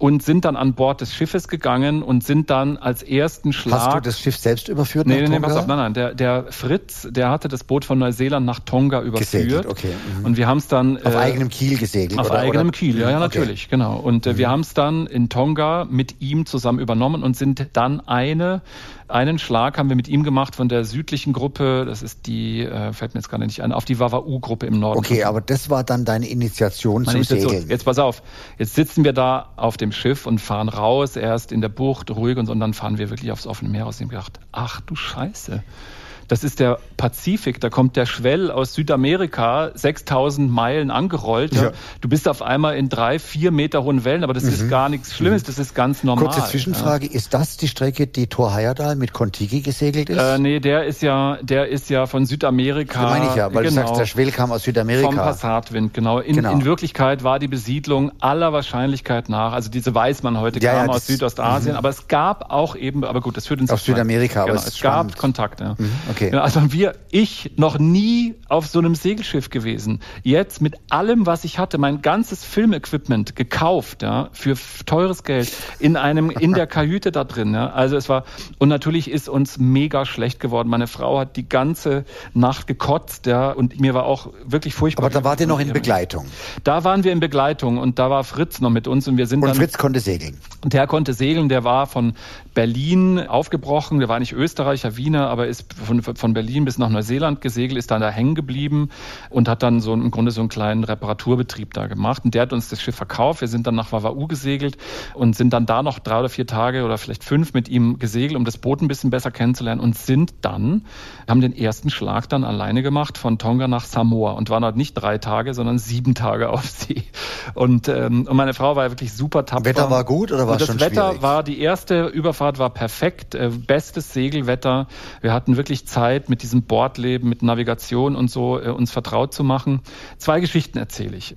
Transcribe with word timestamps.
und 0.00 0.22
sind 0.22 0.46
dann 0.46 0.56
an 0.56 0.72
Bord 0.72 1.02
des 1.02 1.14
Schiffes 1.14 1.46
gegangen 1.46 2.02
und 2.02 2.24
sind 2.24 2.48
dann 2.48 2.78
als 2.78 3.02
ersten 3.02 3.52
Schlag. 3.52 3.80
Hast 3.80 3.96
du 3.96 4.00
das 4.00 4.18
Schiff 4.18 4.36
selbst 4.38 4.70
überführt? 4.70 5.06
Nee, 5.06 5.20
nee, 5.20 5.28
nee, 5.28 5.40
pass 5.40 5.54
auf, 5.54 5.66
nein, 5.66 5.76
nein. 5.76 5.94
Der, 5.94 6.14
der 6.14 6.46
Fritz, 6.48 7.06
der 7.10 7.30
hatte 7.30 7.48
das 7.48 7.64
Boot 7.64 7.84
von 7.84 7.98
Neuseeland 7.98 8.46
nach 8.46 8.60
Tonga 8.60 9.02
überführt. 9.02 9.30
Gesegelt, 9.30 9.66
okay. 9.66 9.92
Mhm. 10.18 10.24
Und 10.24 10.36
wir 10.38 10.46
haben 10.46 10.56
es 10.56 10.68
dann. 10.68 10.96
Auf 11.04 11.14
äh, 11.14 11.18
eigenem 11.18 11.50
Kiel 11.50 11.76
gesegelt. 11.76 12.18
Auf 12.18 12.30
oder, 12.30 12.38
eigenem 12.38 12.68
oder? 12.68 12.78
Kiel, 12.78 12.98
ja, 12.98 13.10
ja, 13.10 13.18
natürlich, 13.18 13.64
okay. 13.66 13.72
genau. 13.72 13.98
Und 13.98 14.26
äh, 14.26 14.32
mhm. 14.32 14.38
wir 14.38 14.48
haben 14.48 14.60
es 14.60 14.72
dann 14.72 15.06
in 15.06 15.28
Tonga 15.28 15.86
mit 15.90 16.22
ihm 16.22 16.46
zusammen 16.46 16.78
übernommen 16.78 17.22
und 17.22 17.36
sind 17.36 17.66
dann 17.74 18.00
eine 18.00 18.62
einen 19.10 19.38
Schlag 19.38 19.78
haben 19.78 19.88
wir 19.88 19.96
mit 19.96 20.08
ihm 20.08 20.22
gemacht 20.22 20.56
von 20.56 20.68
der 20.68 20.84
südlichen 20.84 21.32
Gruppe, 21.32 21.84
das 21.86 22.02
ist 22.02 22.26
die, 22.26 22.62
äh, 22.62 22.92
fällt 22.92 23.14
mir 23.14 23.20
jetzt 23.20 23.28
gerade 23.28 23.44
nicht 23.44 23.62
ein, 23.62 23.72
auf 23.72 23.84
die 23.84 23.98
Wawau-Gruppe 23.98 24.66
im 24.66 24.78
Norden. 24.78 24.98
Okay, 24.98 25.24
aber 25.24 25.40
das 25.40 25.70
war 25.70 25.84
dann 25.84 26.04
deine 26.04 26.28
Initiation 26.28 27.02
Meine 27.02 27.06
zum 27.06 27.16
Initiation. 27.16 27.50
Segeln. 27.50 27.70
Jetzt 27.70 27.84
pass 27.84 27.98
auf, 27.98 28.22
jetzt 28.58 28.74
sitzen 28.74 29.04
wir 29.04 29.12
da 29.12 29.50
auf 29.56 29.76
dem 29.76 29.92
Schiff 29.92 30.26
und 30.26 30.40
fahren 30.40 30.68
raus, 30.68 31.16
erst 31.16 31.52
in 31.52 31.60
der 31.60 31.68
Bucht, 31.68 32.10
ruhig 32.10 32.38
und, 32.38 32.48
und 32.48 32.60
dann 32.60 32.74
fahren 32.74 32.98
wir 32.98 33.10
wirklich 33.10 33.32
aufs 33.32 33.46
offene 33.46 33.70
Meer 33.70 33.86
aus. 33.86 34.00
Und 34.00 34.06
ich 34.06 34.10
gedacht, 34.10 34.40
ach 34.52 34.80
du 34.80 34.94
Scheiße. 34.94 35.62
Das 36.30 36.44
ist 36.44 36.60
der 36.60 36.78
Pazifik, 36.96 37.60
da 37.60 37.70
kommt 37.70 37.96
der 37.96 38.06
Schwell 38.06 38.52
aus 38.52 38.72
Südamerika 38.72 39.72
6000 39.74 40.48
Meilen 40.48 40.92
angerollt. 40.92 41.56
Ja. 41.56 41.72
Du 42.00 42.08
bist 42.08 42.28
auf 42.28 42.40
einmal 42.40 42.76
in 42.76 42.88
drei, 42.88 43.18
vier 43.18 43.50
Meter 43.50 43.82
hohen 43.82 44.04
Wellen, 44.04 44.22
aber 44.22 44.32
das 44.32 44.44
mhm. 44.44 44.50
ist 44.50 44.70
gar 44.70 44.88
nichts 44.88 45.12
Schlimmes, 45.12 45.42
das 45.42 45.58
ist 45.58 45.74
ganz 45.74 46.04
normal. 46.04 46.26
Kurze 46.26 46.48
Zwischenfrage, 46.48 47.06
ja. 47.06 47.14
ist 47.14 47.34
das 47.34 47.56
die 47.56 47.66
Strecke, 47.66 48.06
die 48.06 48.28
Thor 48.28 48.54
Heyerdahl 48.54 48.94
mit 48.94 49.12
Kontiki 49.12 49.60
gesegelt 49.60 50.08
ist? 50.08 50.18
Äh, 50.18 50.38
nee, 50.38 50.60
der 50.60 50.84
ist 50.84 51.02
ja, 51.02 51.38
der 51.42 51.66
ist 51.66 51.90
ja 51.90 52.06
von 52.06 52.24
Südamerika. 52.26 53.02
Das 53.02 53.10
meine 53.10 53.26
ich 53.30 53.34
ja, 53.34 53.52
weil 53.52 53.64
genau, 53.64 53.80
du 53.80 53.88
sagst, 53.88 54.00
der 54.00 54.06
Schwell 54.06 54.30
kam 54.30 54.52
aus 54.52 54.62
Südamerika. 54.62 55.08
Vom 55.08 55.16
Passatwind, 55.16 55.94
genau. 55.94 56.20
In, 56.20 56.36
genau. 56.36 56.52
in 56.52 56.64
Wirklichkeit 56.64 57.24
war 57.24 57.40
die 57.40 57.48
Besiedlung 57.48 58.12
aller 58.20 58.52
Wahrscheinlichkeit 58.52 59.30
nach, 59.30 59.52
also 59.52 59.68
diese 59.68 59.92
weiß 59.96 60.22
man 60.22 60.38
heute, 60.38 60.60
ja, 60.60 60.74
kam 60.74 60.90
aus 60.90 61.08
Südostasien, 61.08 61.72
mhm. 61.72 61.78
aber 61.78 61.88
es 61.88 62.06
gab 62.06 62.52
auch 62.52 62.76
eben, 62.76 63.02
aber 63.02 63.20
gut, 63.20 63.36
das 63.36 63.48
führt 63.48 63.60
uns 63.60 63.72
aus 63.72 63.84
Südamerika, 63.84 64.44
genau, 64.44 64.54
aber 64.54 64.64
es, 64.64 64.74
es 64.74 64.80
gab 64.80 65.16
Kontakte. 65.16 65.74
Mhm. 65.76 65.90
Okay. 66.08 66.19
Also 66.32 66.72
wir, 66.72 66.94
ich 67.10 67.52
noch 67.56 67.78
nie 67.78 68.34
auf 68.48 68.66
so 68.66 68.78
einem 68.78 68.94
Segelschiff 68.94 69.50
gewesen. 69.50 70.00
Jetzt 70.22 70.60
mit 70.60 70.76
allem, 70.90 71.26
was 71.26 71.44
ich 71.44 71.58
hatte, 71.58 71.78
mein 71.78 72.02
ganzes 72.02 72.44
Filmequipment 72.44 73.36
gekauft, 73.36 74.02
ja, 74.02 74.28
für 74.32 74.56
teures 74.86 75.24
Geld 75.24 75.50
in 75.78 75.96
einem, 75.96 76.30
in 76.30 76.52
der 76.52 76.66
Kajüte 76.66 77.12
da 77.12 77.24
drin, 77.24 77.54
ja. 77.54 77.70
Also 77.70 77.96
es 77.96 78.08
war, 78.08 78.24
und 78.58 78.68
natürlich 78.68 79.10
ist 79.10 79.28
uns 79.28 79.58
mega 79.58 80.04
schlecht 80.04 80.40
geworden. 80.40 80.68
Meine 80.68 80.86
Frau 80.86 81.18
hat 81.18 81.36
die 81.36 81.48
ganze 81.48 82.04
Nacht 82.34 82.66
gekotzt, 82.66 83.26
ja, 83.26 83.50
und 83.50 83.80
mir 83.80 83.94
war 83.94 84.04
auch 84.04 84.32
wirklich 84.44 84.74
furchtbar. 84.74 85.06
Aber 85.06 85.14
da 85.14 85.24
wart 85.24 85.40
ihr 85.40 85.46
noch 85.46 85.60
in 85.60 85.72
Begleitung? 85.72 86.26
Da 86.64 86.84
waren 86.84 87.04
wir 87.04 87.12
in 87.12 87.20
Begleitung 87.20 87.78
und 87.78 87.98
da 87.98 88.10
war 88.10 88.24
Fritz 88.24 88.60
noch 88.60 88.70
mit 88.70 88.86
uns 88.86 89.08
und 89.08 89.16
wir 89.16 89.26
sind 89.26 89.38
und 89.38 89.48
dann. 89.48 89.50
Und 89.52 89.56
Fritz 89.56 89.78
konnte 89.78 90.00
segeln? 90.00 90.38
Der 90.64 90.86
konnte 90.86 91.14
segeln, 91.14 91.48
der 91.48 91.64
war 91.64 91.86
von 91.86 92.14
Berlin 92.54 93.18
aufgebrochen, 93.28 94.00
der 94.00 94.08
war 94.08 94.18
nicht 94.18 94.32
Österreicher, 94.32 94.96
Wiener, 94.96 95.28
aber 95.28 95.46
ist 95.46 95.72
von, 95.72 96.02
von 96.02 96.34
Berlin 96.34 96.64
bis 96.64 96.78
nach 96.78 96.88
Neuseeland 96.88 97.40
gesegelt, 97.40 97.78
ist 97.78 97.90
dann 97.90 98.00
da 98.00 98.10
hängen 98.10 98.34
geblieben 98.34 98.90
und 99.30 99.48
hat 99.48 99.62
dann 99.62 99.80
so 99.80 99.92
im 99.94 100.10
Grunde 100.10 100.32
so 100.32 100.40
einen 100.40 100.48
kleinen 100.48 100.82
Reparaturbetrieb 100.82 101.72
da 101.74 101.86
gemacht. 101.86 102.24
Und 102.24 102.34
der 102.34 102.42
hat 102.42 102.52
uns 102.52 102.68
das 102.68 102.82
Schiff 102.82 102.96
verkauft. 102.96 103.40
Wir 103.40 103.48
sind 103.48 103.66
dann 103.66 103.76
nach 103.76 103.92
Wawau 103.92 104.26
gesegelt 104.26 104.76
und 105.14 105.36
sind 105.36 105.52
dann 105.52 105.66
da 105.66 105.82
noch 105.82 106.00
drei 106.00 106.18
oder 106.18 106.28
vier 106.28 106.46
Tage 106.46 106.84
oder 106.84 106.98
vielleicht 106.98 107.22
fünf 107.22 107.54
mit 107.54 107.68
ihm 107.68 107.98
gesegelt, 108.00 108.36
um 108.36 108.44
das 108.44 108.58
Boot 108.58 108.82
ein 108.82 108.88
bisschen 108.88 109.10
besser 109.10 109.30
kennenzulernen 109.30 109.80
und 109.80 109.96
sind 109.96 110.34
dann, 110.40 110.84
haben 111.28 111.40
den 111.40 111.56
ersten 111.56 111.88
Schlag 111.90 112.28
dann 112.28 112.42
alleine 112.42 112.82
gemacht 112.82 113.16
von 113.16 113.38
Tonga 113.38 113.68
nach 113.68 113.84
Samoa 113.84 114.32
und 114.32 114.50
waren 114.50 114.62
dort 114.62 114.76
nicht 114.76 114.94
drei 114.94 115.18
Tage, 115.18 115.54
sondern 115.54 115.78
sieben 115.78 116.14
Tage 116.14 116.48
auf 116.50 116.64
See. 116.66 117.04
Und, 117.54 117.88
ähm, 117.88 118.26
und 118.28 118.36
meine 118.36 118.54
Frau 118.54 118.74
war 118.74 118.90
wirklich 118.90 119.12
super 119.12 119.46
tapfer. 119.46 119.64
Wetter 119.66 119.90
war 119.90 120.04
gut 120.04 120.32
oder 120.32 120.48
war 120.48 120.58
schon 120.58 120.78
Das 120.78 120.80
Wetter 120.80 121.08
schwierig? 121.10 121.22
war, 121.22 121.42
die 121.44 121.60
erste 121.60 122.06
Überfahrt 122.06 122.39
war 122.40 122.70
perfekt, 122.70 123.34
äh, 123.34 123.50
bestes 123.50 124.12
Segelwetter. 124.12 124.86
Wir 125.20 125.32
hatten 125.32 125.56
wirklich 125.56 125.86
Zeit 125.86 126.28
mit 126.28 126.42
diesem 126.42 126.62
Bordleben, 126.62 127.28
mit 127.28 127.42
Navigation 127.42 128.16
und 128.16 128.30
so 128.30 128.60
äh, 128.60 128.68
uns 128.68 128.90
vertraut 128.90 129.34
zu 129.34 129.44
machen. 129.44 129.80
Zwei 130.18 130.40
Geschichten 130.40 130.78
erzähle 130.78 131.16
ich. 131.16 131.36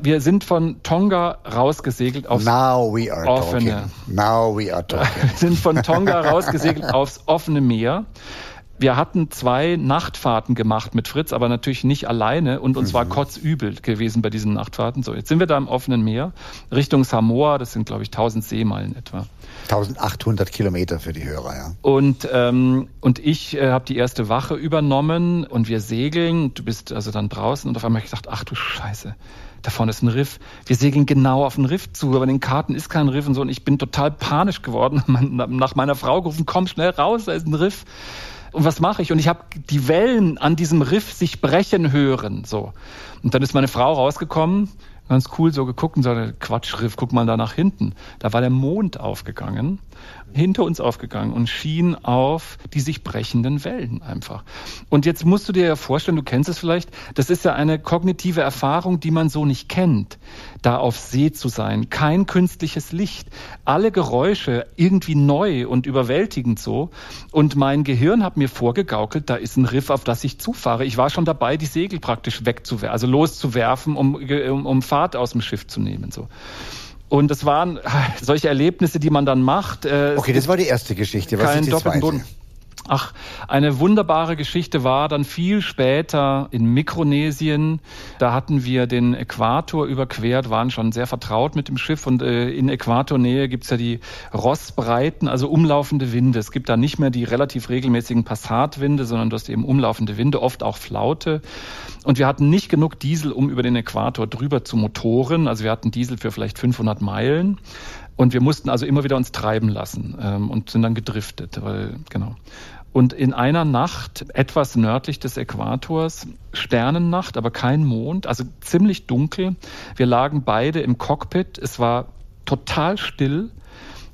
Wir 0.00 0.20
sind 0.20 0.42
von 0.42 0.82
Tonga 0.82 1.38
rausgesegelt 1.50 2.26
aufs 2.26 2.44
Now 2.44 2.94
we 2.94 3.12
are 3.12 3.26
offene. 3.26 3.70
Talking. 3.70 4.14
Now 4.14 4.56
we 4.56 4.74
are 4.74 4.86
talking. 4.86 5.28
sind 5.36 5.58
von 5.58 5.82
Tonga 5.82 6.20
rausgesegelt 6.20 6.84
aufs 6.94 7.20
offene 7.26 7.60
Meer 7.60 8.06
Wir 8.82 8.96
hatten 8.96 9.30
zwei 9.30 9.76
Nachtfahrten 9.76 10.56
gemacht 10.56 10.94
mit 10.94 11.06
Fritz, 11.06 11.32
aber 11.32 11.48
natürlich 11.48 11.84
nicht 11.84 12.08
alleine 12.08 12.60
und 12.60 12.76
uns 12.76 12.90
mhm. 12.90 12.94
war 12.94 13.04
kotzübel 13.06 13.76
gewesen 13.80 14.22
bei 14.22 14.28
diesen 14.28 14.54
Nachtfahrten. 14.54 15.04
So, 15.04 15.14
jetzt 15.14 15.28
sind 15.28 15.38
wir 15.38 15.46
da 15.46 15.56
im 15.56 15.68
offenen 15.68 16.02
Meer 16.02 16.32
Richtung 16.72 17.04
Samoa, 17.04 17.58
das 17.58 17.72
sind 17.72 17.86
glaube 17.86 18.02
ich 18.02 18.08
1000 18.08 18.44
Seemeilen 18.44 18.96
etwa. 18.96 19.26
1800 19.68 20.50
Kilometer 20.50 20.98
für 20.98 21.12
die 21.12 21.22
Hörer, 21.24 21.54
ja. 21.54 21.72
Und, 21.80 22.28
ähm, 22.32 22.88
und 23.00 23.20
ich 23.20 23.56
äh, 23.56 23.70
habe 23.70 23.84
die 23.84 23.96
erste 23.96 24.28
Wache 24.28 24.54
übernommen 24.54 25.44
und 25.44 25.68
wir 25.68 25.80
segeln. 25.80 26.52
Du 26.54 26.64
bist 26.64 26.92
also 26.92 27.12
dann 27.12 27.28
draußen 27.28 27.68
und 27.68 27.76
auf 27.76 27.84
einmal 27.84 28.00
habe 28.00 28.06
ich 28.06 28.10
gedacht, 28.10 28.28
ach 28.30 28.42
du 28.42 28.56
Scheiße, 28.56 29.14
da 29.62 29.70
vorne 29.70 29.90
ist 29.90 30.02
ein 30.02 30.08
Riff. 30.08 30.40
Wir 30.66 30.74
segeln 30.74 31.06
genau 31.06 31.44
auf 31.44 31.54
den 31.54 31.66
Riff 31.66 31.92
zu, 31.92 32.08
aber 32.08 32.24
in 32.24 32.30
den 32.30 32.40
Karten 32.40 32.74
ist 32.74 32.88
kein 32.88 33.08
Riff 33.08 33.28
und 33.28 33.34
so. 33.34 33.42
Und 33.42 33.48
ich 33.48 33.64
bin 33.64 33.78
total 33.78 34.10
panisch 34.10 34.62
geworden, 34.62 35.04
nach 35.48 35.76
meiner 35.76 35.94
Frau 35.94 36.20
gerufen, 36.20 36.46
komm 36.46 36.66
schnell 36.66 36.90
raus, 36.90 37.26
da 37.26 37.32
ist 37.32 37.46
ein 37.46 37.54
Riff. 37.54 37.84
Und 38.52 38.64
was 38.64 38.80
mache 38.80 39.02
ich? 39.02 39.10
Und 39.12 39.18
ich 39.18 39.28
habe 39.28 39.44
die 39.70 39.88
Wellen 39.88 40.38
an 40.38 40.56
diesem 40.56 40.82
Riff 40.82 41.12
sich 41.12 41.40
brechen 41.40 41.90
hören. 41.90 42.44
So. 42.44 42.72
Und 43.22 43.34
dann 43.34 43.42
ist 43.42 43.54
meine 43.54 43.68
Frau 43.68 43.92
rausgekommen, 43.94 44.68
ganz 45.08 45.30
cool 45.38 45.52
so 45.52 45.64
geguckt 45.64 45.96
und 45.96 46.02
sagte, 46.02 46.34
Quatsch, 46.38 46.80
Riff, 46.80 46.96
guck 46.96 47.12
mal 47.12 47.26
da 47.26 47.36
nach 47.36 47.54
hinten. 47.54 47.94
Da 48.18 48.32
war 48.32 48.40
der 48.40 48.50
Mond 48.50 49.00
aufgegangen 49.00 49.78
hinter 50.34 50.64
uns 50.64 50.80
aufgegangen 50.80 51.32
und 51.32 51.48
schien 51.48 51.94
auf 51.94 52.58
die 52.72 52.80
sich 52.80 53.04
brechenden 53.04 53.64
Wellen 53.64 54.02
einfach. 54.02 54.44
Und 54.88 55.06
jetzt 55.06 55.24
musst 55.24 55.48
du 55.48 55.52
dir 55.52 55.66
ja 55.66 55.76
vorstellen, 55.76 56.16
du 56.16 56.22
kennst 56.22 56.48
es 56.48 56.58
vielleicht, 56.58 56.90
das 57.14 57.30
ist 57.30 57.44
ja 57.44 57.54
eine 57.54 57.78
kognitive 57.78 58.40
Erfahrung, 58.40 59.00
die 59.00 59.10
man 59.10 59.28
so 59.28 59.44
nicht 59.44 59.68
kennt, 59.68 60.18
da 60.62 60.76
auf 60.76 60.98
See 60.98 61.32
zu 61.32 61.48
sein. 61.48 61.90
Kein 61.90 62.26
künstliches 62.26 62.92
Licht, 62.92 63.28
alle 63.64 63.92
Geräusche 63.92 64.66
irgendwie 64.76 65.14
neu 65.14 65.66
und 65.68 65.86
überwältigend 65.86 66.58
so. 66.58 66.90
Und 67.30 67.56
mein 67.56 67.84
Gehirn 67.84 68.24
hat 68.24 68.36
mir 68.36 68.48
vorgegaukelt, 68.48 69.28
da 69.28 69.36
ist 69.36 69.56
ein 69.56 69.66
Riff, 69.66 69.90
auf 69.90 70.04
das 70.04 70.24
ich 70.24 70.38
zufahre. 70.38 70.84
Ich 70.84 70.96
war 70.96 71.10
schon 71.10 71.24
dabei, 71.24 71.56
die 71.56 71.66
Segel 71.66 72.00
praktisch 72.00 72.44
wegzuwerfen, 72.44 72.92
also 72.92 73.06
loszuwerfen, 73.06 73.96
um, 73.96 74.14
um, 74.14 74.66
um 74.66 74.82
Fahrt 74.82 75.16
aus 75.16 75.32
dem 75.32 75.42
Schiff 75.42 75.66
zu 75.66 75.80
nehmen. 75.80 76.10
So. 76.10 76.28
Und 77.12 77.30
das 77.30 77.44
waren 77.44 77.78
solche 78.22 78.48
Erlebnisse, 78.48 78.98
die 78.98 79.10
man 79.10 79.26
dann 79.26 79.42
macht. 79.42 79.84
Äh, 79.84 80.14
okay, 80.16 80.32
das 80.32 80.48
war 80.48 80.56
die 80.56 80.64
erste 80.64 80.94
Geschichte. 80.94 81.38
Was 81.38 81.56
ist 81.56 81.66
die 81.66 81.70
zweite? 81.70 81.98
Boden. 82.00 82.24
Ach, 82.88 83.12
eine 83.46 83.78
wunderbare 83.78 84.34
Geschichte 84.34 84.82
war 84.82 85.08
dann 85.08 85.24
viel 85.24 85.62
später 85.62 86.48
in 86.50 86.64
Mikronesien. 86.64 87.80
Da 88.18 88.32
hatten 88.32 88.64
wir 88.64 88.88
den 88.88 89.14
Äquator 89.14 89.86
überquert, 89.86 90.50
waren 90.50 90.72
schon 90.72 90.90
sehr 90.90 91.06
vertraut 91.06 91.54
mit 91.54 91.68
dem 91.68 91.78
Schiff 91.78 92.08
und 92.08 92.22
äh, 92.22 92.50
in 92.50 92.68
Äquatornähe 92.68 93.48
gibt's 93.48 93.70
ja 93.70 93.76
die 93.76 94.00
Rossbreiten, 94.34 95.28
also 95.28 95.48
umlaufende 95.48 96.12
Winde. 96.12 96.40
Es 96.40 96.50
gibt 96.50 96.68
da 96.68 96.76
nicht 96.76 96.98
mehr 96.98 97.10
die 97.10 97.22
relativ 97.22 97.68
regelmäßigen 97.68 98.24
Passatwinde, 98.24 99.04
sondern 99.04 99.30
du 99.30 99.34
hast 99.34 99.48
eben 99.48 99.64
umlaufende 99.64 100.16
Winde, 100.16 100.42
oft 100.42 100.64
auch 100.64 100.76
Flaute. 100.76 101.40
Und 102.02 102.18
wir 102.18 102.26
hatten 102.26 102.50
nicht 102.50 102.68
genug 102.68 102.98
Diesel, 102.98 103.30
um 103.30 103.48
über 103.48 103.62
den 103.62 103.76
Äquator 103.76 104.26
drüber 104.26 104.64
zu 104.64 104.76
motoren. 104.76 105.46
Also 105.46 105.62
wir 105.62 105.70
hatten 105.70 105.92
Diesel 105.92 106.18
für 106.18 106.32
vielleicht 106.32 106.58
500 106.58 107.00
Meilen. 107.00 107.58
Und 108.22 108.32
wir 108.32 108.40
mussten 108.40 108.70
also 108.70 108.86
immer 108.86 109.02
wieder 109.02 109.16
uns 109.16 109.32
treiben 109.32 109.68
lassen 109.68 110.16
ähm, 110.22 110.48
und 110.48 110.70
sind 110.70 110.82
dann 110.82 110.94
gedriftet, 110.94 111.58
weil, 111.60 111.96
genau. 112.08 112.36
Und 112.92 113.12
in 113.12 113.32
einer 113.32 113.64
Nacht, 113.64 114.26
etwas 114.34 114.76
nördlich 114.76 115.18
des 115.18 115.36
Äquators, 115.36 116.28
Sternennacht, 116.52 117.36
aber 117.36 117.50
kein 117.50 117.84
Mond, 117.84 118.28
also 118.28 118.44
ziemlich 118.60 119.06
dunkel. 119.06 119.56
Wir 119.96 120.06
lagen 120.06 120.44
beide 120.44 120.80
im 120.80 120.98
Cockpit. 120.98 121.58
Es 121.58 121.80
war 121.80 122.08
total 122.44 122.96
still. 122.96 123.50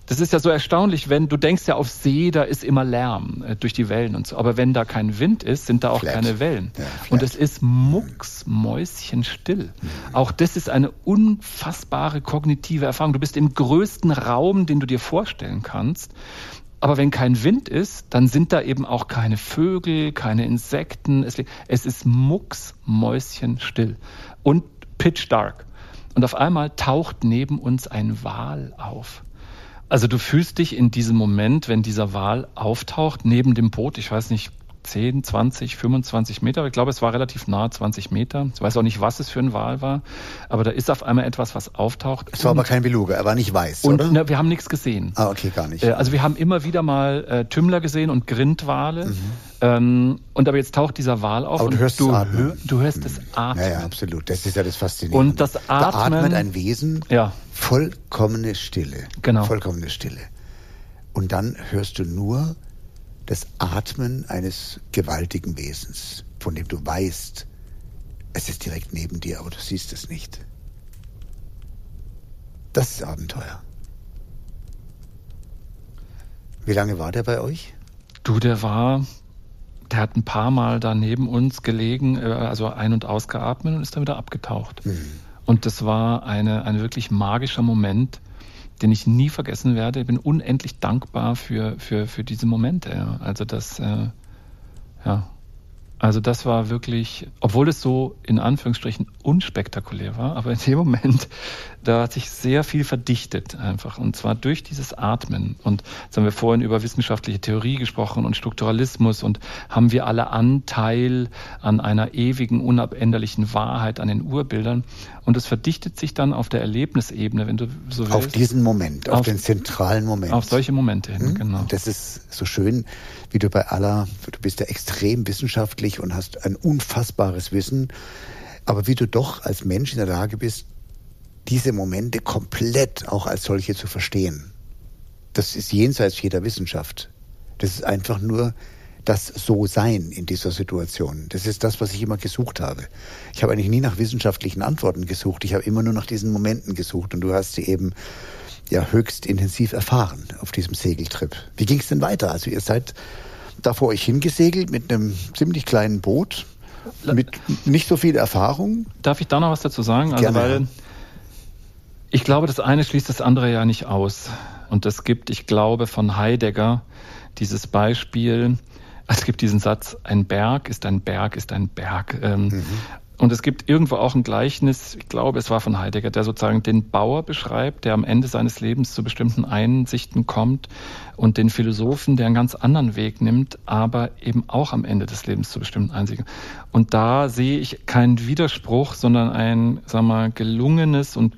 Das 0.08 0.20
ist 0.20 0.32
ja 0.32 0.38
so 0.38 0.48
erstaunlich, 0.48 1.10
wenn 1.10 1.28
du 1.28 1.36
denkst 1.36 1.66
ja 1.66 1.74
auf 1.74 1.90
See, 1.90 2.30
da 2.30 2.42
ist 2.42 2.64
immer 2.64 2.84
Lärm 2.84 3.44
äh, 3.46 3.56
durch 3.56 3.74
die 3.74 3.90
Wellen 3.90 4.16
und 4.16 4.26
so. 4.26 4.38
Aber 4.38 4.56
wenn 4.56 4.72
da 4.72 4.86
kein 4.86 5.18
Wind 5.18 5.42
ist, 5.42 5.66
sind 5.66 5.84
da 5.84 5.90
auch 5.90 6.00
flat. 6.00 6.14
keine 6.14 6.40
Wellen. 6.40 6.72
Ja, 6.78 6.84
und 7.10 7.22
es 7.22 7.34
ist 7.34 7.60
mucksmäuschenstill. 7.62 9.64
Mhm. 9.64 10.14
Auch 10.14 10.32
das 10.32 10.56
ist 10.56 10.70
eine 10.70 10.90
unfassbare 11.04 12.22
kognitive 12.22 12.86
Erfahrung. 12.86 13.12
Du 13.12 13.18
bist 13.18 13.36
im 13.36 13.52
größten 13.52 14.10
Raum, 14.10 14.64
den 14.64 14.80
du 14.80 14.86
dir 14.86 14.98
vorstellen 14.98 15.62
kannst. 15.62 16.14
Aber 16.80 16.96
wenn 16.96 17.10
kein 17.10 17.42
Wind 17.42 17.68
ist, 17.68 18.06
dann 18.10 18.28
sind 18.28 18.52
da 18.52 18.62
eben 18.62 18.86
auch 18.86 19.08
keine 19.08 19.36
Vögel, 19.36 20.12
keine 20.12 20.46
Insekten. 20.46 21.24
Es, 21.24 21.34
es 21.66 21.86
ist 21.86 22.06
mucksmäuschenstill 22.06 23.96
und 24.42 24.64
pitch 24.96 25.30
dark. 25.30 25.66
Und 26.14 26.24
auf 26.24 26.34
einmal 26.34 26.70
taucht 26.70 27.24
neben 27.24 27.58
uns 27.58 27.88
ein 27.88 28.24
Wal 28.24 28.72
auf. 28.78 29.22
Also 29.88 30.06
du 30.06 30.18
fühlst 30.18 30.58
dich 30.58 30.76
in 30.76 30.90
diesem 30.90 31.16
Moment, 31.16 31.68
wenn 31.68 31.82
dieser 31.82 32.12
Wal 32.12 32.48
auftaucht, 32.54 33.24
neben 33.24 33.54
dem 33.54 33.70
Boot, 33.70 33.98
ich 33.98 34.10
weiß 34.10 34.30
nicht, 34.30 34.52
10, 34.88 35.22
20, 35.22 35.76
25 35.76 36.42
Meter. 36.42 36.64
Ich 36.66 36.72
glaube, 36.72 36.90
es 36.90 37.02
war 37.02 37.12
relativ 37.12 37.46
nah, 37.46 37.70
20 37.70 38.10
Meter. 38.10 38.48
Ich 38.54 38.60
weiß 38.60 38.76
auch 38.76 38.82
nicht, 38.82 39.00
was 39.00 39.20
es 39.20 39.28
für 39.28 39.40
ein 39.40 39.52
Wal 39.52 39.82
war, 39.82 40.02
aber 40.48 40.64
da 40.64 40.70
ist 40.70 40.90
auf 40.90 41.02
einmal 41.02 41.26
etwas, 41.26 41.54
was 41.54 41.74
auftaucht. 41.74 42.30
Es 42.32 42.44
war 42.44 42.52
aber 42.52 42.64
kein 42.64 42.82
Beluga, 42.82 43.14
er 43.14 43.24
war 43.24 43.34
nicht 43.34 43.52
weiß, 43.52 43.84
und, 43.84 43.94
oder? 43.94 44.10
Ne, 44.10 44.28
wir 44.28 44.38
haben 44.38 44.48
nichts 44.48 44.68
gesehen. 44.68 45.12
Ah, 45.16 45.28
okay, 45.28 45.52
gar 45.54 45.68
nicht. 45.68 45.84
Äh, 45.84 45.92
also 45.92 46.12
wir 46.12 46.22
haben 46.22 46.36
immer 46.36 46.64
wieder 46.64 46.82
mal 46.82 47.24
äh, 47.24 47.44
Tümmler 47.44 47.80
gesehen 47.80 48.08
und 48.08 48.26
Grindwale. 48.26 49.06
Mhm. 49.06 49.16
Ähm, 49.60 50.20
und 50.32 50.48
aber 50.48 50.56
jetzt 50.56 50.74
taucht 50.74 50.96
dieser 50.98 51.20
Wal 51.20 51.44
auf 51.44 51.60
aber 51.60 51.70
du 51.70 51.78
hörst 51.78 51.98
du, 52.00 52.12
hör, 52.12 52.56
du 52.64 52.80
hörst 52.80 53.04
es 53.04 53.20
atmen. 53.34 53.64
Ja, 53.64 53.70
ja, 53.70 53.78
absolut. 53.80 54.30
Das 54.30 54.46
ist 54.46 54.56
ja 54.56 54.62
das 54.62 54.76
Faszinierende. 54.76 55.30
Und 55.30 55.40
das 55.40 55.56
Atmen. 55.68 56.12
Da 56.12 56.16
atmet 56.20 56.34
ein 56.34 56.54
Wesen 56.54 57.04
ja. 57.08 57.32
Vollkommene 57.58 58.54
Stille. 58.54 59.08
Genau. 59.20 59.44
Vollkommene 59.44 59.90
Stille. 59.90 60.20
Und 61.12 61.32
dann 61.32 61.56
hörst 61.70 61.98
du 61.98 62.04
nur 62.04 62.56
das 63.26 63.46
Atmen 63.58 64.24
eines 64.28 64.80
gewaltigen 64.92 65.58
Wesens, 65.58 66.24
von 66.38 66.54
dem 66.54 66.66
du 66.68 66.78
weißt, 66.84 67.46
es 68.32 68.48
ist 68.48 68.64
direkt 68.64 68.94
neben 68.94 69.20
dir, 69.20 69.40
aber 69.40 69.50
du 69.50 69.58
siehst 69.58 69.92
es 69.92 70.08
nicht. 70.08 70.46
Das 72.72 72.92
ist 72.92 73.02
Abenteuer. 73.02 73.60
Wie 76.64 76.72
lange 76.72 76.98
war 76.98 77.12
der 77.12 77.24
bei 77.24 77.40
euch? 77.40 77.74
Du, 78.22 78.38
der 78.38 78.62
war, 78.62 79.04
der 79.90 79.98
hat 79.98 80.16
ein 80.16 80.24
paar 80.24 80.50
Mal 80.50 80.80
da 80.80 80.94
neben 80.94 81.28
uns 81.28 81.62
gelegen, 81.62 82.16
äh, 82.16 82.24
also 82.24 82.68
ein- 82.68 82.92
und 82.92 83.04
ausgeatmet 83.04 83.74
und 83.74 83.82
ist 83.82 83.96
dann 83.96 84.02
wieder 84.02 84.16
abgetaucht. 84.16 84.86
Mhm. 84.86 85.27
Und 85.48 85.64
das 85.64 85.82
war 85.82 86.26
eine, 86.26 86.66
ein 86.66 86.78
wirklich 86.78 87.10
magischer 87.10 87.62
Moment, 87.62 88.20
den 88.82 88.92
ich 88.92 89.06
nie 89.06 89.30
vergessen 89.30 89.76
werde. 89.76 90.00
Ich 90.00 90.06
bin 90.06 90.18
unendlich 90.18 90.78
dankbar 90.78 91.36
für, 91.36 91.76
für, 91.78 92.06
für 92.06 92.22
diese 92.22 92.44
Momente. 92.44 93.18
Also 93.20 93.46
das, 93.46 93.78
äh, 93.78 94.08
ja, 95.06 95.30
also 95.98 96.20
das 96.20 96.44
war 96.44 96.68
wirklich, 96.68 97.28
obwohl 97.40 97.66
es 97.70 97.80
so 97.80 98.16
in 98.26 98.38
Anführungsstrichen 98.38 99.06
unspektakulär 99.22 100.18
war, 100.18 100.36
aber 100.36 100.52
in 100.52 100.58
dem 100.58 100.76
Moment, 100.76 101.28
da 101.84 102.02
hat 102.02 102.12
sich 102.12 102.30
sehr 102.30 102.64
viel 102.64 102.84
verdichtet 102.84 103.56
einfach. 103.56 103.98
Und 103.98 104.16
zwar 104.16 104.34
durch 104.34 104.62
dieses 104.62 104.92
Atmen. 104.92 105.56
Und 105.62 105.82
jetzt 106.04 106.16
haben 106.16 106.24
wir 106.24 106.32
vorhin 106.32 106.60
über 106.60 106.82
wissenschaftliche 106.82 107.40
Theorie 107.40 107.76
gesprochen 107.76 108.24
und 108.24 108.36
Strukturalismus 108.36 109.22
und 109.22 109.40
haben 109.68 109.92
wir 109.92 110.06
alle 110.06 110.30
Anteil 110.30 111.28
an 111.60 111.80
einer 111.80 112.14
ewigen, 112.14 112.60
unabänderlichen 112.60 113.54
Wahrheit, 113.54 114.00
an 114.00 114.08
den 114.08 114.22
Urbildern. 114.22 114.84
Und 115.24 115.36
es 115.36 115.46
verdichtet 115.46 115.98
sich 115.98 116.14
dann 116.14 116.32
auf 116.32 116.48
der 116.48 116.60
Erlebnisebene, 116.60 117.46
wenn 117.46 117.56
du 117.56 117.66
so 117.88 118.04
willst. 118.04 118.12
Auf 118.14 118.26
diesen 118.28 118.62
Moment, 118.62 119.08
auf, 119.08 119.20
auf 119.20 119.26
den 119.26 119.38
zentralen 119.38 120.04
Moment. 120.04 120.32
Auf 120.32 120.44
solche 120.44 120.72
Momente 120.72 121.12
hin, 121.12 121.20
hm? 121.20 121.34
genau. 121.34 121.64
Das 121.68 121.86
ist 121.86 122.32
so 122.32 122.44
schön 122.44 122.84
wie 123.30 123.38
du 123.38 123.50
bei 123.50 123.66
aller, 123.66 124.08
du 124.30 124.38
bist 124.40 124.60
ja 124.60 124.66
extrem 124.66 125.26
wissenschaftlich 125.26 126.00
und 126.00 126.14
hast 126.14 126.44
ein 126.44 126.56
unfassbares 126.56 127.52
Wissen, 127.52 127.88
aber 128.64 128.86
wie 128.86 128.94
du 128.94 129.06
doch 129.06 129.44
als 129.44 129.64
Mensch 129.64 129.92
in 129.92 129.98
der 129.98 130.06
Lage 130.06 130.36
bist, 130.36 130.66
diese 131.48 131.72
Momente 131.72 132.20
komplett 132.20 133.08
auch 133.08 133.26
als 133.26 133.44
solche 133.44 133.74
zu 133.74 133.86
verstehen. 133.86 134.52
Das 135.32 135.56
ist 135.56 135.72
jenseits 135.72 136.20
jeder 136.20 136.42
Wissenschaft. 136.44 137.10
Das 137.58 137.70
ist 137.70 137.84
einfach 137.84 138.20
nur 138.20 138.54
das 139.04 139.26
So-Sein 139.26 140.10
in 140.10 140.26
dieser 140.26 140.50
Situation. 140.50 141.26
Das 141.30 141.46
ist 141.46 141.64
das, 141.64 141.80
was 141.80 141.94
ich 141.94 142.02
immer 142.02 142.18
gesucht 142.18 142.60
habe. 142.60 142.84
Ich 143.34 143.42
habe 143.42 143.52
eigentlich 143.52 143.70
nie 143.70 143.80
nach 143.80 143.96
wissenschaftlichen 143.96 144.60
Antworten 144.60 145.06
gesucht. 145.06 145.44
Ich 145.44 145.54
habe 145.54 145.64
immer 145.64 145.82
nur 145.82 145.94
nach 145.94 146.06
diesen 146.06 146.30
Momenten 146.30 146.74
gesucht 146.74 147.14
und 147.14 147.22
du 147.22 147.32
hast 147.32 147.54
sie 147.54 147.64
eben 147.64 147.94
ja 148.68 148.88
höchst 148.90 149.24
intensiv 149.24 149.72
erfahren 149.72 150.28
auf 150.40 150.52
diesem 150.52 150.74
Segeltrip. 150.74 151.34
Wie 151.56 151.64
ging 151.64 151.80
es 151.80 151.88
denn 151.88 152.02
weiter? 152.02 152.30
Also 152.30 152.50
ihr 152.50 152.60
seid 152.60 152.92
da 153.62 153.72
vor 153.72 153.88
euch 153.88 154.02
hingesegelt 154.02 154.70
mit 154.70 154.92
einem 154.92 155.16
ziemlich 155.34 155.64
kleinen 155.64 156.02
Boot, 156.02 156.44
mit 157.04 157.30
nicht 157.64 157.88
so 157.88 157.96
viel 157.96 158.16
Erfahrung. 158.16 158.86
Darf 159.00 159.22
ich 159.22 159.26
da 159.26 159.40
noch 159.40 159.50
was 159.50 159.62
dazu 159.62 159.82
sagen? 159.82 160.12
Also 160.12 160.22
Gerne. 160.22 160.38
weil 160.38 160.68
ich 162.10 162.24
glaube, 162.24 162.46
das 162.46 162.60
eine 162.60 162.84
schließt 162.84 163.08
das 163.08 163.20
andere 163.20 163.52
ja 163.52 163.64
nicht 163.64 163.86
aus. 163.86 164.30
Und 164.70 164.86
es 164.86 165.04
gibt, 165.04 165.30
ich 165.30 165.46
glaube, 165.46 165.86
von 165.86 166.16
Heidegger 166.16 166.82
dieses 167.38 167.66
Beispiel, 167.66 168.58
es 169.06 169.24
gibt 169.24 169.40
diesen 169.40 169.58
Satz, 169.58 169.96
ein 170.04 170.26
Berg 170.26 170.68
ist 170.68 170.84
ein 170.86 171.00
Berg 171.00 171.36
ist 171.36 171.52
ein 171.52 171.68
Berg. 171.68 172.18
Ähm, 172.22 172.48
mhm. 172.48 172.64
Und 173.20 173.32
es 173.32 173.42
gibt 173.42 173.68
irgendwo 173.68 173.96
auch 173.96 174.14
ein 174.14 174.22
Gleichnis, 174.22 174.94
ich 174.94 175.08
glaube, 175.08 175.40
es 175.40 175.50
war 175.50 175.60
von 175.60 175.76
Heidegger, 175.76 176.10
der 176.10 176.22
sozusagen 176.22 176.62
den 176.62 176.88
Bauer 176.88 177.24
beschreibt, 177.24 177.84
der 177.84 177.94
am 177.94 178.04
Ende 178.04 178.28
seines 178.28 178.60
Lebens 178.60 178.94
zu 178.94 179.02
bestimmten 179.02 179.44
Einsichten 179.44 180.26
kommt 180.26 180.68
und 181.16 181.36
den 181.36 181.50
Philosophen, 181.50 182.16
der 182.16 182.26
einen 182.26 182.36
ganz 182.36 182.54
anderen 182.54 182.94
Weg 182.94 183.20
nimmt, 183.20 183.58
aber 183.66 184.10
eben 184.22 184.44
auch 184.46 184.72
am 184.72 184.84
Ende 184.84 185.06
des 185.06 185.26
Lebens 185.26 185.50
zu 185.50 185.58
bestimmten 185.58 185.90
Einsichten. 185.90 186.26
Und 186.70 186.94
da 186.94 187.28
sehe 187.28 187.58
ich 187.58 187.86
keinen 187.86 188.24
Widerspruch, 188.24 188.94
sondern 188.94 189.30
ein, 189.30 189.80
sagen 189.86 190.06
wir 190.06 190.14
mal, 190.14 190.30
gelungenes 190.30 191.16
und 191.16 191.36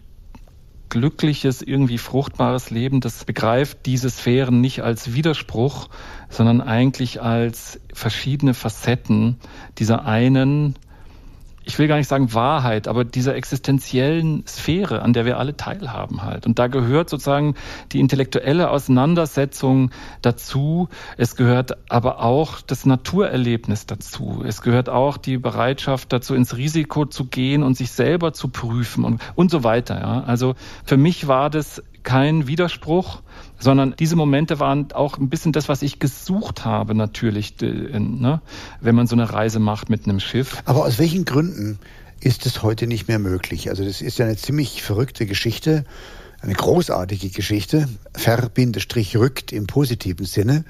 glückliches, 0.91 1.63
irgendwie 1.63 1.99
fruchtbares 1.99 2.71
Leben, 2.71 3.01
das 3.01 3.25
begreift 3.25 3.87
diese 3.87 4.11
Sphären 4.11 4.61
nicht 4.61 4.83
als 4.83 5.15
Widerspruch, 5.15 5.89
sondern 6.29 6.61
eigentlich 6.61 7.23
als 7.23 7.81
verschiedene 7.95 8.55
Facetten 8.55 9.39
dieser 9.79 10.05
einen 10.05 10.77
ich 11.71 11.79
will 11.79 11.87
gar 11.87 11.99
nicht 11.99 12.09
sagen 12.09 12.35
Wahrheit, 12.35 12.89
aber 12.89 13.05
dieser 13.05 13.37
existenziellen 13.37 14.45
Sphäre, 14.45 15.03
an 15.03 15.13
der 15.13 15.25
wir 15.25 15.39
alle 15.39 15.57
teilhaben 15.57 16.25
halt. 16.25 16.45
Und 16.45 16.59
da 16.59 16.67
gehört 16.67 17.09
sozusagen 17.09 17.55
die 17.93 18.01
intellektuelle 18.01 18.71
Auseinandersetzung 18.71 19.93
dazu. 20.21 20.89
Es 21.17 21.37
gehört 21.37 21.79
aber 21.89 22.25
auch 22.25 22.61
das 22.61 22.87
Naturerlebnis 22.87 23.87
dazu. 23.87 24.43
Es 24.45 24.63
gehört 24.63 24.89
auch 24.89 25.17
die 25.17 25.39
Bereitschaft 25.39 26.13
dazu, 26.13 26.35
ins 26.35 26.57
Risiko 26.57 27.07
zu 27.07 27.27
gehen 27.27 27.63
und 27.63 27.77
sich 27.77 27.93
selber 27.93 28.33
zu 28.33 28.49
prüfen 28.49 29.05
und, 29.05 29.23
und 29.37 29.53
so 29.53 29.63
weiter. 29.63 30.01
Ja. 30.01 30.25
Also 30.25 30.57
für 30.85 30.97
mich 30.97 31.29
war 31.29 31.51
das 31.51 31.85
kein 32.03 32.49
Widerspruch, 32.49 33.23
sondern 33.61 33.95
diese 33.99 34.17
Momente 34.17 34.59
waren 34.59 34.91
auch 34.93 35.19
ein 35.19 35.29
bisschen 35.29 35.53
das, 35.53 35.69
was 35.69 35.83
ich 35.83 35.99
gesucht 35.99 36.65
habe 36.65 36.95
natürlich, 36.95 37.55
ne? 37.61 38.41
wenn 38.81 38.95
man 38.95 39.07
so 39.07 39.15
eine 39.15 39.33
Reise 39.33 39.61
macht 39.61 39.91
mit 39.91 40.07
einem 40.07 40.19
Schiff. 40.19 40.63
Aber 40.65 40.85
aus 40.85 40.99
welchen 40.99 41.25
Gründen 41.25 41.79
ist 42.21 42.47
es 42.47 42.63
heute 42.63 42.87
nicht 42.87 43.07
mehr 43.07 43.19
möglich? 43.19 43.69
Also 43.69 43.85
das 43.85 44.01
ist 44.01 44.19
ja 44.19 44.27
eine 44.27 44.37
ziemlich 44.37 44.83
verrückte 44.83 45.27
Geschichte, 45.27 45.85
eine 46.41 46.55
großartige 46.55 47.29
Geschichte, 47.29 47.89
Verbindestrich 48.15 49.17
rückt 49.17 49.53
im 49.53 49.67
positiven 49.67 50.27
Sinne 50.27 50.65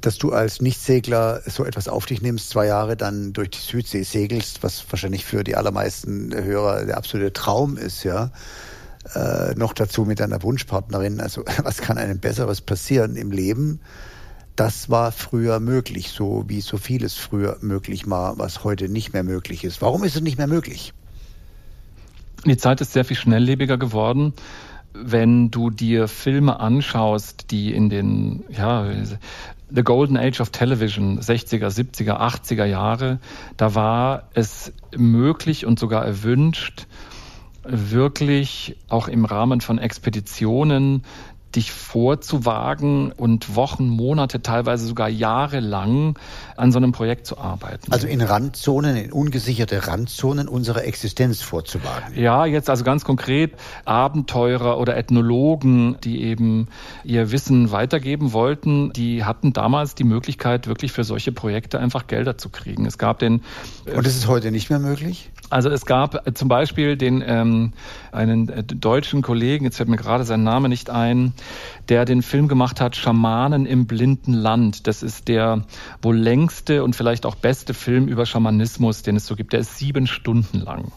dass 0.00 0.18
du 0.18 0.32
als 0.32 0.60
Nichtsegler 0.60 1.42
so 1.46 1.64
etwas 1.64 1.86
auf 1.86 2.06
dich 2.06 2.22
nimmst, 2.22 2.50
zwei 2.50 2.66
Jahre 2.66 2.96
dann 2.96 3.32
durch 3.32 3.50
die 3.50 3.60
Südsee 3.60 4.02
segelst, 4.02 4.64
was 4.64 4.84
wahrscheinlich 4.90 5.24
für 5.24 5.44
die 5.44 5.54
allermeisten 5.54 6.34
Hörer 6.34 6.84
der 6.84 6.96
absolute 6.96 7.32
Traum 7.32 7.76
ist, 7.76 8.02
ja 8.02 8.32
äh, 9.14 9.54
noch 9.54 9.72
dazu 9.72 10.04
mit 10.04 10.20
einer 10.20 10.42
Wunschpartnerin. 10.42 11.20
Also 11.20 11.44
was 11.62 11.78
kann 11.78 11.98
einem 11.98 12.18
Besseres 12.18 12.60
passieren 12.60 13.16
im 13.16 13.30
Leben? 13.30 13.80
Das 14.56 14.90
war 14.90 15.12
früher 15.12 15.60
möglich, 15.60 16.10
so 16.10 16.44
wie 16.46 16.60
so 16.60 16.76
vieles 16.76 17.14
früher 17.14 17.56
möglich 17.62 18.08
war, 18.10 18.38
was 18.38 18.64
heute 18.64 18.88
nicht 18.88 19.12
mehr 19.12 19.22
möglich 19.22 19.64
ist. 19.64 19.80
Warum 19.80 20.04
ist 20.04 20.14
es 20.14 20.20
nicht 20.20 20.36
mehr 20.36 20.46
möglich? 20.46 20.92
Die 22.44 22.56
Zeit 22.56 22.80
ist 22.80 22.92
sehr 22.92 23.04
viel 23.04 23.16
schnelllebiger 23.16 23.78
geworden. 23.78 24.34
Wenn 24.92 25.50
du 25.50 25.70
dir 25.70 26.06
Filme 26.06 26.60
anschaust, 26.60 27.50
die 27.50 27.72
in 27.72 27.88
den, 27.88 28.44
ja, 28.50 28.86
The 29.74 29.82
Golden 29.82 30.18
Age 30.18 30.40
of 30.40 30.50
Television, 30.50 31.18
60er, 31.18 31.68
70er, 31.68 32.20
80er 32.20 32.66
Jahre, 32.66 33.20
da 33.56 33.74
war 33.74 34.28
es 34.34 34.72
möglich 34.94 35.64
und 35.64 35.78
sogar 35.78 36.04
erwünscht, 36.04 36.86
wirklich 37.64 38.76
auch 38.88 39.08
im 39.08 39.24
Rahmen 39.24 39.60
von 39.60 39.78
Expeditionen 39.78 41.04
dich 41.56 41.72
vorzuwagen 41.72 43.12
und 43.12 43.54
Wochen, 43.54 43.88
Monate, 43.88 44.42
teilweise 44.42 44.86
sogar 44.86 45.08
Jahre 45.08 45.60
lang 45.60 46.18
an 46.56 46.72
so 46.72 46.78
einem 46.78 46.92
Projekt 46.92 47.26
zu 47.26 47.38
arbeiten. 47.38 47.92
Also 47.92 48.06
in 48.06 48.20
Randzonen, 48.20 48.96
in 48.96 49.12
ungesicherte 49.12 49.86
Randzonen 49.86 50.48
unserer 50.48 50.84
Existenz 50.84 51.42
vorzuwagen. 51.42 52.18
Ja, 52.18 52.46
jetzt 52.46 52.70
also 52.70 52.84
ganz 52.84 53.04
konkret 53.04 53.52
Abenteurer 53.84 54.78
oder 54.78 54.96
Ethnologen, 54.96 55.96
die 56.02 56.22
eben 56.22 56.68
ihr 57.04 57.30
Wissen 57.30 57.70
weitergeben 57.72 58.32
wollten, 58.32 58.92
die 58.92 59.24
hatten 59.24 59.52
damals 59.52 59.94
die 59.94 60.04
Möglichkeit, 60.04 60.66
wirklich 60.66 60.92
für 60.92 61.04
solche 61.04 61.32
Projekte 61.32 61.78
einfach 61.78 62.06
Gelder 62.06 62.38
zu 62.38 62.48
kriegen. 62.48 62.86
Es 62.86 62.98
gab 62.98 63.18
den. 63.18 63.42
Und 63.94 64.06
das 64.06 64.16
ist 64.16 64.28
heute 64.28 64.50
nicht 64.50 64.70
mehr 64.70 64.78
möglich? 64.78 65.30
Also 65.50 65.68
es 65.68 65.84
gab 65.84 66.22
zum 66.34 66.48
Beispiel 66.48 66.96
den 66.96 67.22
ähm, 67.26 67.72
einen 68.12 68.48
äh, 68.48 68.62
deutschen 68.62 69.22
Kollegen, 69.22 69.64
jetzt 69.64 69.76
fällt 69.76 69.88
mir 69.88 69.96
gerade 69.96 70.24
sein 70.24 70.42
Name 70.42 70.68
nicht 70.68 70.90
ein, 70.90 71.32
der 71.88 72.04
den 72.04 72.22
Film 72.22 72.48
gemacht 72.48 72.80
hat 72.80 72.96
Schamanen 72.96 73.66
im 73.66 73.86
blinden 73.86 74.32
Land. 74.32 74.86
Das 74.86 75.02
ist 75.02 75.28
der 75.28 75.64
wohl 76.00 76.16
längste 76.16 76.84
und 76.84 76.94
vielleicht 76.94 77.26
auch 77.26 77.34
beste 77.34 77.74
Film 77.74 78.08
über 78.08 78.26
Schamanismus, 78.26 79.02
den 79.02 79.16
es 79.16 79.26
so 79.26 79.36
gibt. 79.36 79.52
Der 79.52 79.60
ist 79.60 79.78
sieben 79.78 80.06
Stunden 80.06 80.60
lang. 80.60 80.92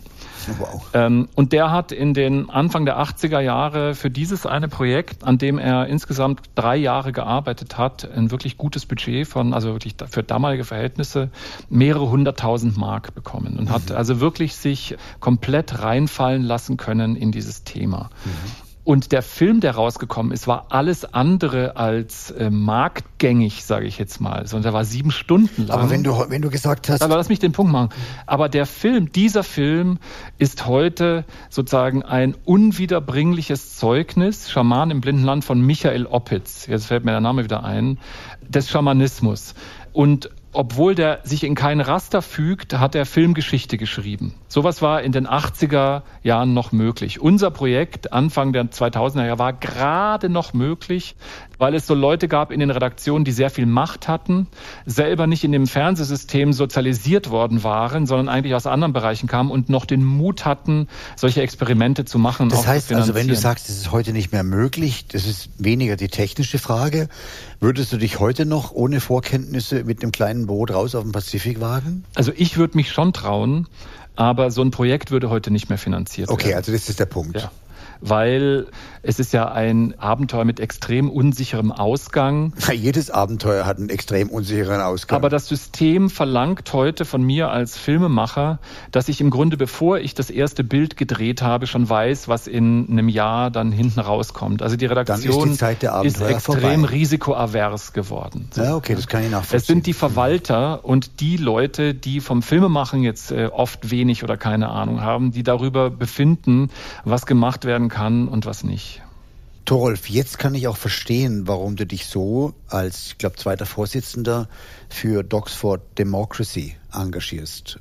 Wow. 0.58 0.86
Ähm, 0.94 1.28
und 1.36 1.54
der 1.54 1.72
hat 1.72 1.92
in 1.92 2.14
den 2.14 2.50
Anfang 2.50 2.86
der 2.86 3.00
80er 3.00 3.40
Jahre 3.40 3.96
für 3.96 4.10
dieses 4.10 4.46
eine 4.46 4.68
Projekt, 4.68 5.24
an 5.24 5.38
dem 5.38 5.58
er 5.58 5.88
insgesamt 5.88 6.42
drei 6.56 6.76
Jahre 6.76 7.12
gearbeitet 7.12 7.78
hat, 7.78 8.10
ein 8.12 8.32
wirklich 8.32 8.58
gutes 8.58 8.86
Budget 8.86 9.28
von, 9.28 9.54
also 9.54 9.74
wirklich 9.74 9.96
für 10.08 10.24
damalige 10.24 10.64
Verhältnisse, 10.64 11.30
mehrere 11.70 12.10
hunderttausend 12.10 12.78
Mark 12.78 13.14
bekommen 13.16 13.58
und 13.58 13.66
mhm. 13.66 13.74
hat 13.74 13.92
also 13.92 14.20
wirklich 14.20 14.56
sich 14.56 14.96
komplett 15.20 15.82
reinfallen 15.82 16.44
lassen 16.44 16.78
können 16.78 17.16
in 17.16 17.32
dieses 17.32 17.64
Thema. 17.64 18.10
Mhm. 18.26 18.65
Und 18.86 19.12
der 19.12 19.24
Film, 19.24 19.62
der 19.62 19.74
rausgekommen 19.74 20.32
ist, 20.32 20.48
war 20.48 20.68
alles 20.70 21.06
andere 21.06 21.76
als 21.76 22.30
äh, 22.30 22.52
marktgängig, 22.52 23.66
sage 23.66 23.88
ich 23.88 23.98
jetzt 23.98 24.22
mal. 24.22 24.46
Sondern 24.46 24.62
der 24.62 24.74
war 24.74 24.86
sieben 24.86 25.10
Stunden 25.10 25.66
lang. 25.66 25.80
Aber 25.80 25.90
wenn 25.90 26.04
du, 26.04 26.12
wenn 26.30 26.44
du 26.44 26.52
gesagt 26.52 26.88
hast. 26.88 27.02
Aber 27.02 27.18
lass 27.18 27.28
mich 27.28 27.40
den 27.40 27.52
Punkt 27.52 27.72
machen. 27.72 27.90
Aber 28.28 28.48
der 28.48 28.68
Film, 28.68 29.12
dieser 29.12 29.44
Film 29.44 29.98
ist 30.38 30.68
heute 30.68 31.26
sozusagen 31.50 32.04
ein 32.04 32.36
unwiederbringliches 32.46 33.76
Zeugnis, 33.76 34.52
Schaman 34.52 34.92
im 34.92 35.02
blinden 35.02 35.24
Land 35.24 35.44
von 35.44 35.60
Michael 35.60 36.06
Oppitz, 36.06 36.68
jetzt 36.68 36.86
fällt 36.86 37.06
mir 37.06 37.12
der 37.12 37.22
Name 37.22 37.44
wieder 37.44 37.64
ein, 37.64 37.98
des 38.48 38.70
Schamanismus. 38.70 39.56
Und 39.94 40.30
obwohl 40.56 40.96
der 40.96 41.20
sich 41.24 41.44
in 41.44 41.56
kein 41.56 41.82
Raster 41.82 42.22
fügt, 42.22 42.74
hat 42.74 42.96
er 42.96 43.06
Filmgeschichte 43.06 43.78
geschrieben. 43.78 44.34
Sowas 44.48 44.82
war 44.82 45.02
in 45.02 45.12
den 45.12 45.28
80er 45.28 46.04
Jahren 46.24 46.54
noch 46.54 46.72
möglich. 46.72 47.20
Unser 47.20 47.52
Projekt 47.52 48.14
Anfang 48.14 48.54
der 48.54 48.64
2000er 48.66 49.26
Jahre 49.26 49.40
war 49.40 49.54
gerade 49.54 50.30
noch 50.30 50.54
möglich, 50.54 51.16
weil 51.58 51.76
es 51.76 51.88
so 51.88 51.94
Leute 51.94 52.28
gab 52.28 52.52
in 52.52 52.60
den 52.60 52.72
Redaktionen, 52.72 53.26
die 53.26 53.32
sehr 53.32 53.50
viel 53.50 53.66
Macht 53.66 54.08
hatten, 54.08 54.48
selber 54.86 55.28
nicht 55.28 55.44
in 55.44 55.52
dem 55.52 55.68
Fernsehsystem 55.68 56.54
sozialisiert 56.54 57.30
worden 57.30 57.64
waren, 57.64 58.06
sondern 58.06 58.30
eigentlich 58.30 58.56
aus 58.56 58.68
anderen 58.68 58.94
Bereichen 58.94 59.28
kamen 59.28 59.52
und 59.52 59.70
noch 59.70 59.86
den 59.86 60.04
Mut 60.04 60.46
hatten, 60.46 60.88
solche 61.16 61.42
Experimente 61.42 62.06
zu 62.06 62.20
machen. 62.20 62.50
Das 62.50 62.68
heißt 62.68 62.94
also, 62.94 63.14
wenn 63.14 63.28
du 63.28 63.36
sagst, 63.36 63.70
es 63.70 63.78
ist 63.78 63.92
heute 63.92 64.14
nicht 64.14 64.32
mehr 64.32 64.44
möglich, 64.44 65.08
das 65.08 65.26
ist 65.26 65.50
weniger 65.58 65.96
die 65.96 66.08
technische 66.08 66.60
Frage, 66.60 67.10
würdest 67.60 67.94
du 67.94 67.98
dich 67.98 68.20
heute 68.20 68.46
noch 68.46 68.72
ohne 68.72 69.00
Vorkenntnisse 69.00 69.84
mit 69.84 70.02
einem 70.02 70.12
kleinen 70.12 70.48
Boot 70.48 70.72
raus 70.72 70.96
auf 70.96 71.04
den 71.04 71.12
Pazifik 71.12 71.62
wagen? 71.62 72.04
Also 72.16 72.32
ich 72.36 72.58
würde 72.58 72.78
mich 72.78 72.92
schon 72.92 73.14
trauen, 73.14 73.68
aber 74.16 74.52
so 74.52 74.62
ein 74.62 74.72
Projekt 74.72 75.12
würde 75.12 75.30
heute 75.30 75.52
nicht 75.52 75.70
mehr 75.70 75.78
finanziert 75.78 76.30
okay, 76.30 76.46
werden. 76.46 76.50
Okay, 76.50 76.58
also 76.58 76.72
das 76.72 76.90
ist 76.90 77.00
der 77.00 77.06
Punkt. 77.06 77.42
Ja 77.42 77.52
weil 78.10 78.68
es 79.02 79.20
ist 79.20 79.34
ja 79.34 79.52
ein 79.52 80.00
Abenteuer 80.00 80.46
mit 80.46 80.60
extrem 80.60 81.10
unsicherem 81.10 81.72
Ausgang. 81.72 82.54
Ja, 82.68 82.74
jedes 82.74 83.10
Abenteuer 83.10 83.66
hat 83.66 83.78
einen 83.78 83.90
extrem 83.90 84.30
unsicheren 84.30 84.82
Ausgang. 84.82 85.18
Aber 85.18 85.30
das 85.30 85.48
System 85.48 86.10
verlangt 86.10 86.72
heute 86.74 87.06
von 87.06 87.24
mir 87.24 87.50
als 87.50 87.78
Filmemacher, 87.78 88.60
dass 88.92 89.10
ich 89.10 89.22
im 89.22 89.30
Grunde, 89.30 89.58
bevor 89.58 90.00
ich 90.00 90.14
das 90.14 90.30
erste 90.30 90.64
Bild 90.64 90.98
gedreht 90.98 91.42
habe, 91.42 91.68
schon 91.68 91.88
weiß, 91.88 92.28
was 92.28 92.48
in 92.48 92.88
einem 92.90 93.10
Jahr 93.10 93.50
dann 93.52 93.72
hinten 93.72 94.00
rauskommt. 94.00 94.62
Also 94.62 94.76
die 94.76 94.86
Redaktion 94.86 95.52
ist, 95.52 95.62
die 95.62 96.08
ist, 96.08 96.22
extrem 96.22 96.40
vorbei. 96.40 96.76
risikoavers 96.76 97.94
geworden. 97.94 98.50
Ja, 98.56 98.76
okay, 98.76 98.96
das 98.96 99.08
kann 99.08 99.24
ich 99.24 99.32
nachvollziehen. 99.32 99.58
Es 99.58 99.68
sind 99.68 99.88
die 99.88 99.94
Verwalter 99.94 100.86
und 100.86 101.20
die 101.20 101.38
Leute, 101.38 101.94
die 101.94 102.20
vom 102.22 102.42
Filmemachen 102.42 103.02
jetzt 103.02 103.32
äh, 103.32 103.50
oft 103.52 103.90
wenig 103.90 104.24
oder 104.24 104.38
keine 104.38 104.70
Ahnung 104.70 105.02
haben, 105.02 105.32
die 105.32 105.44
darüber 105.44 105.90
befinden, 105.90 106.70
was 107.04 107.26
gemacht 107.26 107.66
werden 107.66 107.90
kann 107.90 107.95
und 107.96 108.46
was 108.46 108.64
nicht. 108.64 109.02
Torolf, 109.66 110.10
jetzt 110.10 110.38
kann 110.38 110.54
ich 110.54 110.68
auch 110.68 110.78
verstehen, 110.78 111.48
warum 111.48 111.76
du 111.76 111.88
dich 111.88 112.06
so 112.06 112.54
als, 112.68 113.08
ich 113.08 113.18
glaube, 113.18 113.38
zweiter 113.38 113.66
Vorsitzender 113.66 114.48
für 114.90 115.24
Docs 115.24 115.54
for 115.54 115.80
Democracy 115.98 116.76
engagierst. 116.94 117.80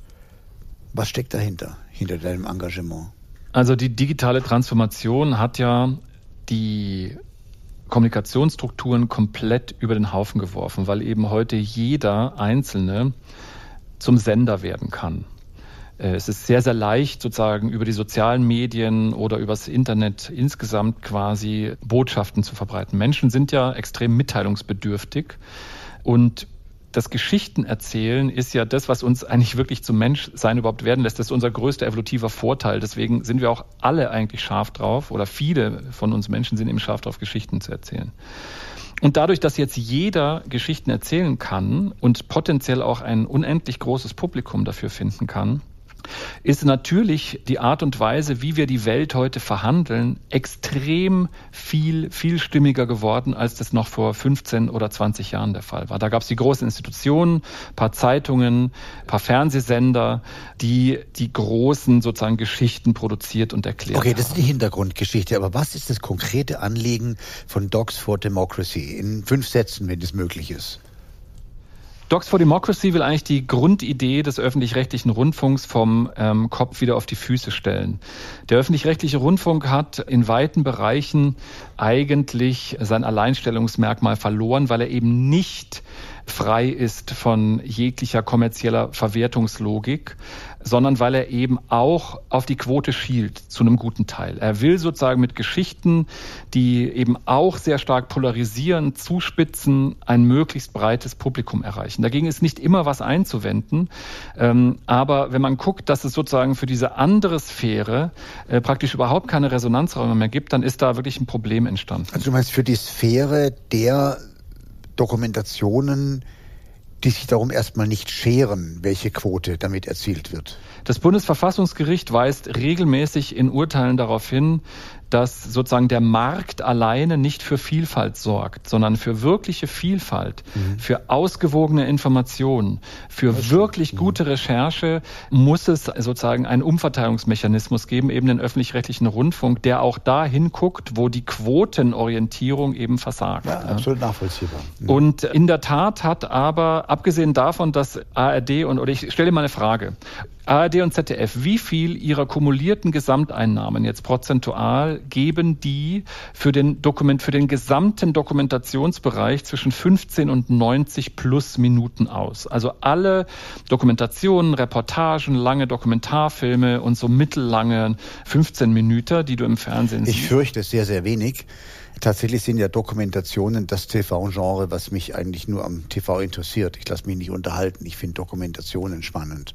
Was 0.95 1.09
steckt 1.09 1.35
dahinter, 1.35 1.77
hinter 1.91 2.17
deinem 2.17 2.47
Engagement? 2.47 3.09
Also 3.53 3.77
die 3.77 3.95
digitale 3.95 4.43
Transformation 4.43 5.39
hat 5.39 5.59
ja 5.59 5.93
die 6.49 7.19
Kommunikationsstrukturen 7.89 9.09
komplett 9.09 9.75
über 9.79 9.95
den 9.95 10.13
Haufen 10.13 10.41
geworfen, 10.41 10.87
weil 10.87 11.03
eben 11.03 11.29
heute 11.29 11.57
jeder 11.57 12.39
Einzelne 12.39 13.13
zum 13.99 14.17
Sender 14.17 14.63
werden 14.63 14.91
kann. 14.91 15.27
Äh, 15.99 16.15
es 16.15 16.29
ist 16.29 16.47
sehr, 16.47 16.63
sehr 16.63 16.75
leicht, 16.75 17.23
sozusagen 17.23 17.71
über 17.71 17.85
die 17.85 17.93
sozialen 17.93 18.43
Medien 18.47 19.13
oder 19.13 19.39
übers 19.39 19.69
Internet 19.69 20.31
insgesamt 20.31 21.03
quasi 21.03 21.75
Botschaften 21.85 22.43
zu 22.43 22.55
verbreiten. 22.55 22.99
Menschen 22.99 23.31
sind 23.31 23.53
ja 23.53 23.73
extrem 23.73 24.17
mitteilungsbedürftig 24.17 25.35
und 26.03 26.47
das 26.93 27.11
Geschichtenerzählen 27.11 28.31
ist 28.31 28.55
ja 28.55 28.65
das, 28.65 28.89
was 28.89 29.03
uns 29.03 29.25
eigentlich 29.25 29.57
wirklich 29.57 29.83
zum 29.83 29.99
Menschsein 29.99 30.59
überhaupt 30.59 30.85
werden 30.85 31.01
lässt. 31.03 31.19
Das 31.19 31.27
ist 31.27 31.33
unser 31.33 31.51
größter 31.51 31.87
evolutiver 31.87 32.31
Vorteil. 32.31 32.79
Deswegen 32.79 33.25
sind 33.25 33.41
wir 33.41 33.51
auch 33.51 33.65
alle 33.81 34.11
eigentlich 34.11 34.41
scharf 34.41 34.71
drauf 34.71 35.11
oder 35.11 35.27
viele 35.27 35.83
von 35.91 36.13
uns 36.13 36.29
Menschen 36.29 36.57
sind 36.57 36.69
eben 36.69 36.79
scharf 36.79 37.01
drauf, 37.01 37.19
Geschichten 37.19 37.61
zu 37.61 37.73
erzählen. 37.73 38.13
Und 39.03 39.17
dadurch, 39.17 39.41
dass 39.41 39.57
jetzt 39.57 39.77
jeder 39.77 40.45
Geschichten 40.49 40.89
erzählen 40.89 41.37
kann 41.37 41.93
und 42.01 42.29
potenziell 42.29 42.81
auch 42.81 43.01
ein 43.01 43.27
unendlich 43.27 43.81
großes 43.81 44.15
Publikum 44.15 44.65
dafür 44.65 44.89
finden 44.89 45.27
kann, 45.27 45.63
ist 46.43 46.65
natürlich 46.65 47.41
die 47.49 47.59
Art 47.59 47.83
und 47.83 47.99
Weise, 48.01 48.43
wie 48.43 48.57
wir 48.57 48.67
die 48.67 48.85
Welt 48.85 49.15
heute 49.15 49.41
verhandeln, 49.41 50.21
extrem 50.31 51.29
viel, 51.51 52.11
vielstimmiger 52.11 52.87
geworden, 52.87 53.35
als 53.35 53.55
das 53.55 53.73
noch 53.73 53.89
vor 53.89 54.15
15 54.15 54.71
oder 54.71 54.91
20 54.91 55.33
Jahren 55.33 55.53
der 55.53 55.63
Fall 55.63 55.91
war. 55.91 55.99
Da 55.99 56.09
gab 56.09 56.23
es 56.23 56.29
die 56.29 56.37
großen 56.37 56.67
Institutionen, 56.67 57.43
paar 57.77 57.93
Zeitungen, 57.93 58.73
paar 59.07 59.21
Fernsehsender, 59.21 60.23
die 60.61 61.01
die 61.17 61.33
großen 61.33 62.03
sozusagen 62.03 62.37
Geschichten 62.37 62.95
produziert 62.95 63.53
und 63.53 63.67
erklärt 63.67 63.99
Okay, 63.99 64.15
das 64.15 64.29
ist 64.29 64.37
die 64.37 64.43
Hintergrundgeschichte. 64.43 65.37
Aber 65.37 65.55
was 65.55 65.75
ist 65.75 65.91
das 65.91 66.01
konkrete 66.01 66.61
Anliegen 66.61 67.17
von 67.47 67.71
Docs 67.71 67.97
for 67.97 68.19
Democracy? 68.19 68.97
In 68.97 69.25
fünf 69.25 69.49
Sätzen, 69.49 69.89
wenn 69.89 70.01
das 70.01 70.13
möglich 70.13 70.51
ist. 70.51 70.81
Docs 72.15 72.29
for 72.29 72.39
Democracy 72.39 72.95
will 72.95 73.03
eigentlich 73.03 73.25
die 73.25 73.45
Grundidee 73.45 74.23
des 74.23 74.39
öffentlich-rechtlichen 74.39 75.11
Rundfunks 75.11 75.67
vom 75.67 76.13
ähm, 76.17 76.49
Kopf 76.49 76.81
wieder 76.81 76.95
auf 76.95 77.07
die 77.07 77.17
Füße 77.17 77.51
stellen. 77.51 77.99
Der 78.49 78.59
öffentlich-rechtliche 78.59 79.17
Rundfunk 79.17 79.69
hat 79.69 79.99
in 79.99 80.29
weiten 80.29 80.63
Bereichen 80.63 81.35
eigentlich 81.77 82.77
sein 82.79 83.03
Alleinstellungsmerkmal 83.03 84.15
verloren, 84.15 84.69
weil 84.69 84.83
er 84.83 84.91
eben 84.91 85.29
nicht 85.29 85.83
frei 86.25 86.69
ist 86.69 87.11
von 87.11 87.61
jeglicher 87.65 88.23
kommerzieller 88.23 88.93
Verwertungslogik, 88.93 90.17
sondern 90.65 90.99
weil 90.99 91.15
er 91.15 91.29
eben 91.29 91.59
auch 91.69 92.21
auf 92.31 92.47
die 92.47 92.57
Quote 92.57 92.93
schielt, 92.93 93.39
zu 93.39 93.63
einem 93.63 93.77
guten 93.77 94.07
Teil. 94.07 94.39
Er 94.39 94.61
will 94.61 94.79
sozusagen 94.79 95.21
mit 95.21 95.37
Geschichten, 95.37 96.07
die 96.55 96.89
eben 96.91 97.17
auch 97.27 97.59
sehr 97.59 97.79
stark 97.79 98.09
polarisieren, 98.09 98.97
zuspitzen, 98.97 99.97
ein 100.05 100.25
möglichst 100.25 100.73
breites 100.73 101.15
Publikum 101.15 101.63
erreichen. 101.63 102.03
Dagegen 102.03 102.27
ist 102.27 102.43
nicht 102.43 102.59
immer 102.59 102.87
was 102.87 103.01
einzuwenden, 103.01 103.91
ähm, 104.37 104.79
aber 104.87 105.33
wenn 105.33 105.43
man 105.43 105.57
guckt, 105.57 105.89
dass 105.89 106.05
es 106.05 106.15
sozusagen 106.15 106.55
für 106.55 106.67
diese 106.67 106.97
andere 106.97 107.39
Sphäre 107.39 108.11
äh, 108.49 108.61
praktisch 108.61 108.95
überhaupt 108.95 109.29
keine 109.29 109.53
Resonanzräume 109.53 110.15
mehr 110.15 110.29
gibt, 110.29 110.53
dann 110.53 110.63
ist 110.63 110.83
da 110.83 110.97
wirklich 110.97 111.21
ein 111.21 111.27
Problem 111.27 111.67
entstanden. 111.67 112.09
Also 112.13 112.27
du 112.27 112.31
meinst 112.31 112.51
für 112.51 112.65
die 112.65 112.77
Sphäre 112.77 113.55
der 113.71 114.19
Dokumentationen, 114.97 116.25
die 117.03 117.11
sich 117.11 117.27
darum 117.27 117.51
erstmal 117.51 117.87
nicht 117.87 118.11
scheren, 118.11 118.79
welche 118.83 119.11
Quote 119.11 119.59
damit 119.59 119.87
erzielt 119.87 120.33
wird. 120.33 120.59
Das 120.85 120.99
Bundesverfassungsgericht 120.99 122.13
weist 122.13 122.57
regelmäßig 122.57 123.37
in 123.37 123.51
Urteilen 123.51 123.97
darauf 123.97 124.29
hin, 124.29 124.61
dass 125.11 125.45
sozusagen 125.45 125.89
der 125.89 126.01
Markt 126.01 126.63
alleine 126.63 127.17
nicht 127.19 127.43
für 127.43 127.59
Vielfalt 127.59 128.17
sorgt, 128.17 128.69
sondern 128.69 128.97
für 128.97 129.23
wirkliche 129.23 129.67
Vielfalt, 129.67 130.43
mhm. 130.55 130.79
für 130.79 131.09
ausgewogene 131.09 131.87
Informationen, 131.87 132.81
für 133.09 133.51
wirklich 133.51 133.93
mhm. 133.93 133.99
gute 133.99 134.27
Recherche 134.27 135.03
muss 135.31 135.69
es 135.69 135.85
sozusagen 135.85 136.47
einen 136.47 136.63
Umverteilungsmechanismus 136.63 137.87
geben, 137.87 138.11
eben 138.11 138.27
den 138.27 138.41
öffentlich-rechtlichen 138.41 139.07
Rundfunk, 139.07 139.63
der 139.63 139.83
auch 139.83 139.99
dahin 139.99 140.53
guckt, 140.53 140.97
wo 140.97 141.09
die 141.09 141.25
Quotenorientierung 141.25 142.75
eben 142.75 142.99
versagt. 142.99 143.47
Ja, 143.47 143.61
absolut 143.61 144.01
nachvollziehbar. 144.01 144.61
Mhm. 144.81 144.91
Und 144.91 145.25
in 145.25 145.47
der 145.47 145.61
Tat 145.61 146.05
hat 146.05 146.31
aber, 146.31 146.91
abgesehen 146.91 147.35
davon, 147.35 147.73
dass 147.73 148.01
ARD 148.15 148.65
und, 148.65 148.79
oder 148.79 148.91
ich 148.91 149.13
stelle 149.13 149.33
mal 149.33 149.41
eine 149.41 149.49
Frage, 149.49 149.95
ARD 150.47 150.83
und 150.83 150.93
ZDF, 150.93 151.45
wie 151.45 151.59
viel 151.59 151.97
ihrer 151.97 152.27
kumulierten 152.27 152.93
Gesamteinnahmen 152.93 153.85
jetzt 153.85 154.03
prozentual 154.03 155.01
geben 155.09 155.61
die 155.61 156.05
für 156.35 156.53
den 156.53 156.83
Dokument, 156.83 157.23
für 157.23 157.31
den 157.31 157.49
gesamten 157.49 158.13
Dokumentationsbereich 158.13 159.45
zwischen 159.45 159.73
15 159.73 160.29
und 160.29 160.51
90 160.51 161.17
plus 161.17 161.57
Minuten 161.59 162.09
aus? 162.09 162.47
Also 162.47 162.73
alle 162.81 163.27
Dokumentationen, 163.69 164.55
Reportagen, 164.55 165.35
lange 165.35 165.67
Dokumentarfilme 165.67 166.83
und 166.83 166.97
so 166.97 167.09
mittellange 167.09 167.97
15 168.27 168.73
Minuten, 168.73 169.25
die 169.25 169.37
du 169.37 169.45
im 169.45 169.57
Fernsehen 169.57 170.05
siehst. 170.05 170.19
Ich 170.19 170.27
fürchte 170.27 170.63
sehr, 170.63 170.85
sehr 170.85 171.05
wenig. 171.05 171.47
Tatsächlich 172.01 172.43
sind 172.43 172.59
ja 172.59 172.69
Dokumentationen 172.69 173.67
das 173.67 173.87
TV-Genre, 173.87 174.71
was 174.71 174.91
mich 174.91 175.15
eigentlich 175.15 175.49
nur 175.49 175.65
am 175.65 175.89
TV 175.89 176.21
interessiert. 176.21 176.77
Ich 176.77 176.89
lasse 176.89 177.07
mich 177.07 177.17
nicht 177.17 177.31
unterhalten. 177.31 177.87
Ich 177.87 177.97
finde 177.97 178.15
Dokumentationen 178.15 179.03
spannend. 179.03 179.55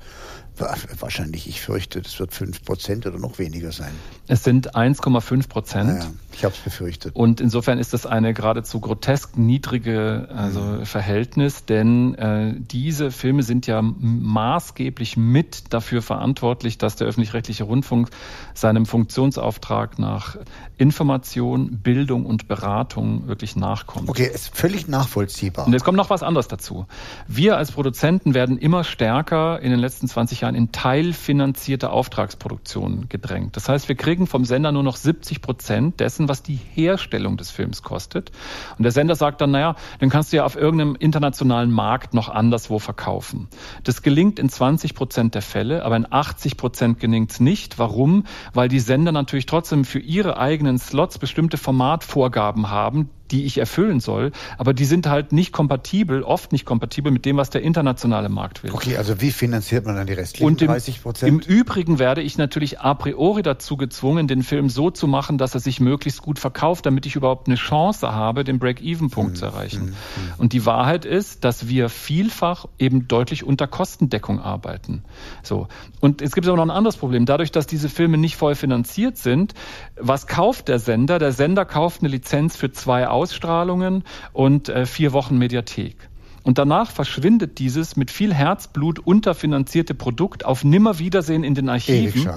Wahrscheinlich, 0.60 1.48
ich 1.48 1.62
fürchte, 1.62 2.02
das 2.02 2.20
wird 2.20 2.32
5% 2.32 3.08
oder 3.08 3.18
noch 3.20 3.40
weniger 3.40 3.72
sein. 3.72 3.92
Es 4.28 4.44
sind 4.44 4.76
1,5 4.76 5.48
Prozent. 5.48 5.90
Naja, 5.90 6.12
ich 6.34 6.46
habe 6.46 6.54
es 6.54 6.62
befürchtet. 6.62 7.16
Und 7.16 7.42
insofern 7.42 7.80
ist 7.80 7.94
das 7.94 8.06
eine 8.06 8.34
geradezu 8.34 8.80
grotesk 8.80 9.38
niedrige 9.38 10.30
also 10.34 10.62
mhm. 10.62 10.86
Verhältnis, 10.86 11.66
denn 11.66 12.16
äh, 12.16 12.56
diese 12.58 13.12
Filme 13.12 13.44
sind 13.44 13.68
ja 13.68 13.82
maßgeblich 13.82 15.18
mit 15.18 15.74
dafür 15.74 16.02
verantwortlich, 16.02 16.78
dass 16.78 16.96
der 16.96 17.08
öffentlich-rechtliche 17.08 17.64
Rundfunk 17.64 18.10
seinem 18.54 18.86
Funktionsauftrag 18.86 20.00
nach 20.00 20.38
Information, 20.78 21.80
Bildung 21.80 22.26
und 22.26 22.48
Beratung 22.48 23.28
wirklich 23.28 23.56
nachkommt. 23.56 24.10
Okay, 24.10 24.30
ist 24.34 24.56
völlig 24.56 24.88
nachvollziehbar. 24.88 25.68
Und 25.68 25.74
jetzt 25.74 25.84
kommt 25.84 25.98
noch 25.98 26.10
was 26.10 26.24
anderes 26.24 26.48
dazu. 26.48 26.86
Wir 27.28 27.58
als 27.58 27.72
Produzenten 27.72 28.34
werden 28.34 28.58
immer 28.58 28.84
stärker 28.84 29.60
in 29.60 29.72
den 29.72 29.80
letzten 29.80 30.08
20 30.08 30.42
Jahren 30.42 30.49
Jahren 30.50 30.56
in 30.56 30.72
teilfinanzierte 30.72 31.92
Auftragsproduktionen 31.92 33.08
gedrängt. 33.08 33.56
Das 33.56 33.70
heißt, 33.70 33.88
wir 33.88 33.96
kriegen 33.96 34.28
vom 34.28 34.46
Sender 34.46 34.72
nur 34.72 34.84
noch 34.84 34.96
70 34.96 35.42
Prozent 35.42 36.00
dessen, 36.00 36.28
was 36.28 36.44
die 36.44 36.60
Herstellung 36.74 37.38
des 37.38 37.52
Films 37.52 37.84
kostet. 37.84 38.32
Und 38.78 38.84
der 38.84 38.92
Sender 38.92 39.16
sagt 39.16 39.42
dann, 39.42 39.52
naja, 39.52 39.76
dann 40.00 40.10
kannst 40.10 40.34
du 40.34 40.38
ja 40.38 40.46
auf 40.46 40.56
irgendeinem 40.56 40.96
internationalen 40.96 41.72
Markt 41.72 42.14
noch 42.14 42.30
anderswo 42.30 42.80
verkaufen. 42.80 43.48
Das 43.84 44.02
gelingt 44.02 44.40
in 44.40 44.50
20 44.50 44.96
Prozent 44.96 45.36
der 45.36 45.42
Fälle, 45.42 45.86
aber 45.86 45.96
in 45.96 46.08
80 46.10 46.58
Prozent 46.58 47.00
gelingt 47.00 47.32
es 47.32 47.40
nicht. 47.40 47.78
Warum? 47.78 48.24
Weil 48.54 48.70
die 48.70 48.80
Sender 48.80 49.12
natürlich 49.12 49.46
trotzdem 49.46 49.86
für 49.86 50.00
ihre 50.00 50.38
eigenen 50.38 50.80
Slots 50.80 51.20
bestimmte 51.20 51.58
Formatvorgaben 51.58 52.70
haben, 52.70 53.10
die 53.32 53.46
ich 53.46 53.58
erfüllen 53.58 54.00
soll, 54.00 54.32
aber 54.58 54.74
die 54.74 54.86
sind 54.86 55.08
halt 55.08 55.32
nicht 55.32 55.52
kompatibel, 55.52 56.24
oft 56.24 56.52
nicht 56.52 56.66
kompatibel 56.66 57.12
mit 57.12 57.26
dem, 57.26 57.38
was 57.38 57.50
der 57.50 57.62
internationale 57.62 58.30
Markt 58.30 58.64
will. 58.64 58.72
Okay, 58.72 58.98
also 58.98 59.22
wie 59.22 59.32
finanziert 59.32 59.86
man 59.86 59.96
dann 59.96 60.08
die 60.08 60.14
restlichen 60.14 60.46
Und 60.46 60.62
im, 60.62 60.68
30 60.68 61.04
Prozent? 61.04 61.30
Im 61.30 61.40
Übrigen 61.40 62.00
werde 62.00 62.22
ich 62.22 62.38
natürlich 62.38 62.80
a 62.80 62.94
priori 62.94 63.42
dazu 63.42 63.78
gezwungen, 63.78 64.28
den 64.28 64.44
Film 64.44 64.70
so 64.70 64.92
zu 64.92 65.08
machen, 65.08 65.38
dass 65.38 65.54
er 65.54 65.60
sich 65.60 65.80
möglichst 65.80 66.22
gut 66.22 66.40
verkauft, 66.40 66.86
damit 66.86 67.06
ich 67.06 67.16
überhaupt 67.16 67.48
eine 67.48 67.56
Chance 67.56 68.12
habe, 68.12 68.44
den 68.44 68.60
Break-Even-Punkt 68.60 69.32
hm, 69.32 69.36
zu 69.36 69.46
erreichen. 69.46 69.82
Hm, 69.82 69.88
hm. 69.88 69.96
Und 70.38 70.54
die 70.54 70.66
Wahrheit 70.66 71.06
ist, 71.06 71.44
dass 71.44 71.68
wir 71.68 71.90
vielfach 71.90 72.66
eben 72.78 73.08
deutlich 73.08 73.44
unter 73.44 73.68
Kostendeckung 73.68 74.40
arbeiten. 74.40 75.04
So. 75.44 75.68
Und 76.00 76.22
es 76.22 76.34
gibt 76.34 76.48
aber 76.48 76.58
noch 76.58 76.64
ein 76.64 76.72
anderes 76.72 76.98
Problem. 76.98 77.26
Dadurch, 77.26 77.52
dass 77.52 77.68
diese 77.68 77.90
Filme 77.90 78.18
nicht 78.18 78.36
voll 78.36 78.56
finanziert 78.56 79.18
sind, 79.18 79.54
was 80.00 80.28
kauft 80.28 80.68
der 80.68 80.80
Sender? 80.80 81.20
Der 81.20 81.32
Sender 81.32 81.66
kauft 81.66 82.02
eine 82.02 82.10
Lizenz 82.10 82.56
für 82.56 82.72
zwei 82.72 83.08
Ausstrahlungen 83.20 84.06
und 84.32 84.70
äh, 84.70 84.86
vier 84.86 85.12
Wochen 85.12 85.38
Mediathek. 85.38 85.98
Und 86.44 86.58
danach 86.58 86.92
verschwindet 86.92 87.60
dieses 87.60 87.96
mit 87.96 88.12
viel 88.12 88.34
Herzblut 88.34 89.00
unterfinanzierte 89.00 89.94
Produkt 89.94 90.46
auf 90.46 90.64
Nimmerwiedersehen 90.64 91.44
in 91.44 91.54
den 91.54 91.70
Archiven, 91.70 92.30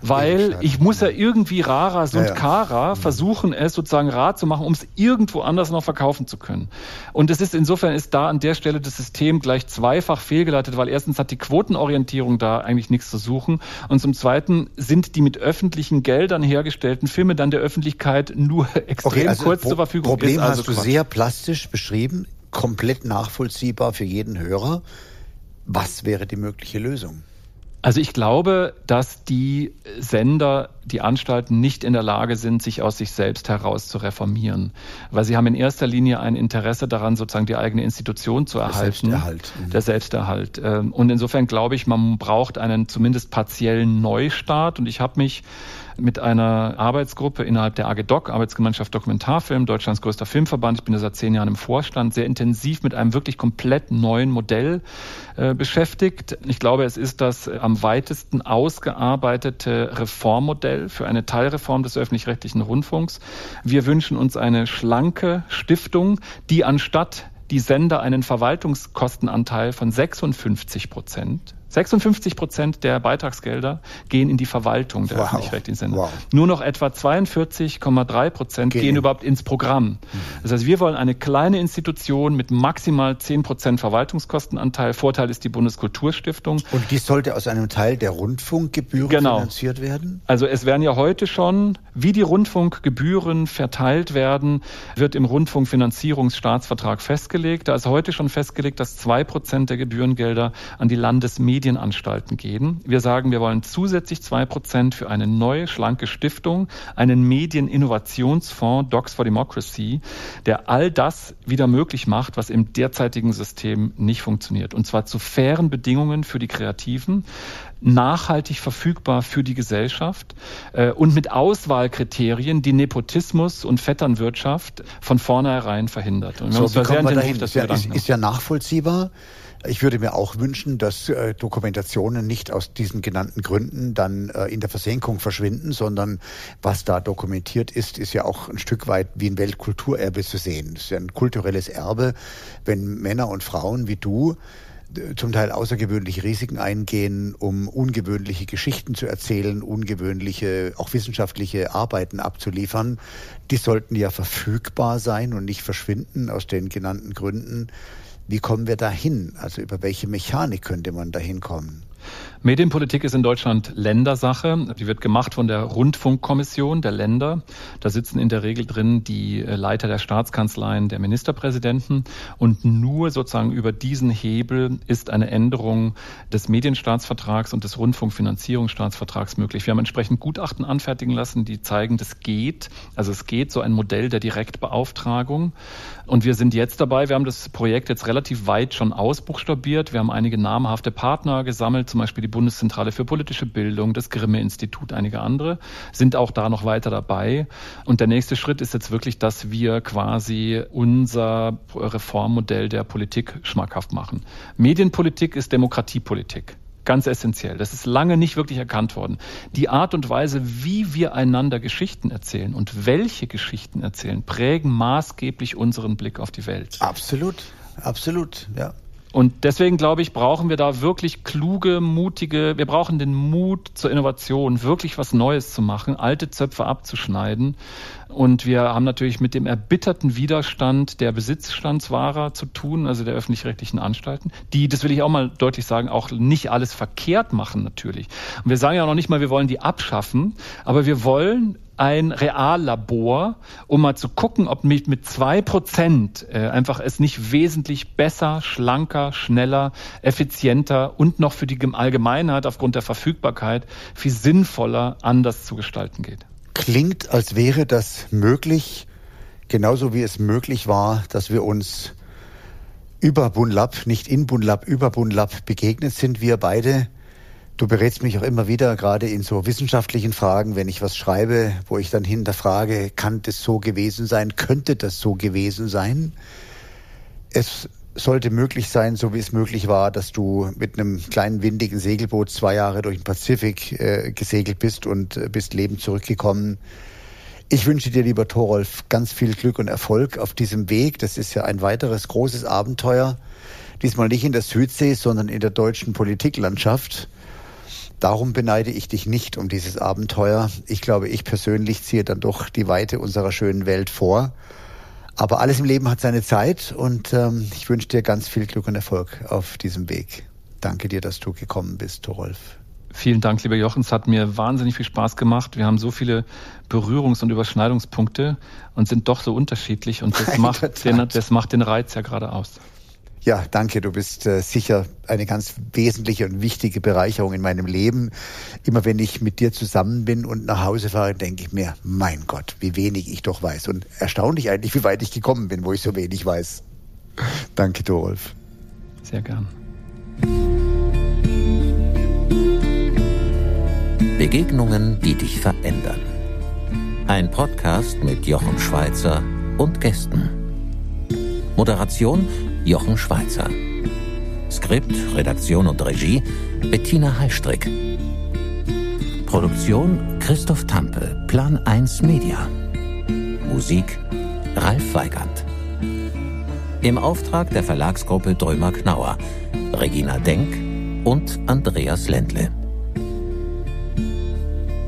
weil 0.00 0.56
ich 0.60 0.80
muss 0.80 1.00
ja 1.00 1.08
irgendwie 1.08 1.60
Rara 1.60 2.02
und 2.02 2.14
ja, 2.14 2.34
Kara 2.34 2.88
ja. 2.88 2.94
versuchen, 2.94 3.52
es 3.52 3.74
sozusagen 3.74 4.08
rar 4.08 4.36
zu 4.36 4.46
machen, 4.46 4.66
um 4.66 4.72
es 4.72 4.86
irgendwo 4.96 5.40
anders 5.40 5.70
noch 5.70 5.84
verkaufen 5.84 6.26
zu 6.26 6.36
können. 6.36 6.68
Und 7.12 7.30
es 7.30 7.40
ist 7.40 7.54
insofern 7.54 7.94
ist 7.94 8.14
da 8.14 8.28
an 8.28 8.40
der 8.40 8.54
Stelle 8.54 8.80
das 8.80 8.96
System 8.96 9.40
gleich 9.40 9.66
zweifach 9.66 10.20
fehlgeleitet, 10.20 10.76
weil 10.76 10.88
erstens 10.88 11.18
hat 11.18 11.30
die 11.30 11.36
Quotenorientierung 11.36 12.38
da 12.38 12.58
eigentlich 12.58 12.90
nichts 12.90 13.10
zu 13.10 13.18
suchen 13.18 13.60
und 13.88 14.00
zum 14.00 14.14
Zweiten 14.14 14.70
sind 14.76 15.14
die 15.14 15.20
mit 15.20 15.38
öffentlichen 15.38 16.02
Geldern 16.02 16.42
hergestellten 16.42 17.08
Filme 17.08 17.34
dann 17.34 17.50
der 17.50 17.60
Öffentlichkeit 17.60 18.32
nur 18.34 18.68
extrem 18.86 19.12
okay, 19.12 19.28
also 19.28 19.44
kurz 19.44 19.62
zur 19.62 19.76
Verfügung. 19.76 20.10
Problem 20.10 20.36
ist 20.36 20.38
also 20.40 20.60
hast 20.60 20.68
du 20.68 20.72
Quatsch. 20.72 20.84
sehr 20.84 21.04
plastisch 21.04 21.68
beschrieben 21.68 22.26
komplett 22.52 23.04
nachvollziehbar 23.04 23.92
für 23.92 24.04
jeden 24.04 24.38
Hörer. 24.38 24.82
Was 25.66 26.04
wäre 26.04 26.26
die 26.28 26.36
mögliche 26.36 26.78
Lösung? 26.78 27.24
Also 27.84 28.00
ich 28.00 28.12
glaube, 28.12 28.74
dass 28.86 29.24
die 29.24 29.74
Sender, 29.98 30.70
die 30.84 31.00
Anstalten 31.00 31.58
nicht 31.58 31.82
in 31.82 31.92
der 31.92 32.04
Lage 32.04 32.36
sind, 32.36 32.62
sich 32.62 32.80
aus 32.80 32.96
sich 32.96 33.10
selbst 33.10 33.48
heraus 33.48 33.88
zu 33.88 33.98
reformieren. 33.98 34.72
Weil 35.10 35.24
sie 35.24 35.36
haben 35.36 35.48
in 35.48 35.56
erster 35.56 35.88
Linie 35.88 36.20
ein 36.20 36.36
Interesse 36.36 36.86
daran, 36.86 37.16
sozusagen 37.16 37.46
die 37.46 37.56
eigene 37.56 37.82
Institution 37.82 38.46
zu 38.46 38.60
erhalten. 38.60 39.10
Der 39.10 39.18
Selbsterhalt. 39.18 39.52
Mhm. 39.58 39.70
Der 39.70 39.80
Selbsterhalt. 39.82 40.62
Ähm, 40.62 40.92
und 40.92 41.10
insofern 41.10 41.48
glaube 41.48 41.74
ich, 41.74 41.88
man 41.88 42.18
braucht 42.18 42.56
einen 42.56 42.86
zumindest 42.86 43.32
partiellen 43.32 44.00
Neustart. 44.00 44.78
Und 44.78 44.86
ich 44.86 45.00
habe 45.00 45.14
mich 45.16 45.42
mit 45.98 46.18
einer 46.18 46.74
Arbeitsgruppe 46.78 47.42
innerhalb 47.42 47.74
der 47.74 47.88
AGDOC, 47.88 48.30
Arbeitsgemeinschaft 48.30 48.94
Dokumentarfilm, 48.94 49.66
Deutschlands 49.66 50.00
größter 50.02 50.26
Filmverband. 50.26 50.78
Ich 50.78 50.84
bin 50.84 50.92
da 50.92 50.98
seit 50.98 51.16
zehn 51.16 51.34
Jahren 51.34 51.48
im 51.48 51.56
Vorstand, 51.56 52.14
sehr 52.14 52.26
intensiv 52.26 52.82
mit 52.82 52.94
einem 52.94 53.14
wirklich 53.14 53.38
komplett 53.38 53.90
neuen 53.90 54.30
Modell 54.30 54.82
äh, 55.36 55.54
beschäftigt. 55.54 56.38
Ich 56.46 56.58
glaube, 56.58 56.84
es 56.84 56.96
ist 56.96 57.20
das 57.20 57.48
am 57.48 57.82
weitesten 57.82 58.42
ausgearbeitete 58.42 59.98
Reformmodell 59.98 60.88
für 60.88 61.06
eine 61.06 61.26
Teilreform 61.26 61.82
des 61.82 61.96
öffentlich-rechtlichen 61.96 62.60
Rundfunks. 62.60 63.20
Wir 63.64 63.86
wünschen 63.86 64.16
uns 64.16 64.36
eine 64.36 64.66
schlanke 64.66 65.44
Stiftung, 65.48 66.20
die 66.50 66.64
anstatt 66.64 67.26
die 67.50 67.58
Sender 67.58 68.00
einen 68.00 68.22
Verwaltungskostenanteil 68.22 69.72
von 69.72 69.90
56 69.90 70.88
Prozent 70.88 71.54
56 71.72 72.36
Prozent 72.36 72.84
der 72.84 73.00
Beitragsgelder 73.00 73.80
gehen 74.10 74.28
in 74.28 74.36
die 74.36 74.44
Verwaltung 74.44 75.06
der 75.06 75.16
wow. 75.16 75.24
öffentlich-rechtlichen 75.26 75.78
Sender. 75.78 75.96
Wow. 75.96 76.10
Nur 76.30 76.46
noch 76.46 76.60
etwa 76.60 76.88
42,3 76.88 78.30
Prozent 78.30 78.72
gehen, 78.74 78.82
gehen 78.82 78.96
überhaupt 78.96 79.24
ins 79.24 79.42
Programm. 79.42 79.84
Mhm. 79.84 79.98
Das 80.42 80.52
heißt, 80.52 80.66
wir 80.66 80.80
wollen 80.80 80.96
eine 80.96 81.14
kleine 81.14 81.58
Institution 81.58 82.36
mit 82.36 82.50
maximal 82.50 83.16
10 83.16 83.42
Prozent 83.42 83.80
Verwaltungskostenanteil. 83.80 84.92
Vorteil 84.92 85.30
ist 85.30 85.44
die 85.44 85.48
Bundeskulturstiftung. 85.48 86.60
Und 86.72 86.90
die 86.90 86.98
sollte 86.98 87.34
aus 87.34 87.46
einem 87.46 87.70
Teil 87.70 87.96
der 87.96 88.10
Rundfunkgebühren 88.10 89.08
genau. 89.08 89.38
finanziert 89.38 89.80
werden? 89.80 90.20
Also 90.26 90.46
es 90.46 90.66
werden 90.66 90.82
ja 90.82 90.94
heute 90.94 91.26
schon, 91.26 91.78
wie 91.94 92.12
die 92.12 92.20
Rundfunkgebühren 92.20 93.46
verteilt 93.46 94.12
werden, 94.12 94.62
wird 94.94 95.14
im 95.14 95.24
Rundfunkfinanzierungsstaatsvertrag 95.24 97.00
festgelegt. 97.00 97.68
Da 97.68 97.74
ist 97.74 97.86
heute 97.86 98.12
schon 98.12 98.28
festgelegt, 98.28 98.78
dass 98.78 98.98
zwei 98.98 99.24
Prozent 99.24 99.70
der 99.70 99.78
Gebührengelder 99.78 100.52
an 100.78 100.88
die 100.88 100.96
Landesmedien 100.96 101.61
Medienanstalten 101.62 102.36
geben. 102.36 102.80
Wir 102.84 102.98
sagen, 102.98 103.30
wir 103.30 103.40
wollen 103.40 103.62
zusätzlich 103.62 104.20
zwei 104.20 104.46
Prozent 104.46 104.96
für 104.96 105.08
eine 105.08 105.28
neue, 105.28 105.68
schlanke 105.68 106.08
Stiftung, 106.08 106.66
einen 106.96 107.22
Medieninnovationsfonds, 107.22 108.90
Docs 108.90 109.14
for 109.14 109.24
Democracy, 109.24 110.00
der 110.44 110.68
all 110.68 110.90
das 110.90 111.36
wieder 111.46 111.68
möglich 111.68 112.08
macht, 112.08 112.36
was 112.36 112.50
im 112.50 112.72
derzeitigen 112.72 113.32
System 113.32 113.92
nicht 113.96 114.22
funktioniert. 114.22 114.74
Und 114.74 114.88
zwar 114.88 115.06
zu 115.06 115.20
fairen 115.20 115.70
Bedingungen 115.70 116.24
für 116.24 116.40
die 116.40 116.48
Kreativen, 116.48 117.24
nachhaltig 117.80 118.58
verfügbar 118.58 119.22
für 119.22 119.44
die 119.44 119.54
Gesellschaft 119.54 120.34
äh, 120.72 120.90
und 120.90 121.14
mit 121.14 121.30
Auswahlkriterien, 121.30 122.62
die 122.62 122.72
Nepotismus 122.72 123.64
und 123.64 123.80
Vetternwirtschaft 123.80 124.82
von 125.00 125.20
vornherein 125.20 125.86
verhindert. 125.86 126.42
Und 126.42 126.52
so, 126.52 126.74
wie 126.74 126.82
kommen 126.82 127.08
wir 127.08 127.14
dahin? 127.14 127.36
Ist 127.40 127.54
ja, 127.54 127.64
ist, 127.64 127.86
ist 127.86 128.08
ja 128.08 128.16
nachvollziehbar. 128.16 129.10
Ich 129.64 129.82
würde 129.82 130.00
mir 130.00 130.14
auch 130.14 130.38
wünschen, 130.38 130.76
dass 130.78 131.08
äh, 131.08 131.34
Dokumentationen 131.34 132.26
nicht 132.26 132.50
aus 132.50 132.72
diesen 132.74 133.00
genannten 133.00 133.42
Gründen 133.42 133.94
dann 133.94 134.28
äh, 134.30 134.46
in 134.46 134.58
der 134.58 134.68
Versenkung 134.68 135.20
verschwinden, 135.20 135.70
sondern 135.70 136.18
was 136.62 136.84
da 136.84 136.98
dokumentiert 136.98 137.70
ist, 137.70 137.96
ist 137.96 138.12
ja 138.12 138.24
auch 138.24 138.48
ein 138.48 138.58
Stück 138.58 138.88
weit 138.88 139.08
wie 139.14 139.30
ein 139.30 139.38
Weltkulturerbe 139.38 140.24
zu 140.24 140.36
sehen. 140.36 140.74
Es 140.74 140.84
ist 140.84 140.90
ja 140.90 140.96
ein 140.96 141.14
kulturelles 141.14 141.68
Erbe, 141.68 142.14
wenn 142.64 142.96
Männer 142.96 143.28
und 143.28 143.44
Frauen 143.44 143.86
wie 143.86 143.94
du 143.94 144.36
äh, 144.96 145.14
zum 145.14 145.30
Teil 145.30 145.52
außergewöhnliche 145.52 146.24
Risiken 146.24 146.58
eingehen, 146.58 147.36
um 147.38 147.68
ungewöhnliche 147.68 148.46
Geschichten 148.46 148.96
zu 148.96 149.06
erzählen, 149.06 149.62
ungewöhnliche, 149.62 150.72
auch 150.76 150.92
wissenschaftliche 150.92 151.72
Arbeiten 151.72 152.18
abzuliefern. 152.18 152.98
Die 153.52 153.58
sollten 153.58 153.94
ja 153.94 154.10
verfügbar 154.10 154.98
sein 154.98 155.32
und 155.32 155.44
nicht 155.44 155.62
verschwinden 155.62 156.30
aus 156.30 156.48
den 156.48 156.68
genannten 156.68 157.14
Gründen. 157.14 157.68
Wie 158.28 158.38
kommen 158.38 158.66
wir 158.66 158.76
dahin? 158.76 159.34
Also 159.36 159.62
über 159.62 159.82
welche 159.82 160.06
Mechanik 160.06 160.62
könnte 160.62 160.92
man 160.92 161.12
dahin 161.12 161.40
kommen? 161.40 161.82
Medienpolitik 162.44 163.04
ist 163.04 163.14
in 163.14 163.22
Deutschland 163.22 163.72
Ländersache. 163.76 164.74
Die 164.76 164.88
wird 164.88 165.00
gemacht 165.00 165.34
von 165.34 165.46
der 165.46 165.60
Rundfunkkommission 165.60 166.82
der 166.82 166.90
Länder. 166.90 167.42
Da 167.78 167.88
sitzen 167.88 168.18
in 168.18 168.28
der 168.28 168.42
Regel 168.42 168.66
drin 168.66 169.04
die 169.04 169.42
äh, 169.42 169.54
Leiter 169.54 169.86
der 169.86 169.98
Staatskanzleien, 169.98 170.88
der 170.88 170.98
Ministerpräsidenten. 170.98 172.02
Und 172.38 172.64
nur 172.64 173.12
sozusagen 173.12 173.52
über 173.52 173.70
diesen 173.70 174.10
Hebel 174.10 174.80
ist 174.88 175.10
eine 175.10 175.30
Änderung 175.30 175.94
des 176.32 176.48
Medienstaatsvertrags 176.48 177.52
und 177.52 177.62
des 177.62 177.78
Rundfunkfinanzierungsstaatsvertrags 177.78 179.36
möglich. 179.36 179.66
Wir 179.66 179.70
haben 179.70 179.78
entsprechend 179.78 180.18
Gutachten 180.18 180.64
anfertigen 180.64 181.12
lassen, 181.12 181.44
die 181.44 181.62
zeigen, 181.62 181.96
das 181.96 182.18
geht. 182.20 182.70
Also 182.96 183.12
es 183.12 183.26
geht 183.26 183.52
so 183.52 183.60
ein 183.60 183.70
Modell 183.70 184.08
der 184.08 184.18
Direktbeauftragung. 184.18 185.52
Und 186.06 186.24
wir 186.24 186.34
sind 186.34 186.54
jetzt 186.54 186.80
dabei, 186.80 187.08
wir 187.08 187.14
haben 187.14 187.24
das 187.24 187.48
Projekt 187.48 187.88
jetzt 187.88 188.06
relativ 188.06 188.46
weit 188.46 188.74
schon 188.74 188.92
ausbuchstabiert. 188.92 189.92
Wir 189.92 190.00
haben 190.00 190.10
einige 190.10 190.38
namhafte 190.38 190.90
Partner 190.90 191.44
gesammelt, 191.44 191.88
zum 191.88 192.00
Beispiel 192.00 192.22
die 192.22 192.28
Bundeszentrale 192.28 192.92
für 192.92 193.04
politische 193.04 193.46
Bildung, 193.46 193.94
das 193.94 194.10
Grimme-Institut, 194.10 194.92
einige 194.92 195.20
andere, 195.20 195.58
sind 195.92 196.16
auch 196.16 196.30
da 196.30 196.48
noch 196.48 196.64
weiter 196.64 196.90
dabei. 196.90 197.46
Und 197.84 198.00
der 198.00 198.06
nächste 198.06 198.36
Schritt 198.36 198.60
ist 198.60 198.74
jetzt 198.74 198.90
wirklich, 198.90 199.18
dass 199.18 199.50
wir 199.50 199.80
quasi 199.80 200.62
unser 200.70 201.58
Reformmodell 201.74 202.68
der 202.68 202.84
Politik 202.84 203.38
schmackhaft 203.42 203.92
machen. 203.92 204.24
Medienpolitik 204.56 205.36
ist 205.36 205.52
Demokratiepolitik. 205.52 206.56
Ganz 206.84 207.06
essentiell. 207.06 207.56
Das 207.56 207.72
ist 207.72 207.86
lange 207.86 208.16
nicht 208.16 208.36
wirklich 208.36 208.58
erkannt 208.58 208.96
worden. 208.96 209.18
Die 209.52 209.68
Art 209.68 209.94
und 209.94 210.08
Weise, 210.08 210.42
wie 210.64 210.94
wir 210.94 211.14
einander 211.14 211.60
Geschichten 211.60 212.10
erzählen 212.10 212.54
und 212.54 212.86
welche 212.86 213.26
Geschichten 213.26 213.82
erzählen, 213.82 214.22
prägen 214.22 214.70
maßgeblich 214.70 215.56
unseren 215.56 215.96
Blick 215.96 216.18
auf 216.18 216.30
die 216.30 216.46
Welt. 216.46 216.78
Absolut, 216.80 217.36
absolut, 217.76 218.48
ja. 218.56 218.74
Und 219.12 219.44
deswegen 219.44 219.76
glaube 219.76 220.00
ich, 220.00 220.14
brauchen 220.14 220.48
wir 220.48 220.56
da 220.56 220.80
wirklich 220.80 221.22
kluge, 221.22 221.80
mutige, 221.82 222.56
wir 222.56 222.64
brauchen 222.64 222.98
den 222.98 223.14
Mut 223.14 223.70
zur 223.74 223.90
Innovation, 223.90 224.62
wirklich 224.62 224.96
was 224.96 225.12
Neues 225.12 225.52
zu 225.52 225.60
machen, 225.60 225.96
alte 225.96 226.30
Zöpfe 226.30 226.64
abzuschneiden. 226.64 227.56
Und 228.12 228.46
wir 228.46 228.62
haben 228.62 228.84
natürlich 228.84 229.20
mit 229.20 229.34
dem 229.34 229.46
erbitterten 229.46 230.16
Widerstand 230.16 231.00
der 231.00 231.12
Besitzstandswahrer 231.12 232.34
zu 232.34 232.46
tun, 232.46 232.86
also 232.86 233.04
der 233.04 233.14
öffentlich-rechtlichen 233.14 233.78
Anstalten, 233.78 234.30
die, 234.52 234.68
das 234.68 234.84
will 234.84 234.92
ich 234.92 235.02
auch 235.02 235.08
mal 235.08 235.30
deutlich 235.30 235.64
sagen, 235.64 235.88
auch 235.88 236.10
nicht 236.10 236.50
alles 236.50 236.74
verkehrt 236.74 237.32
machen 237.32 237.62
natürlich. 237.62 238.08
Und 238.44 238.50
wir 238.50 238.56
sagen 238.58 238.76
ja 238.76 238.86
noch 238.86 238.94
nicht 238.94 239.08
mal, 239.08 239.20
wir 239.20 239.30
wollen 239.30 239.48
die 239.48 239.60
abschaffen, 239.60 240.34
aber 240.64 240.84
wir 240.86 241.04
wollen 241.04 241.58
ein 241.76 242.12
Reallabor, 242.12 243.36
um 243.66 243.80
mal 243.80 243.96
zu 243.96 244.08
gucken, 244.08 244.46
ob 244.46 244.62
mit, 244.62 244.88
mit 244.88 245.06
zwei 245.06 245.40
Prozent 245.40 246.26
äh, 246.30 246.48
einfach 246.48 246.80
es 246.80 247.00
nicht 247.00 247.32
wesentlich 247.32 247.96
besser, 247.96 248.40
schlanker, 248.42 249.12
schneller, 249.12 249.72
effizienter 250.02 251.00
und 251.00 251.18
noch 251.18 251.32
für 251.32 251.46
die 251.46 251.58
Allgemeinheit 251.72 252.46
aufgrund 252.46 252.74
der 252.74 252.82
Verfügbarkeit 252.82 253.66
viel 253.94 254.12
sinnvoller 254.12 254.98
anders 255.02 255.44
zu 255.44 255.56
gestalten 255.56 256.02
geht. 256.02 256.26
Klingt, 256.54 257.10
als 257.10 257.34
wäre 257.34 257.66
das 257.66 258.06
möglich, 258.10 258.86
genauso 259.48 259.94
wie 259.94 260.02
es 260.02 260.18
möglich 260.18 260.66
war, 260.66 261.04
dass 261.08 261.30
wir 261.30 261.44
uns 261.44 261.92
über 263.00 263.30
Bunlab, 263.30 263.86
nicht 263.86 264.08
in 264.08 264.26
Bunlab, 264.26 264.66
über 264.66 264.90
Bunlab 264.90 265.44
begegnet 265.46 265.94
sind, 265.94 266.20
wir 266.20 266.36
beide 266.36 266.88
Du 267.62 267.68
berätst 267.68 268.02
mich 268.02 268.18
auch 268.18 268.22
immer 268.22 268.48
wieder, 268.48 268.74
gerade 268.76 269.08
in 269.08 269.22
so 269.22 269.46
wissenschaftlichen 269.46 270.12
Fragen, 270.12 270.56
wenn 270.56 270.68
ich 270.68 270.82
was 270.82 270.96
schreibe, 270.96 271.52
wo 271.66 271.78
ich 271.78 271.90
dann 271.90 272.02
hinterfrage, 272.02 272.90
kann 272.90 273.22
das 273.22 273.42
so 273.42 273.58
gewesen 273.58 274.06
sein? 274.06 274.34
Könnte 274.36 274.74
das 274.74 274.98
so 274.98 275.14
gewesen 275.14 275.68
sein? 275.68 276.12
Es 277.30 277.68
sollte 277.94 278.30
möglich 278.30 278.68
sein, 278.68 278.96
so 278.96 279.12
wie 279.12 279.18
es 279.18 279.32
möglich 279.32 279.68
war, 279.68 279.90
dass 279.90 280.12
du 280.12 280.50
mit 280.56 280.78
einem 280.78 281.02
kleinen 281.10 281.42
windigen 281.42 281.78
Segelboot 281.78 282.30
zwei 282.30 282.54
Jahre 282.54 282.82
durch 282.82 282.96
den 282.96 283.04
Pazifik 283.04 283.78
äh, 283.80 284.12
gesegelt 284.12 284.58
bist 284.58 284.86
und 284.86 285.16
äh, 285.16 285.28
bist 285.28 285.54
lebend 285.54 285.80
zurückgekommen. 285.80 286.58
Ich 287.48 287.66
wünsche 287.66 287.90
dir, 287.90 288.02
lieber 288.02 288.26
Thorolf, 288.26 288.84
ganz 288.88 289.12
viel 289.12 289.34
Glück 289.34 289.58
und 289.58 289.68
Erfolg 289.68 290.16
auf 290.16 290.32
diesem 290.32 290.70
Weg. 290.70 290.98
Das 290.98 291.18
ist 291.18 291.34
ja 291.34 291.44
ein 291.44 291.60
weiteres 291.60 292.08
großes 292.08 292.46
Abenteuer. 292.46 293.18
Diesmal 293.82 294.08
nicht 294.08 294.24
in 294.24 294.32
der 294.32 294.42
Südsee, 294.42 294.94
sondern 294.94 295.28
in 295.28 295.40
der 295.40 295.50
deutschen 295.50 295.92
Politiklandschaft. 295.92 297.08
Darum 298.00 298.32
beneide 298.32 298.70
ich 298.70 298.88
dich 298.88 299.06
nicht 299.06 299.36
um 299.36 299.48
dieses 299.48 299.76
Abenteuer. 299.76 300.50
Ich 300.66 300.80
glaube, 300.80 301.08
ich 301.08 301.24
persönlich 301.24 301.82
ziehe 301.82 302.04
dann 302.04 302.20
doch 302.20 302.48
die 302.48 302.68
Weite 302.68 302.98
unserer 302.98 303.32
schönen 303.32 303.66
Welt 303.66 303.90
vor. 303.90 304.32
Aber 305.16 305.40
alles 305.40 305.60
im 305.60 305.66
Leben 305.66 305.88
hat 305.88 306.00
seine 306.00 306.22
Zeit 306.22 306.72
und 306.76 307.12
ähm, 307.12 307.48
ich 307.54 307.68
wünsche 307.68 307.88
dir 307.88 308.02
ganz 308.02 308.28
viel 308.28 308.46
Glück 308.46 308.66
und 308.66 308.74
Erfolg 308.74 309.24
auf 309.28 309.58
diesem 309.58 309.88
Weg. 309.88 310.24
Danke 310.60 310.88
dir, 310.88 311.00
dass 311.00 311.20
du 311.20 311.32
gekommen 311.32 311.76
bist, 311.76 312.04
Thorolf. 312.04 312.38
Vielen 312.94 313.20
Dank, 313.20 313.42
lieber 313.42 313.56
Jochen. 313.56 313.80
Es 313.80 313.90
hat 313.90 314.06
mir 314.06 314.36
wahnsinnig 314.36 314.76
viel 314.76 314.84
Spaß 314.84 315.16
gemacht. 315.16 315.56
Wir 315.56 315.64
haben 315.64 315.78
so 315.78 315.90
viele 315.90 316.24
Berührungs- 316.68 317.22
und 317.22 317.30
Überschneidungspunkte 317.30 318.36
und 318.74 318.86
sind 318.86 319.08
doch 319.08 319.22
so 319.22 319.34
unterschiedlich 319.34 320.02
und 320.02 320.18
das, 320.18 320.38
macht 320.38 320.84
den, 320.84 321.08
das 321.08 321.30
macht 321.30 321.52
den 321.52 321.62
Reiz 321.62 321.94
ja 321.94 322.02
gerade 322.02 322.32
aus. 322.32 322.60
Ja, 323.24 323.44
danke. 323.48 323.80
Du 323.80 323.92
bist 323.92 324.26
äh, 324.26 324.40
sicher 324.40 324.84
eine 325.06 325.26
ganz 325.26 325.54
wesentliche 325.72 326.26
und 326.26 326.42
wichtige 326.42 326.80
Bereicherung 326.80 327.32
in 327.32 327.40
meinem 327.40 327.66
Leben. 327.66 328.10
Immer 328.64 328.84
wenn 328.84 328.98
ich 328.98 329.20
mit 329.20 329.38
dir 329.38 329.52
zusammen 329.52 330.04
bin 330.04 330.24
und 330.24 330.44
nach 330.44 330.64
Hause 330.64 330.90
fahre, 330.90 331.14
denke 331.14 331.44
ich 331.44 331.52
mir, 331.52 331.74
mein 331.84 332.24
Gott, 332.26 332.56
wie 332.58 332.74
wenig 332.74 333.12
ich 333.12 333.22
doch 333.22 333.40
weiß. 333.40 333.68
Und 333.68 333.86
erstaunlich 334.00 334.50
eigentlich, 334.50 334.74
wie 334.74 334.82
weit 334.82 335.02
ich 335.02 335.12
gekommen 335.12 335.46
bin, 335.46 335.64
wo 335.64 335.72
ich 335.72 335.82
so 335.82 335.94
wenig 335.94 336.26
weiß. 336.26 336.64
Danke, 337.54 337.84
Dorolf. 337.84 338.34
Sehr 339.04 339.22
gern. 339.22 339.46
Begegnungen, 344.18 344.98
die 345.00 345.14
dich 345.14 345.40
verändern. 345.40 346.00
Ein 347.06 347.30
Podcast 347.30 348.02
mit 348.02 348.26
Jochen 348.26 348.58
Schweizer 348.58 349.22
und 349.58 349.80
Gästen. 349.80 350.28
Moderation 351.56 352.26
Jochen 352.64 352.96
Schweizer. 352.96 353.50
Skript, 354.48 354.94
Redaktion 355.16 355.66
und 355.66 355.84
Regie 355.84 356.22
Bettina 356.70 357.18
Hallstrick. 357.18 357.68
Produktion 359.26 359.98
Christoph 360.20 360.64
Tampe, 360.66 361.24
Plan 361.26 361.56
1 361.66 362.02
Media. 362.02 362.48
Musik 363.48 363.98
Ralf 364.54 364.94
Weigand. 364.94 365.44
Im 366.82 366.98
Auftrag 366.98 367.50
der 367.50 367.64
Verlagsgruppe 367.64 368.36
Drömer 368.36 368.70
Knauer, 368.70 369.18
Regina 369.72 370.18
Denk 370.18 370.56
und 371.04 371.40
Andreas 371.46 372.08
Ländle. 372.08 372.50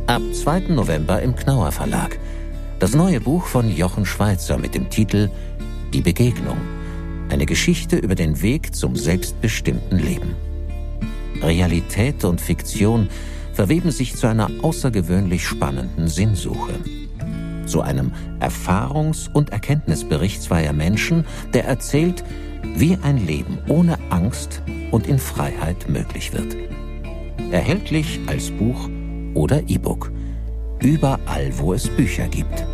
Ab 0.06 0.22
2. 0.32 0.60
November 0.68 1.20
im 1.22 1.34
Knauer 1.34 1.72
Verlag. 1.72 2.18
Das 2.78 2.94
neue 2.94 3.20
Buch 3.20 3.46
von 3.46 3.68
Jochen 3.68 4.06
Schweizer 4.06 4.58
mit 4.58 4.76
dem 4.76 4.90
Titel 4.90 5.28
Die 5.92 6.02
Begegnung. 6.02 6.58
Eine 7.34 7.46
Geschichte 7.46 7.96
über 7.96 8.14
den 8.14 8.42
Weg 8.42 8.76
zum 8.76 8.94
selbstbestimmten 8.94 9.98
Leben. 9.98 10.36
Realität 11.42 12.24
und 12.24 12.40
Fiktion 12.40 13.08
verweben 13.52 13.90
sich 13.90 14.14
zu 14.14 14.28
einer 14.28 14.48
außergewöhnlich 14.62 15.44
spannenden 15.44 16.06
Sinnsuche. 16.06 16.74
Zu 17.66 17.80
einem 17.80 18.12
Erfahrungs- 18.38 19.28
und 19.32 19.50
Erkenntnisbericht 19.50 20.44
zweier 20.44 20.72
Menschen, 20.72 21.26
der 21.52 21.64
erzählt, 21.64 22.22
wie 22.76 22.96
ein 23.02 23.26
Leben 23.26 23.58
ohne 23.66 23.98
Angst 24.10 24.62
und 24.92 25.08
in 25.08 25.18
Freiheit 25.18 25.88
möglich 25.88 26.32
wird. 26.32 26.56
Erhältlich 27.50 28.20
als 28.28 28.52
Buch 28.52 28.88
oder 29.34 29.68
E-Book. 29.68 30.12
Überall, 30.80 31.50
wo 31.58 31.72
es 31.72 31.88
Bücher 31.88 32.28
gibt. 32.28 32.64